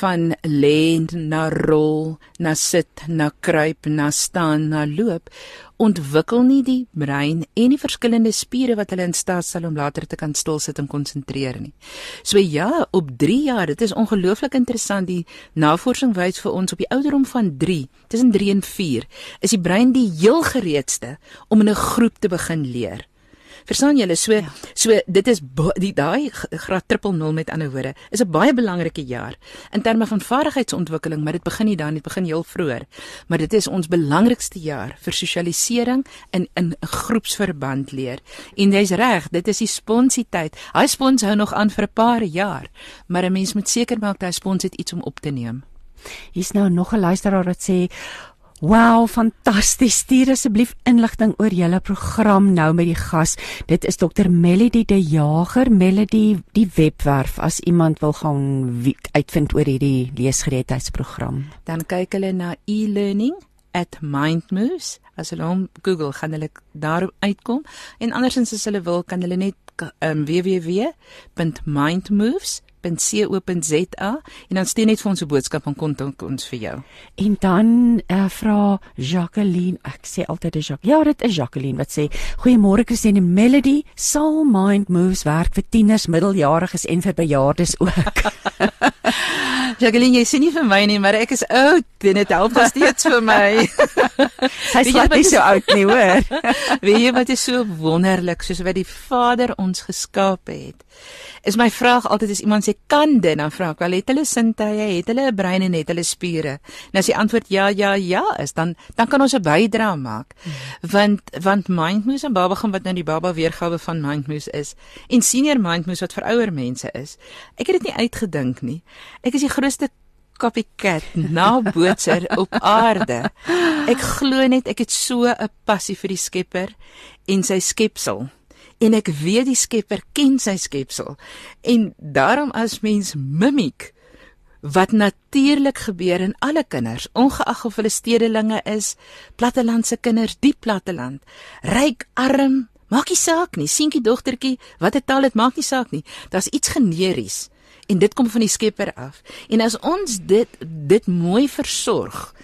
van 0.00 0.34
lê 0.42 0.98
na 1.12 1.48
rol, 1.48 2.18
na 2.38 2.54
sit, 2.54 3.06
na 3.08 3.30
kruip, 3.40 3.86
na 3.86 4.10
staan, 4.10 4.68
na 4.68 4.84
loop, 4.84 5.30
ontwikkel 5.76 6.42
nie 6.42 6.62
die 6.64 6.86
brein 6.96 7.44
en 7.54 7.72
die 7.72 7.80
verskillende 7.80 8.32
spiere 8.32 8.76
wat 8.78 8.90
hulle 8.94 9.04
in 9.04 9.14
staat 9.16 9.44
sal 9.44 9.66
om 9.68 9.76
later 9.76 10.06
te 10.08 10.16
kan 10.16 10.34
stil 10.34 10.58
sit 10.62 10.78
en 10.80 10.88
konsentreer 10.88 11.58
nie. 11.60 11.74
So 12.22 12.40
ja, 12.40 12.86
op 12.96 13.10
3 13.18 13.40
jaar, 13.48 13.66
dit 13.66 13.82
is 13.84 13.94
ongelooflik 13.94 14.56
interessant 14.56 15.10
die 15.10 15.26
navorsing 15.54 16.14
wys 16.16 16.40
vir 16.40 16.56
ons 16.56 16.72
op 16.72 16.80
die 16.80 16.90
ouderdom 16.90 17.26
van 17.28 17.52
3, 17.60 17.82
tussen 18.08 18.32
3 18.32 18.50
en 18.56 18.62
4, 18.62 19.04
is 19.40 19.52
die 19.52 19.60
brein 19.60 19.92
die 19.92 20.08
heel 20.20 20.42
gereedste 20.42 21.18
om 21.48 21.60
in 21.60 21.68
'n 21.68 21.74
groep 21.74 22.18
te 22.18 22.28
begin 22.28 22.64
leer. 22.64 23.06
Verstaan 23.66 23.96
julle? 23.98 24.14
So 24.14 24.32
ja. 24.32 24.52
so 24.74 24.94
dit 25.06 25.28
is 25.28 25.40
die 25.82 25.92
daai 25.94 26.30
graad 26.30 26.84
triple 26.86 27.12
0 27.12 27.32
met 27.34 27.50
ander 27.50 27.70
woorde 27.70 27.94
is 28.10 28.22
'n 28.22 28.30
baie 28.30 28.54
belangrike 28.54 29.02
jaar 29.02 29.34
in 29.72 29.82
terme 29.82 30.06
van 30.06 30.20
vaardigheidsontwikkeling, 30.20 31.24
maar 31.24 31.32
dit 31.32 31.42
begin 31.42 31.66
nie 31.66 31.76
dan 31.76 31.86
nie, 31.86 32.02
dit 32.02 32.02
begin 32.02 32.24
heel 32.24 32.44
vroeër. 32.44 32.86
Maar 33.26 33.38
dit 33.38 33.52
is 33.52 33.66
ons 33.66 33.88
belangrikste 33.88 34.58
jaar 34.58 34.96
vir 35.00 35.12
sosialisering 35.12 36.06
in 36.30 36.48
in 36.54 36.76
'n 36.80 36.86
groepsverband 36.86 37.92
leer. 37.92 38.18
En 38.56 38.72
jy's 38.72 38.90
reg, 38.90 39.28
dit 39.28 39.48
is 39.48 39.58
die 39.58 39.66
sponsietyd. 39.66 40.56
Hy 40.72 40.86
spons 40.86 41.22
hou 41.22 41.34
nog 41.34 41.52
aan 41.52 41.70
vir 41.70 41.84
'n 41.84 41.92
paar 41.92 42.22
jaar, 42.22 42.66
maar 43.06 43.24
'n 43.24 43.32
mens 43.32 43.54
moet 43.54 43.68
seker 43.68 43.98
maak 43.98 44.18
dat 44.18 44.28
hy 44.28 44.32
spons 44.32 44.62
het 44.62 44.74
iets 44.74 44.92
om 44.92 45.02
op 45.02 45.20
te 45.20 45.30
neem. 45.30 45.64
Hier's 46.32 46.52
nou 46.52 46.70
nog 46.70 46.92
'n 46.92 47.00
luisteraar 47.00 47.44
wat 47.44 47.68
sê 47.68 47.88
Wow, 48.60 49.04
fantasties. 49.04 50.00
Stuur 50.00 50.30
asseblief 50.32 50.72
inligting 50.88 51.34
oor 51.36 51.52
julle 51.52 51.76
program 51.84 52.56
nou 52.56 52.72
met 52.72 52.88
die 52.88 52.96
gas. 52.96 53.36
Dit 53.68 53.84
is 53.84 54.00
Dr 54.00 54.32
Melody 54.32 54.80
De 54.88 54.96
Jager, 54.96 55.68
Melody 55.68 56.40
die 56.56 56.64
webwerf 56.76 57.36
as 57.38 57.60
iemand 57.68 58.00
wil 58.00 58.16
gaan 58.16 58.72
uitvind 59.12 59.52
oor 59.52 59.68
hierdie 59.68 60.08
leesgereedheidsprogram. 60.16 61.52
Dan 61.68 61.84
kyk 61.84 62.16
hulle 62.16 62.32
na 62.32 62.56
e-learning 62.64 63.36
at 63.76 64.00
mindmoves. 64.00 65.04
As 65.20 65.36
hulle 65.36 65.44
hom 65.44 65.68
Google 65.82 66.16
gaan 66.16 66.32
hulle 66.32 66.48
daarop 66.72 67.12
uitkom 67.20 67.60
en 68.00 68.16
andersins 68.16 68.56
as 68.56 68.64
hulle 68.64 68.80
wil 68.88 69.04
kan 69.04 69.20
hulle 69.20 69.36
net 69.36 69.52
um, 70.00 70.24
www.mindmoves 70.24 72.64
www.co.za 72.94 74.20
en 74.48 74.54
dan 74.54 74.66
stuur 74.66 74.86
net 74.86 75.00
vir 75.00 75.10
ons 75.10 75.22
'n 75.22 75.26
boodskap 75.28 75.66
en 75.66 75.74
kontak 75.74 76.22
ons 76.22 76.48
vir 76.48 76.58
jou. 76.58 76.82
En 77.14 77.36
dan 77.40 78.00
uh, 78.06 78.28
vra 78.28 78.78
Jacqueline, 78.96 79.78
ek 79.82 80.06
sê 80.06 80.24
altyd 80.26 80.56
is 80.56 80.66
Jacques. 80.66 80.90
Ja, 80.90 81.02
dit 81.04 81.22
is 81.22 81.36
Jacqueline 81.36 81.78
wat 81.78 81.90
sê: 81.90 82.08
"Goeiemôre 82.42 82.84
Christine 82.84 83.20
Melody, 83.20 83.82
Soul 83.94 84.44
Mind 84.44 84.88
Moves 84.88 85.24
werk 85.24 85.54
vir 85.54 85.64
tieners, 85.68 86.06
middeljariges 86.06 86.84
en 86.84 87.00
vir 87.00 87.14
bejaardes 87.14 87.80
ook." 87.80 88.22
Jacqueline, 89.76 90.16
jy 90.16 90.24
sien 90.24 90.40
nie 90.40 90.52
vir 90.54 90.64
my 90.64 90.78
nie, 90.88 90.96
maar 91.02 91.18
ek 91.18 91.34
is 91.36 91.42
oud 91.52 92.06
en 92.08 92.18
dit 92.20 92.30
help 92.32 92.54
nog 92.56 92.70
steeds 92.70 93.08
vir 93.10 93.20
my. 93.24 93.48
Sy 94.72 94.82
is 94.86 94.96
nie 95.12 95.26
so 95.28 95.42
oud 95.42 95.68
nie, 95.76 95.84
hoor. 95.84 96.24
Weet 96.86 97.02
jy 97.02 97.12
wat 97.16 97.32
is 97.34 97.44
so 97.44 97.60
wonderlik 97.82 98.46
soos 98.46 98.62
wat 98.64 98.78
die 98.78 98.86
Vader 98.88 99.52
ons 99.60 99.84
geskaap 99.84 100.48
het? 100.52 100.86
is 101.46 101.54
my 101.54 101.68
vraag 101.70 102.06
altyd 102.10 102.32
as 102.34 102.40
iemand 102.42 102.66
sê 102.66 102.74
kan 102.90 103.20
dit 103.22 103.38
dan 103.38 103.52
vra 103.54 103.68
ek 103.74 103.82
wel 103.84 103.94
het 104.00 104.08
hulle 104.10 104.24
sintuie 104.26 104.86
het 104.96 105.10
hulle 105.12 105.28
'n 105.30 105.36
brein 105.38 105.62
en 105.62 105.76
het 105.78 105.88
hulle 105.92 106.02
spiere 106.02 106.58
en 106.90 106.98
as 106.98 107.06
die 107.06 107.16
antwoord 107.16 107.46
ja 107.48 107.68
ja 107.68 107.92
ja 107.94 108.24
is 108.42 108.52
dan 108.52 108.74
dan 108.96 109.06
kan 109.06 109.20
ons 109.20 109.34
'n 109.34 109.42
bydra 109.42 109.94
maak 109.96 110.34
hmm. 110.42 110.52
want 110.90 111.22
want 111.42 111.68
mindmoose 111.68 112.26
en 112.26 112.32
baba 112.32 112.54
gaan 112.54 112.72
wat 112.72 112.82
nou 112.82 112.94
die 112.94 113.04
baba 113.04 113.32
weergawe 113.34 113.78
van 113.78 114.00
mindmoose 114.00 114.50
is 114.50 114.74
en 115.08 115.22
senior 115.22 115.60
mindmoose 115.60 116.00
wat 116.00 116.12
vir 116.12 116.24
ouer 116.24 116.52
mense 116.52 116.90
is 116.92 117.16
ek 117.56 117.66
het 117.66 117.78
dit 117.78 117.82
nie 117.82 117.96
uitgedink 118.02 118.62
nie 118.62 118.82
ek 119.22 119.34
is 119.34 119.40
die 119.40 119.54
grootste 119.66 119.88
copycat 120.38 121.02
na 121.14 121.60
bootser 121.60 122.26
op 122.38 122.52
aarde. 122.60 123.32
Ek 123.90 123.98
glo 123.98 124.46
net 124.46 124.68
ek 124.70 124.84
het 124.84 124.92
so 124.92 125.26
'n 125.26 125.50
passie 125.66 125.96
vir 125.96 126.08
die 126.08 126.22
Skepper 126.22 126.70
en 127.26 127.42
sy 127.42 127.58
skepsel. 127.58 128.28
En 128.78 128.94
ek 128.94 129.08
weet 129.08 129.46
die 129.46 129.56
Skepper 129.56 130.02
ken 130.12 130.38
sy 130.38 130.56
skepsel. 130.56 131.16
En 131.62 131.94
daarom 131.98 132.50
as 132.52 132.80
mens 132.80 133.14
mimiek 133.16 133.92
wat 134.60 134.92
natuurlik 134.92 135.78
gebeur 135.78 136.20
in 136.20 136.34
alle 136.38 136.64
kinders, 136.64 137.08
ongeag 137.12 137.64
of 137.64 137.76
hulle 137.76 137.88
stedelinge 137.88 138.60
is, 138.64 138.96
plattelandse 139.36 139.96
kinders, 139.96 140.36
diep 140.40 140.60
platteland, 140.60 141.22
ryk, 141.62 142.06
arm, 142.14 142.68
maak 142.88 143.08
nie 143.08 143.16
saak 143.16 143.56
nie, 143.56 143.68
seentjie, 143.68 144.00
dogtertjie, 144.00 144.58
watter 144.78 145.04
taal 145.04 145.22
dit 145.22 145.34
maak 145.34 145.56
nie 145.56 145.64
saak 145.64 145.90
nie. 145.90 146.04
Daar's 146.30 146.48
iets 146.48 146.68
generies 146.68 147.48
en 147.86 147.98
dit 147.98 148.14
kom 148.14 148.30
van 148.30 148.40
die 148.40 148.50
Skepper 148.50 148.92
af. 148.94 149.22
En 149.48 149.60
as 149.60 149.78
ons 149.78 150.18
dit 150.26 150.48
dit 150.86 151.06
mooi 151.06 151.46
versorg 151.48 152.34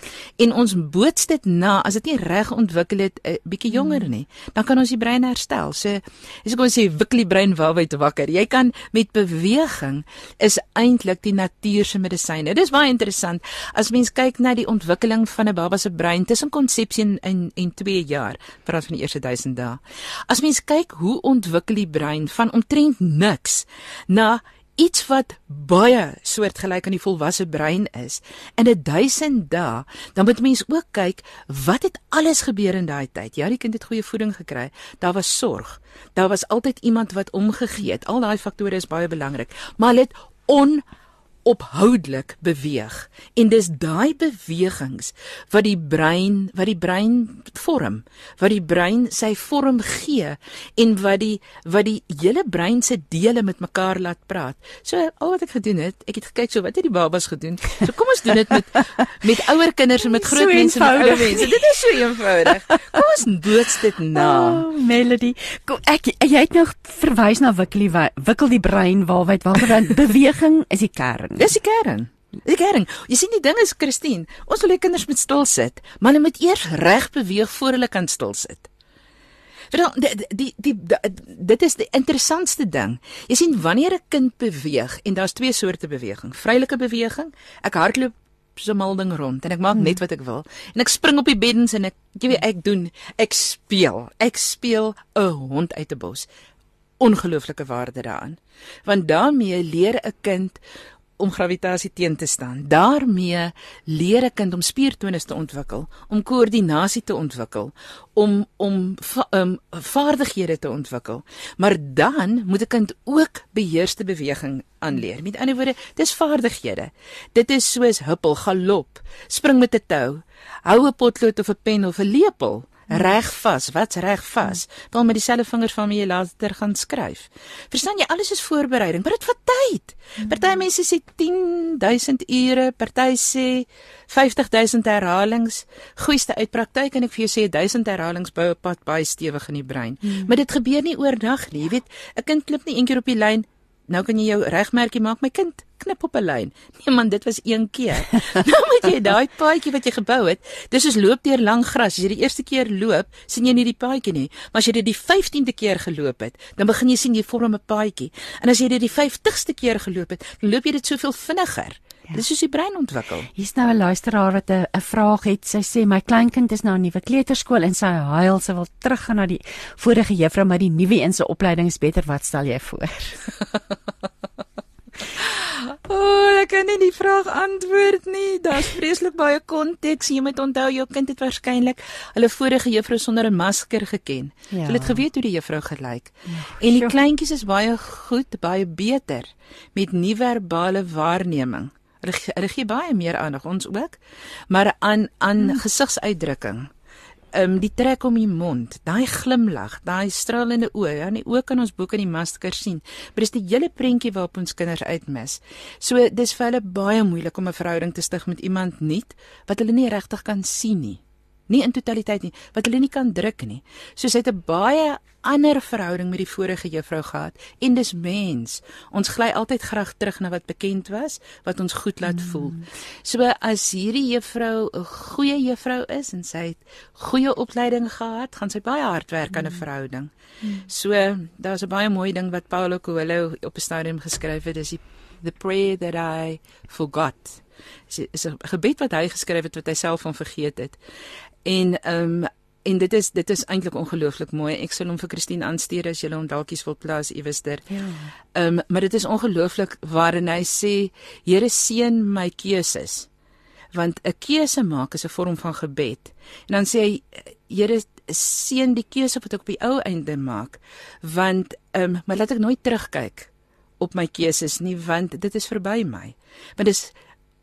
en 0.42 0.52
ons 0.52 0.74
boots 0.74 1.26
dit 1.30 1.44
na, 1.46 1.80
as 1.86 1.94
dit 1.98 2.12
nie 2.12 2.18
reg 2.18 2.50
ontwikkel 2.52 2.98
het 2.98 3.20
'n 3.22 3.30
uh, 3.30 3.36
bietjie 3.44 3.72
jonger 3.72 4.08
nie, 4.08 4.26
dan 4.52 4.64
kan 4.64 4.78
ons 4.78 4.88
die 4.88 4.98
brein 4.98 5.24
herstel. 5.24 5.72
So 5.72 5.88
as 6.44 6.52
ek 6.52 6.58
kon 6.58 6.70
sê 6.70 6.90
wikkel 6.90 7.18
die 7.18 7.26
brein 7.26 7.54
waarwyd 7.54 7.92
wakker. 7.92 8.30
Jy 8.30 8.46
kan 8.46 8.72
met 8.92 9.12
beweging 9.12 10.04
is 10.38 10.58
eintlik 10.72 11.22
die 11.22 11.34
natuur 11.34 11.84
se 11.84 11.98
medisyne. 11.98 12.54
Dit 12.54 12.64
is 12.64 12.70
baie 12.70 12.90
interessant 12.90 13.42
as 13.74 13.90
mens 13.90 14.12
kyk 14.12 14.38
na 14.38 14.54
die 14.54 14.66
ontwikkeling 14.66 15.28
van 15.28 15.48
'n 15.48 15.54
baba 15.54 15.76
se 15.76 15.90
brein 15.90 16.24
tussen 16.24 16.50
konsepsie 16.50 17.04
en 17.04 17.18
en, 17.22 17.50
en 17.54 17.74
2 17.74 18.04
jaar, 18.04 18.36
praat 18.64 18.86
van 18.86 18.96
die 18.96 19.02
eerste 19.02 19.20
1000 19.20 19.56
dae. 19.56 19.78
As 20.26 20.40
mens 20.40 20.60
kyk 20.64 20.96
hoe 21.00 21.20
ontwikkel 21.20 21.74
die 21.74 21.88
brein 21.88 22.28
van 22.28 22.52
omtrent 22.52 23.00
niks 23.00 23.64
na 24.06 24.42
iets 24.74 25.06
wat 25.06 25.36
baie 25.46 26.14
soortgelyk 26.22 26.86
aan 26.86 26.96
die 26.96 27.02
volwasse 27.02 27.46
brein 27.46 27.86
is 27.92 28.20
in 28.56 28.68
'n 28.68 28.82
1000 28.82 29.50
dae, 29.50 29.84
dan 30.14 30.24
moet 30.24 30.40
mens 30.40 30.64
ook 30.68 30.86
kyk 30.90 31.20
wat 31.64 31.82
het 31.82 32.00
alles 32.08 32.40
gebeur 32.42 32.74
in 32.74 32.86
daai 32.86 33.08
tyd. 33.12 33.36
Ja, 33.36 33.48
die 33.48 33.58
kind 33.58 33.74
het 33.74 33.84
goeie 33.84 34.04
voeding 34.04 34.36
gekry. 34.36 34.70
Daar 34.98 35.12
was 35.12 35.38
sorg. 35.38 35.80
Daar 36.12 36.28
was 36.28 36.48
altyd 36.48 36.78
iemand 36.78 37.12
wat 37.12 37.30
omgegee 37.30 37.92
het. 37.92 38.06
Al 38.06 38.20
daai 38.20 38.38
faktore 38.38 38.76
is 38.76 38.86
baie 38.86 39.08
belangrik, 39.08 39.72
maar 39.76 39.88
hulle 39.88 40.00
het 40.00 40.16
on 40.44 40.82
ophoudelik 41.42 42.36
beweeg. 42.40 43.08
En 43.34 43.48
dis 43.48 43.68
daai 43.68 44.14
bewegings 44.16 45.12
wat 45.50 45.66
die 45.66 45.78
brein 45.78 46.50
wat 46.54 46.68
die 46.70 46.78
brein 46.78 47.42
vorm 47.58 48.02
wat 48.40 48.52
die 48.52 48.62
brein 48.62 49.06
sy 49.12 49.32
vorm 49.38 49.80
gee 49.84 50.36
en 50.80 50.94
wat 51.02 51.20
die 51.22 51.40
wat 51.64 51.86
die 51.88 52.00
hele 52.20 52.44
brein 52.46 52.82
se 52.82 52.98
dele 53.12 53.42
met 53.42 53.60
mekaar 53.60 54.00
laat 54.02 54.20
praat. 54.26 54.56
So 54.82 54.98
al 55.18 55.34
wat 55.34 55.46
ek 55.46 55.56
gedoen 55.58 55.82
het 55.82 56.06
ek 56.06 56.20
het 56.20 56.30
gekyk 56.30 56.54
so 56.54 56.64
wat 56.66 56.78
het 56.78 56.86
die 56.86 56.94
babas 56.94 57.28
gedoen? 57.32 57.58
So 57.82 57.92
kom 57.96 58.10
ons 58.12 58.24
doen 58.26 58.40
dit 58.42 58.48
met 58.48 58.66
met 59.22 59.44
ouer 59.52 59.74
kinders 59.74 60.06
en 60.06 60.14
met 60.14 60.24
groot 60.30 60.46
so 60.46 60.52
mense 60.52 60.80
en 60.80 61.02
ouer 61.02 61.18
mense. 61.18 61.48
Dit 61.52 61.68
is 61.72 61.80
so 61.82 61.94
eenvoudig. 61.96 62.66
Kom 62.92 63.08
ons 63.16 63.26
boots 63.44 63.78
dit 63.82 63.98
na. 64.04 64.28
Oh, 64.32 64.86
melody. 64.86 65.32
Kom, 65.68 65.80
ek 65.90 66.12
jy 66.18 66.44
het 66.44 66.56
nog 66.56 66.74
verwys 67.00 67.42
na 67.42 67.52
wikkel 67.56 67.86
die 67.86 68.08
wikkel 68.26 68.52
die 68.52 68.62
brein 68.62 69.06
waarwyd 69.08 69.46
waar 69.46 69.60
beweging 69.96 70.62
is 70.68 70.82
die 70.84 70.90
kern. 70.92 71.31
Dis 71.38 71.52
die 71.58 71.64
kern. 71.64 72.10
Die 72.48 72.56
kern. 72.56 72.86
Jy 73.08 73.16
sien 73.16 73.32
die 73.34 73.42
ding 73.44 73.58
is 73.60 73.74
Christine, 73.76 74.26
ons 74.46 74.62
wil 74.64 74.72
hê 74.72 74.78
kinders 74.80 75.06
moet 75.06 75.20
stil 75.20 75.44
sit, 75.44 75.80
maar 76.00 76.12
hulle 76.12 76.24
moet 76.24 76.40
eers 76.40 76.64
reg 76.80 77.10
beweeg 77.12 77.50
voor 77.50 77.76
hulle 77.76 77.88
kan 77.88 78.08
stil 78.08 78.34
sit. 78.34 78.72
Want 79.72 80.00
die 80.00 80.26
die, 80.28 80.54
die 80.56 80.74
dit 81.52 81.62
is 81.62 81.78
die 81.80 81.88
interessantste 81.96 82.66
ding. 82.68 82.98
Jy 83.28 83.36
sien 83.40 83.60
wanneer 83.60 83.94
'n 83.94 84.04
kind 84.08 84.36
beweeg 84.36 85.00
en 85.02 85.14
daar's 85.14 85.32
twee 85.32 85.52
soorte 85.52 85.88
beweging. 85.88 86.36
Vrylike 86.36 86.76
beweging. 86.76 87.32
Ek 87.62 87.74
hardloop 87.74 88.12
so 88.54 88.74
mal 88.74 88.96
ding 88.96 89.16
rond 89.16 89.44
en 89.44 89.52
ek 89.52 89.60
maak 89.60 89.76
hmm. 89.76 89.84
net 89.84 90.00
wat 90.00 90.12
ek 90.12 90.24
wil 90.26 90.44
en 90.74 90.80
ek 90.80 90.88
spring 90.88 91.18
op 91.18 91.24
die 91.24 91.38
beddens 91.38 91.72
en 91.72 91.88
ek 91.88 91.94
jy 92.20 92.28
weet 92.28 92.44
ek 92.44 92.62
doen 92.62 92.90
ek 93.16 93.32
speel. 93.32 94.08
Ek 94.18 94.36
speel 94.36 94.94
'n 95.16 95.32
hond 95.48 95.72
uit 95.74 95.92
'n 95.92 95.98
bos. 95.98 96.26
Ongelooflike 96.98 97.64
waarde 97.64 97.92
daaraan. 98.02 98.38
Want 98.84 99.08
daarmee 99.08 99.62
leer 99.62 99.96
'n 100.04 100.12
kind 100.20 100.60
om 101.22 101.30
gravitasie 101.30 101.90
teen 101.94 102.16
te 102.16 102.26
staan. 102.26 102.64
daarmee 102.68 103.52
leer 103.84 104.24
'n 104.24 104.34
kind 104.34 104.54
om 104.54 104.60
spiertonus 104.60 105.24
te 105.24 105.34
ontwikkel, 105.34 105.88
om 106.08 106.22
koördinasie 106.22 107.02
te 107.04 107.14
ontwikkel, 107.14 107.72
om 108.12 108.46
om 108.56 108.94
va, 109.00 109.26
um, 109.30 109.58
vaardighede 109.70 110.58
te 110.58 110.70
ontwikkel. 110.70 111.22
Maar 111.56 111.76
dan 111.78 112.42
moet 112.46 112.62
'n 112.62 112.66
kind 112.66 112.94
ook 113.04 113.42
beheerste 113.50 114.04
beweging 114.04 114.62
aanleer. 114.78 115.22
Met 115.22 115.36
ander 115.36 115.54
woorde, 115.54 115.74
dis 115.94 116.14
vaardighede. 116.14 116.90
Dit 117.32 117.50
is 117.50 117.72
soos 117.72 117.98
huppel, 117.98 118.34
galop, 118.34 119.00
spring 119.26 119.58
met 119.58 119.74
'n 119.74 119.84
tou, 119.86 120.20
hou 120.62 120.86
'n 120.86 120.94
potlood 120.94 121.38
of 121.38 121.48
'n 121.48 121.58
pen 121.62 121.84
of 121.84 121.98
'n 121.98 122.10
lepel 122.10 122.64
reg 122.98 123.32
vas. 123.42 123.68
Wat's 123.74 123.96
reg 123.96 124.22
vas? 124.24 124.66
Dan 124.90 125.06
met 125.06 125.14
dieselfde 125.14 125.44
vingers 125.44 125.72
van 125.72 125.88
wie 125.88 125.98
jy 125.98 126.06
later 126.06 126.54
gaan 126.54 126.74
skryf. 126.74 127.28
Verstaan 127.70 127.98
jy 127.98 128.06
alles 128.12 128.30
is 128.30 128.42
voorbereiding, 128.42 129.02
maar 129.02 129.16
dit 129.16 129.24
vat 129.24 129.40
tyd. 129.52 129.94
Party 130.28 130.54
mense 130.56 130.84
sê 130.84 130.98
10000 131.16 132.24
ure, 132.28 132.72
party 132.76 133.16
sê 133.16 133.46
50000 134.12 134.84
herhalings. 134.84 135.64
Goeieste 136.04 136.34
uitpraktyk 136.36 136.98
en 136.98 137.08
ek 137.08 137.14
vir 137.16 137.26
jou 137.26 137.32
sê 137.32 137.48
1000 137.48 137.88
herhalings 137.88 138.32
bou 138.32 138.50
'n 138.50 138.60
pad 138.60 138.78
baie 138.84 139.04
stewig 139.04 139.48
in 139.48 139.54
die 139.54 139.64
brein. 139.64 139.96
Hmm. 140.00 140.26
Maar 140.26 140.36
dit 140.36 140.52
gebeur 140.52 140.82
nie 140.82 140.98
oornag 140.98 141.50
nie. 141.52 141.62
Jy 141.62 141.68
weet, 141.68 141.88
'n 142.16 142.24
kind 142.24 142.44
klip 142.44 142.64
nie 142.64 142.76
een 142.76 142.84
keer 142.86 142.98
op 142.98 143.06
die 143.06 143.16
lyn 143.16 143.46
Nou 143.86 144.02
kan 144.06 144.18
jy 144.18 144.30
jou 144.30 144.42
regmerkie 144.46 145.00
maak 145.02 145.22
my 145.22 145.30
kind 145.30 145.64
knip 145.82 146.04
op 146.04 146.16
'n 146.16 146.24
lyn. 146.24 146.52
Nee 146.86 146.94
man, 146.94 147.08
dit 147.08 147.24
was 147.24 147.40
een 147.44 147.70
keer. 147.70 148.06
nou 148.50 148.62
moet 148.70 148.92
jy 148.92 149.00
daai 149.00 149.28
paadjie 149.36 149.72
wat 149.72 149.84
jy 149.84 149.92
gebou 149.92 150.28
het, 150.28 150.40
dis 150.70 150.82
soos 150.82 150.96
loop 150.96 151.22
deur 151.22 151.38
lang 151.38 151.66
gras. 151.66 151.98
As 151.98 152.02
jy 152.02 152.08
die 152.14 152.22
eerste 152.22 152.42
keer 152.42 152.70
loop, 152.70 153.06
sien 153.26 153.46
jy 153.46 153.52
nie 153.52 153.64
die 153.64 153.76
paadjie 153.78 154.12
nie. 154.12 154.28
Maar 154.52 154.62
as 154.62 154.66
jy 154.66 154.72
dit 154.72 154.86
die 154.86 154.96
15de 154.96 155.52
keer 155.52 155.78
geloop 155.78 156.20
het, 156.20 156.38
dan 156.56 156.66
begin 156.66 156.88
jy 156.88 156.96
sien 156.96 157.14
jy 157.14 157.22
vorm 157.22 157.54
'n 157.54 157.62
paadjie. 157.66 158.10
En 158.40 158.48
as 158.48 158.58
jy 158.58 158.68
dit 158.68 158.80
die 158.80 158.90
50ste 158.90 159.54
keer 159.54 159.80
geloop 159.80 160.10
het, 160.10 160.24
loop 160.40 160.64
jy 160.64 160.72
dit 160.72 160.86
soveel 160.86 161.12
vinniger. 161.12 161.78
Ja. 162.12 162.18
Dis 162.20 162.28
hoe 162.28 162.36
die 162.42 162.48
brein 162.52 162.76
ontwikkel. 162.76 163.22
Hier's 163.32 163.54
nou 163.56 163.68
'n 163.72 163.76
luisteraar 163.76 164.32
wat 164.32 164.50
'n 164.50 164.80
vraag 164.80 165.24
het. 165.24 165.46
Sy 165.46 165.62
sê 165.62 165.86
my 165.86 166.00
kleinkind 166.00 166.52
is 166.52 166.62
nou 166.62 166.76
'n 166.76 166.80
nuwe 166.80 167.00
kleuterskool 167.00 167.62
en 167.62 167.74
sy 167.74 167.86
huil 167.86 168.40
sy 168.40 168.52
wil 168.52 168.66
teruggaan 168.78 169.16
na 169.16 169.26
die 169.26 169.40
vorige 169.76 170.14
juffrou, 170.14 170.44
maar 170.44 170.58
die 170.58 170.70
nuwe 170.70 171.00
een 171.00 171.12
se 171.12 171.26
opleiding 171.26 171.66
is 171.66 171.78
beter. 171.78 172.02
Wat 172.06 172.24
stel 172.24 172.44
jy 172.44 172.60
voor? 172.60 172.88
O, 175.88 175.94
oh, 175.94 176.40
ek 176.40 176.50
kan 176.52 176.66
nie 176.66 176.78
die 176.78 176.92
vraag 176.94 177.26
antwoord 177.26 178.06
nie. 178.10 178.38
Daar's 178.42 178.70
vreeslik 178.76 179.16
baie 179.18 179.40
konteks. 179.40 180.10
Jy 180.14 180.22
moet 180.24 180.38
onthou 180.42 180.68
jou 180.72 180.86
kind 180.90 181.08
het 181.08 181.20
waarskynlik 181.22 181.82
hulle 182.14 182.30
vorige 182.32 182.70
juffrou 182.70 182.98
sonder 182.98 183.30
'n 183.30 183.34
masker 183.34 183.86
geken. 183.86 184.32
Ja. 184.48 184.66
Hulle 184.66 184.78
het 184.78 184.90
geweet 184.90 185.14
hoe 185.14 185.22
die 185.22 185.34
juffrou 185.36 185.60
gelyk. 185.60 186.10
Ja, 186.24 186.40
en 186.60 186.72
die 186.78 186.86
kleintjies 186.86 187.30
is 187.30 187.44
baie 187.44 187.76
goed, 187.78 188.40
baie 188.40 188.66
beter 188.66 189.24
met 189.74 189.92
nie-verbale 189.92 190.84
waarneming. 190.84 191.70
Hulle 192.02 192.48
gee 192.48 192.66
baie 192.66 192.94
meer 192.94 193.16
aandag 193.16 193.44
ons 193.46 193.68
ook. 193.68 193.98
Maar 194.48 194.74
aan 194.78 195.08
aan 195.18 195.48
hmm. 195.48 195.58
gesigsuitdrukking. 195.58 196.68
Ehm 197.32 197.52
um, 197.52 197.60
die 197.60 197.72
trek 197.74 198.04
om 198.04 198.14
die 198.14 198.28
mond, 198.28 198.76
daai 198.84 199.06
glimlag, 199.06 199.78
daai 199.88 200.10
stralende 200.10 200.68
oë, 200.76 200.90
ja, 200.98 201.06
nie 201.10 201.22
oë 201.24 201.40
kan 201.48 201.62
ons 201.62 201.72
boek 201.72 201.94
in 201.96 202.02
die 202.04 202.10
masker 202.10 202.52
sien. 202.52 202.82
Maar 203.14 203.24
dis 203.24 203.32
die 203.38 203.46
hele 203.48 203.70
prentjie 203.70 204.12
waarop 204.12 204.36
ons 204.36 204.54
kinders 204.54 204.82
uitmis. 204.84 205.38
So 205.78 206.10
dis 206.12 206.34
vir 206.36 206.50
hulle 206.50 206.60
baie 206.60 207.04
moeilik 207.04 207.38
om 207.38 207.48
'n 207.48 207.56
verhouding 207.56 207.94
te 207.94 208.02
stig 208.02 208.26
met 208.26 208.40
iemand 208.40 208.80
nuut 208.80 209.14
wat 209.46 209.58
hulle 209.58 209.72
nie 209.72 209.88
regtig 209.88 210.22
kan 210.22 210.42
sien 210.42 210.80
nie 210.80 211.00
nie 211.52 211.62
in 211.64 211.72
totaliteit 211.72 212.22
nie 212.26 212.32
wat 212.56 212.66
hulle 212.66 212.80
nie 212.80 212.92
kan 212.92 213.12
druk 213.12 213.44
nie. 213.48 213.62
So 213.94 214.08
sy 214.08 214.18
het 214.18 214.28
'n 214.28 214.42
baie 214.46 214.98
ander 215.22 215.60
verhouding 215.60 216.10
met 216.10 216.18
die 216.22 216.28
vorige 216.28 216.68
juffrou 216.68 217.02
gehad 217.02 217.38
en 217.58 217.74
dis 217.74 217.92
mens. 217.92 218.60
Ons 218.90 219.08
gly 219.16 219.30
altyd 219.38 219.62
graag 219.62 219.94
terug 219.96 220.20
na 220.20 220.30
wat 220.34 220.46
bekend 220.46 220.88
was, 220.92 221.18
wat 221.46 221.60
ons 221.60 221.72
goed 221.72 222.00
laat 222.00 222.20
mm. 222.20 222.30
voel. 222.32 222.52
So 223.02 223.32
as 223.40 223.70
hierdie 223.70 224.06
juffrou 224.12 224.68
'n 224.72 224.84
goeie 224.84 225.38
juffrou 225.42 225.84
is 225.88 226.12
en 226.12 226.24
sy 226.24 226.46
het 226.52 226.58
goeie 226.92 227.34
opleiding 227.34 227.92
gehad, 227.92 228.36
gaan 228.36 228.50
sy 228.50 228.60
baie 228.60 228.82
hard 228.82 229.10
werk 229.10 229.36
aan 229.36 229.46
'n 229.46 229.52
mm. 229.52 229.58
verhouding. 229.58 230.10
Mm. 230.40 230.62
So 230.66 230.90
daar's 231.36 231.62
'n 231.62 231.68
baie 231.68 231.88
mooi 231.88 232.12
ding 232.12 232.30
wat 232.30 232.48
Paulo 232.48 232.78
Coelho 232.78 233.32
op 233.40 233.56
'n 233.56 233.60
stadium 233.60 233.98
geskryf 233.98 234.44
het, 234.44 234.54
dis 234.54 234.70
die 234.70 234.80
the 235.22 235.32
prayer 235.32 235.76
that 235.76 235.94
I 235.94 236.40
forgot. 236.68 237.42
Dit 237.94 238.08
is 238.10 238.26
'n 238.26 238.36
gebed 238.38 238.78
wat 238.78 238.92
hy 238.92 239.08
geskryf 239.08 239.42
het 239.42 239.54
wat 239.54 239.66
hy 239.66 239.74
self 239.74 240.00
van 240.00 240.14
vergeet 240.14 240.58
het. 240.58 240.76
En 241.42 241.80
ehm 241.82 242.24
um, 242.24 242.28
en 242.62 242.78
dit 242.78 242.92
is 242.92 243.10
dit 243.10 243.30
is 243.30 243.44
eintlik 243.44 243.74
ongelooflik 243.74 244.32
mooi. 244.32 244.54
Ek 244.62 244.74
sal 244.74 244.90
hom 244.90 244.98
vir 245.00 245.10
Christine 245.14 245.46
aanstuur 245.46 245.88
as 245.90 246.02
jy 246.02 246.12
hom 246.12 246.28
dalkies 246.30 246.64
wil 246.66 246.76
plaas 246.78 247.10
iewerster. 247.14 247.62
Ja. 247.72 247.86
Ehm 248.38 248.58
um, 248.58 248.64
maar 248.68 248.86
dit 248.86 248.94
is 248.94 249.04
ongelooflik 249.04 249.76
waarin 249.80 250.28
hy 250.28 250.42
sê 250.46 250.74
Here 251.24 251.48
seën 251.48 252.02
my 252.02 252.30
keuses. 252.30 253.08
Want 253.72 254.00
'n 254.04 254.14
keuse 254.18 254.62
maak 254.62 254.94
is 254.94 255.04
'n 255.04 255.08
vorm 255.08 255.36
van 255.36 255.54
gebed. 255.54 256.12
En 256.48 256.54
dan 256.54 256.64
sê 256.64 256.78
hy 256.78 257.02
Here 257.48 257.82
seën 258.06 258.74
die 258.74 258.86
keuse 258.88 259.20
wat 259.20 259.32
ek 259.32 259.40
op 259.40 259.46
die 259.46 259.60
ou 259.60 259.80
einde 259.80 260.16
maak. 260.16 260.58
Want 261.00 261.56
ehm 261.72 261.96
um, 261.96 262.02
maar 262.06 262.16
laat 262.16 262.30
ek 262.30 262.38
nooit 262.38 262.62
terugkyk 262.62 263.30
op 263.78 263.94
my 263.94 264.06
keuses 264.06 264.58
nie 264.58 264.76
want 264.76 265.20
dit 265.20 265.34
is 265.34 265.46
verby 265.46 265.82
my. 265.84 266.14
Want 266.56 266.66
dis 266.66 266.92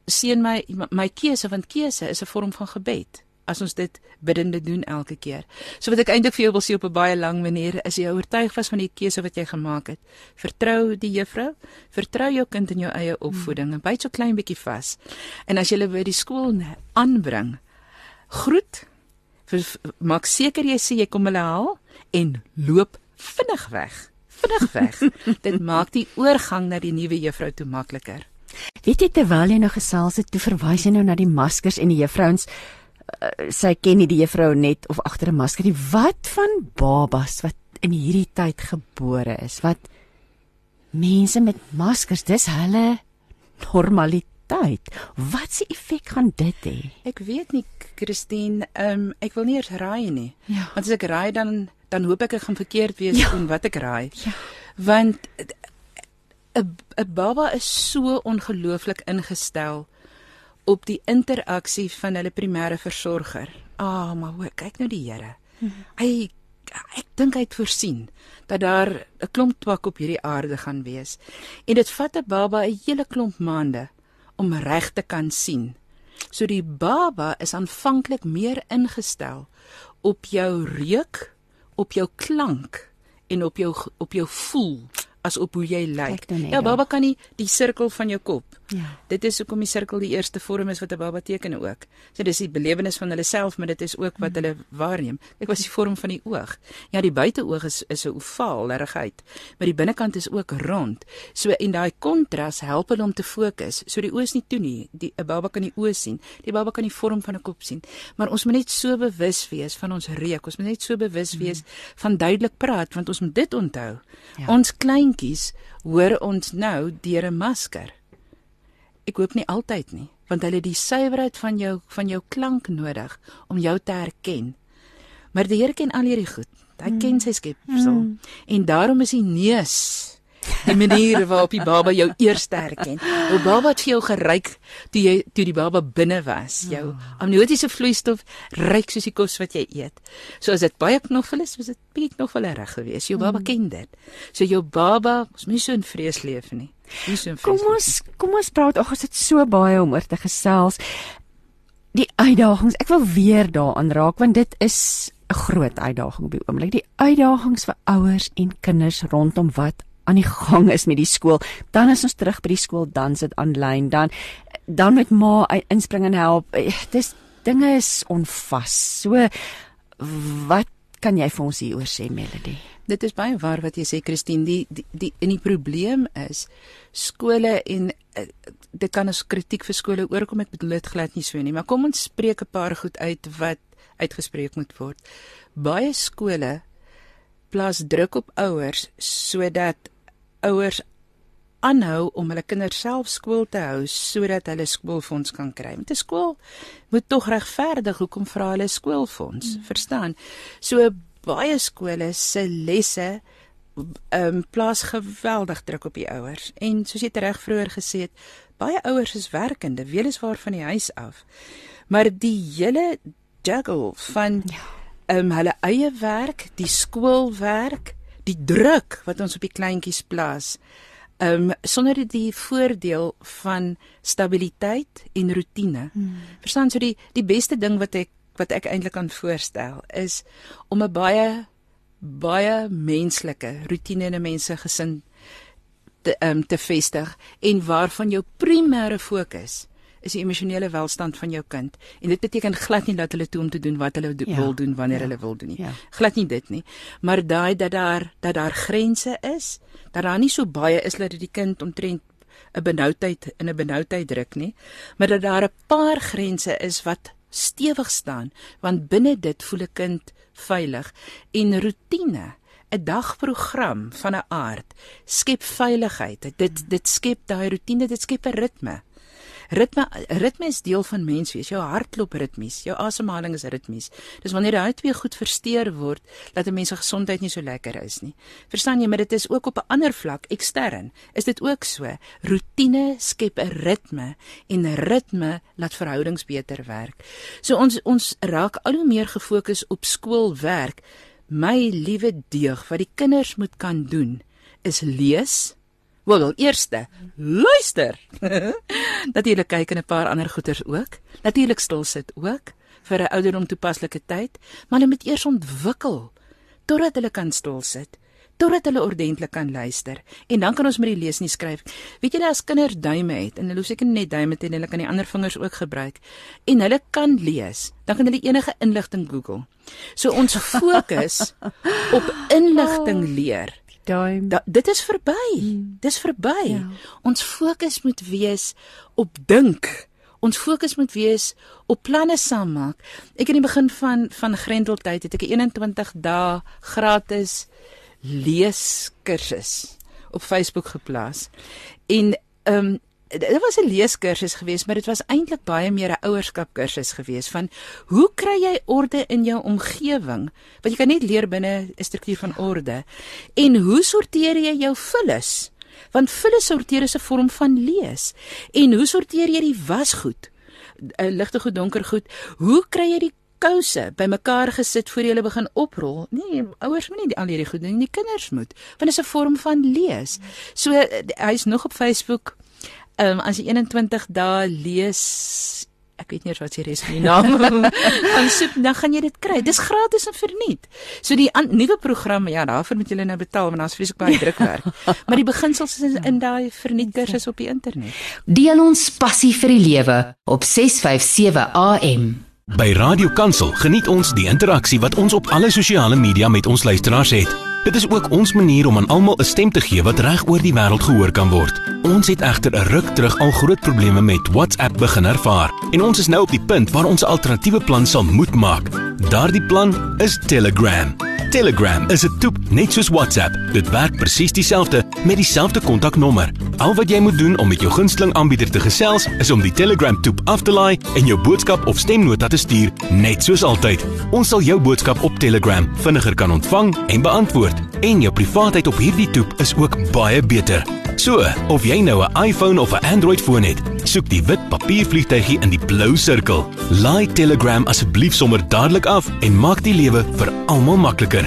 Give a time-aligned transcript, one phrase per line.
[0.06, 4.62] seën my my keuse want keuse is 'n vorm van gebed as ons dit biddende
[4.62, 5.46] doen elke keer.
[5.80, 8.12] So wat ek eintlik vir jou wil sê op 'n baie lang manier is jy
[8.12, 10.00] oortuig was van die keuse wat jy gemaak het.
[10.36, 11.56] Vertrou die juffrou,
[11.90, 14.98] vertrou jou kind in jou eie opvoeding en byt so klein bietjie vas.
[15.48, 16.62] En as jy hulle by die skool
[16.94, 17.58] aanbring,
[18.28, 18.86] groet,
[20.00, 21.80] maak seker jy sê jy kom hulle haal
[22.14, 24.12] en loop vinnig weg.
[24.28, 25.00] Vinnig weg.
[25.46, 28.26] dit maak die oorgang na die nuwe juffrou toe makliker.
[28.86, 31.92] Weet jy terwyl jy nou gesels het, toe verwys jy nou na die maskers en
[31.92, 32.48] die juffrouens
[33.50, 35.76] sy ken nie die juffrou net of agter 'n masker nie.
[35.92, 39.60] Wat van babas wat in hierdie tyd gebore is?
[39.62, 39.78] Wat
[40.92, 43.00] mense met maskers, dis hulle
[43.74, 44.90] normaliteit.
[45.16, 46.78] Wat se effek gaan dit hê?
[47.10, 47.66] Ek weet nie,
[48.00, 50.32] Christine, ehm um, ek wil nie eers raai nie.
[50.48, 50.70] Ja.
[50.76, 53.32] Want as ek raai dan dan hoop ek ek gaan verkeerd wees Ja.
[53.34, 54.10] en wat ek raai.
[54.26, 54.32] Ja.
[54.78, 55.28] Want
[56.56, 59.88] 'n 'n baba is so ongelooflik ingestel
[60.70, 63.50] op die interaksie van hulle primêre versorger.
[63.82, 65.36] Ah, maar hoor, kyk nou die Here.
[65.98, 66.30] Hy
[66.70, 68.10] ek dink hy het voorsien
[68.46, 68.90] dat daar
[69.22, 71.18] 'n klomp twak op hierdie aarde gaan wees.
[71.66, 73.90] En dit vat 'n baba 'n hele klomp maande
[74.38, 75.76] om reg te kan sien.
[76.32, 79.48] So die baba is aanvanklik meer ingestel
[80.02, 81.36] op jou reuk,
[81.76, 82.92] op jou klank
[83.28, 84.90] en op jou op jou voel
[85.30, 86.28] as op hoe jy lyk.
[86.50, 88.58] Ja, baba kan nie die sirkel van jou kop.
[88.74, 88.86] Ja.
[89.10, 91.86] Dit is hoekom die sirkel die eerste vorm is wat 'n baba teken ook.
[92.14, 95.20] So dis die belewenis van hulle self, maar dit is ook wat hulle waarneem.
[95.40, 96.58] Ek was die vorm van die oog.
[96.92, 99.24] Ja, die buiteoog is is 'n ovaal regheid,
[99.58, 101.06] maar die binnekant is ook rond.
[101.34, 103.84] So en daai kontras help hulle om te fokus.
[103.86, 104.90] So die oë is nie toe nie.
[104.92, 106.22] Die 'n baba kan die oë sien.
[106.44, 107.82] Die baba kan die vorm van 'n kop sien.
[108.16, 110.46] Maar ons moet net so bewus wees van ons reuk.
[110.46, 111.64] Ons moet net so bewus wees
[111.96, 113.98] van duidelik praat want ons moet dit onthou.
[114.38, 114.48] Ja.
[114.48, 114.78] Ons
[115.20, 115.52] kleintjies
[115.84, 117.94] hoor ons nou deur 'n masker.
[119.06, 123.20] Ek hoop nie altyd nie, want hulle die suiwerheid van jou van jou klank nodig
[123.50, 124.56] om jou te herken.
[125.32, 126.48] Maar die Here ken al hierdie goed.
[126.82, 127.92] Hy ken sy skepsel.
[127.92, 128.20] Mm.
[128.48, 130.09] En daarom is die neus
[130.66, 132.98] die manier waarop die baba jou eers herken.
[133.30, 134.52] Jou baba het vir jou geryk
[134.94, 136.62] toe jy toe die baba binne was.
[136.72, 138.24] Jou amniotiese vloeistof
[138.58, 140.02] ryk soos die kos wat jy eet.
[140.40, 143.12] So as dit baie knoffel is, was dit bietjie knoffelrig geweest.
[143.12, 144.02] Jou baba ken dit.
[144.32, 146.72] So jou baba, ons moet nie so in vrees leef nie.
[147.08, 147.46] Nie so in vrees.
[147.46, 148.82] Kom ons kom ons praat.
[148.82, 150.80] Ag, ons het so baie om oor te gesels.
[151.98, 152.78] Die uitdagings.
[152.82, 156.72] Ek wil weer daaraan raak want dit is 'n groot uitdaging op die oomblik.
[156.72, 161.40] Die uitdagings vir ouers en kinders rondom wat aan die gang is met die skool.
[161.76, 164.14] Dan is ons terug by die skool, dan sit aanlyn, dan
[164.70, 166.54] dan met ma inspring en help.
[166.54, 168.76] Eh, Dis dinge is onvas.
[169.02, 169.28] So
[170.50, 170.70] wat
[171.04, 172.58] kan jy vir ons hieroor sê, Melody?
[172.90, 176.48] Dit is baie waar wat jy sê Christine, die die die en die probleem is
[176.92, 178.26] skole en uh,
[178.72, 181.68] dit kan as kritiek vir skole oorkom, ek bedoel dit glad nie so nie, maar
[181.70, 183.62] kom ons spreek 'n paar goed uit wat
[184.00, 184.98] uitgespreek moet word.
[185.54, 186.62] Baie skole
[187.50, 189.90] plaas druk op ouers sodat
[190.42, 190.82] ouers
[191.60, 195.76] aanhou om hulle kinders self skool te hou sodat hulle skoolfonds kan kry.
[195.76, 196.38] Met 'n skool
[196.90, 199.64] moet tog regverdig hoekom vra hulle skoolfonds, mm.
[199.64, 200.16] verstaan?
[200.60, 200.90] So
[201.22, 203.22] baie skole se lesse
[204.10, 206.52] ehm um, plaas geweldig druk op die ouers.
[206.58, 208.12] En soos jy reg vroeër gesê het,
[208.58, 211.26] baie ouers is werkende, weliswaar van die huis af.
[211.88, 213.00] Maar die hele
[213.42, 214.60] juggle van Ja.
[215.06, 217.96] ehm um, hulle eie werk, die skoolwerk,
[218.30, 220.58] die druk wat ons op die kleintjies plaas.
[221.20, 223.12] Ehm um, sonder die voordeel
[223.44, 225.90] van stabiliteit en rotine.
[225.94, 226.16] Hmm.
[226.46, 228.10] Verstaan so die die beste ding wat ek
[228.40, 230.24] wat ek eintlik kan voorstel is
[230.70, 231.48] om 'n baie
[232.00, 235.04] baie menslike rotine in 'n mens se gesin
[236.02, 239.68] te um, te vestig en waarvan jou primêre fokus
[240.02, 241.78] is die emosionele welstand van jou kind.
[242.02, 244.36] En dit beteken glad nie dat hulle toe om te doen wat hulle do Ja,
[244.36, 245.62] wil doen wanneer ja, hulle wil doen nie.
[245.62, 245.72] ja.
[245.90, 246.64] Glad nie dit nie.
[247.02, 249.60] Maar daai dat daar dat daar grense is,
[249.92, 252.02] dat daar nie so baie is dat dit die kind omtrent
[252.54, 254.56] 'n benoudheid in 'n benoudheid druk nie,
[254.98, 259.70] maar dat daar 'n paar grense is wat stewig staan, want binne dit voel 'n
[259.74, 260.94] kind veilig
[261.32, 262.34] en rotine
[262.72, 264.74] 'n dagprogram van 'n aard
[265.06, 266.32] skep veiligheid.
[266.38, 268.82] Dit dit skep daai rotine, dit skep 'n ritme.
[269.50, 269.88] Ritme
[270.22, 271.50] ritme is deel van menswees.
[271.50, 273.90] Jou hart klop ritmies, jou asemhaling is ritmies.
[274.22, 277.84] Dis wanneer daai twee goed versteur word dat 'n mens se gesondheid nie so lekker
[277.84, 278.14] is nie.
[278.50, 280.92] Verstaan jy, maar dit is ook op 'n ander vlak, ekstern.
[281.14, 281.98] Is dit ook so?
[282.22, 284.16] Rotine skep 'n ritme
[284.48, 287.04] en ritme laat verhoudings beter werk.
[287.42, 290.82] So ons ons raak al hoe meer gefokus op skoolwerk.
[291.28, 294.22] My liewe deug, wat die kinders moet kan doen
[294.62, 295.59] is lees.
[296.10, 298.00] Wel, eerste, luister.
[299.16, 300.98] Natuurlik kyk en 'n paar ander goeters ook.
[301.22, 306.12] Natuurlik stil sit ook vir 'n ouderdom toepaslike tyd, maar hulle moet eers ontwikkel
[306.66, 307.98] totdat hulle kan stil sit
[308.38, 311.62] totdat hulle ordentlik kan luister en dan kan ons met die lees nie skryf.
[312.00, 314.80] Weet julle as kinders duime het en hulle seker net duime het en hulle kan
[314.80, 316.00] die ander vingers ook gebruik
[316.46, 319.46] en hulle kan lees, dan kan hulle enige inligting Google.
[319.94, 321.34] So ons fokus
[321.92, 323.59] op inligting leer.
[323.90, 324.30] Duim.
[324.30, 325.30] Da, dit is verby.
[325.42, 325.78] Mm.
[325.82, 326.46] Dis verby.
[326.46, 326.68] Ja.
[327.02, 328.54] Ons fokus moet wees
[328.94, 329.88] op dink.
[330.20, 331.34] Ons fokus moet wees
[331.66, 332.84] op planne saam maak.
[333.16, 337.48] Ek in die begin van van Grendeltyd het ek 'n 21 dae gratis
[338.02, 339.78] leeskursus
[340.12, 341.30] op Facebook geplaas.
[341.88, 342.80] En ehm um,
[343.10, 347.50] dit was 'n leeskursus geweest, maar dit was eintlik baie meer 'n ouerskapkursus geweest van
[347.86, 350.30] hoe kry jy orde in jou omgewing?
[350.62, 352.84] Want jy kan net leer binne 'n struktuur van orde.
[353.34, 355.52] En hoe sorteer jy jou vullis?
[355.92, 358.14] Want vullis sorteer is 'n vorm van lees.
[358.52, 360.30] En hoe sorteer jy die wasgoed?
[360.98, 362.06] 'n ligte goed, donker goed.
[362.38, 366.08] Hoe kry jy die kouse bymekaar gesit voor jy hulle begin oprol.
[366.12, 368.54] Nee, ouers moet nie al hierdie goed doen nie, die kinders moet.
[368.78, 370.20] Want dit is 'n vorm van lees.
[370.54, 370.72] So
[371.16, 372.36] hy's nog op Facebook.
[373.00, 375.02] Ehm um, as jy 21 dae lees
[376.00, 377.66] ek weet nie wat sy res van die naam
[378.14, 379.42] gaan soek dan gaan jy dit kry.
[379.46, 380.70] Dis gratis en verniet.
[381.02, 384.68] So die nuwe program, ja, daarvoor moet jy nou betaal want daar's vreeslik baie drukwerk.
[385.08, 387.92] maar die beginsels is in, in daai verniet kursus op die internet.
[388.26, 390.00] Deel ons passie vir die lewe
[390.32, 392.10] op 657 AM.
[392.58, 396.64] By Radio Kansel geniet ons die interaksie wat ons op alle sosiale media met ons
[396.64, 397.36] luisteraars het.
[397.64, 400.42] Dit is ook ons manier om aan almal 'n stem te gee wat reg oor
[400.42, 401.62] die wêreld gehoor kan word.
[401.84, 406.00] Ons het egter 'n ruk terug al groot probleme met WhatsApp begin ervaar en ons
[406.00, 408.70] is nou op die punt waar ons 'n alternatiewe plan sal moet maak.
[409.10, 410.96] Daardie plan is Telegram.
[411.30, 413.38] Telegram is 'n toep net soos WhatsApp.
[413.54, 416.32] Dit werk presies dieselfde met dieselfde kontaknommer.
[416.58, 419.52] Al wat jy moet doen om met jou gunsteling aanbieder te gesels, is om die
[419.52, 423.84] Telegram toep af te laai en jou boodskap of stemnota te stuur, net soos altyd.
[424.16, 427.62] Ons sal jou boodskap op Telegram vinniger kan ontvang en beantwoord.
[427.86, 430.64] En jou privaatheid op hierdie toep is ook baie beter.
[431.00, 435.40] So, of jy nou 'n iPhone of 'n Android foon het, soek die wit papiervliegtuigie
[435.40, 436.50] in die blou sirkel.
[436.70, 441.26] Laai Telegram asseblief sommer dadelik af en maak die lewe vir almal makliker.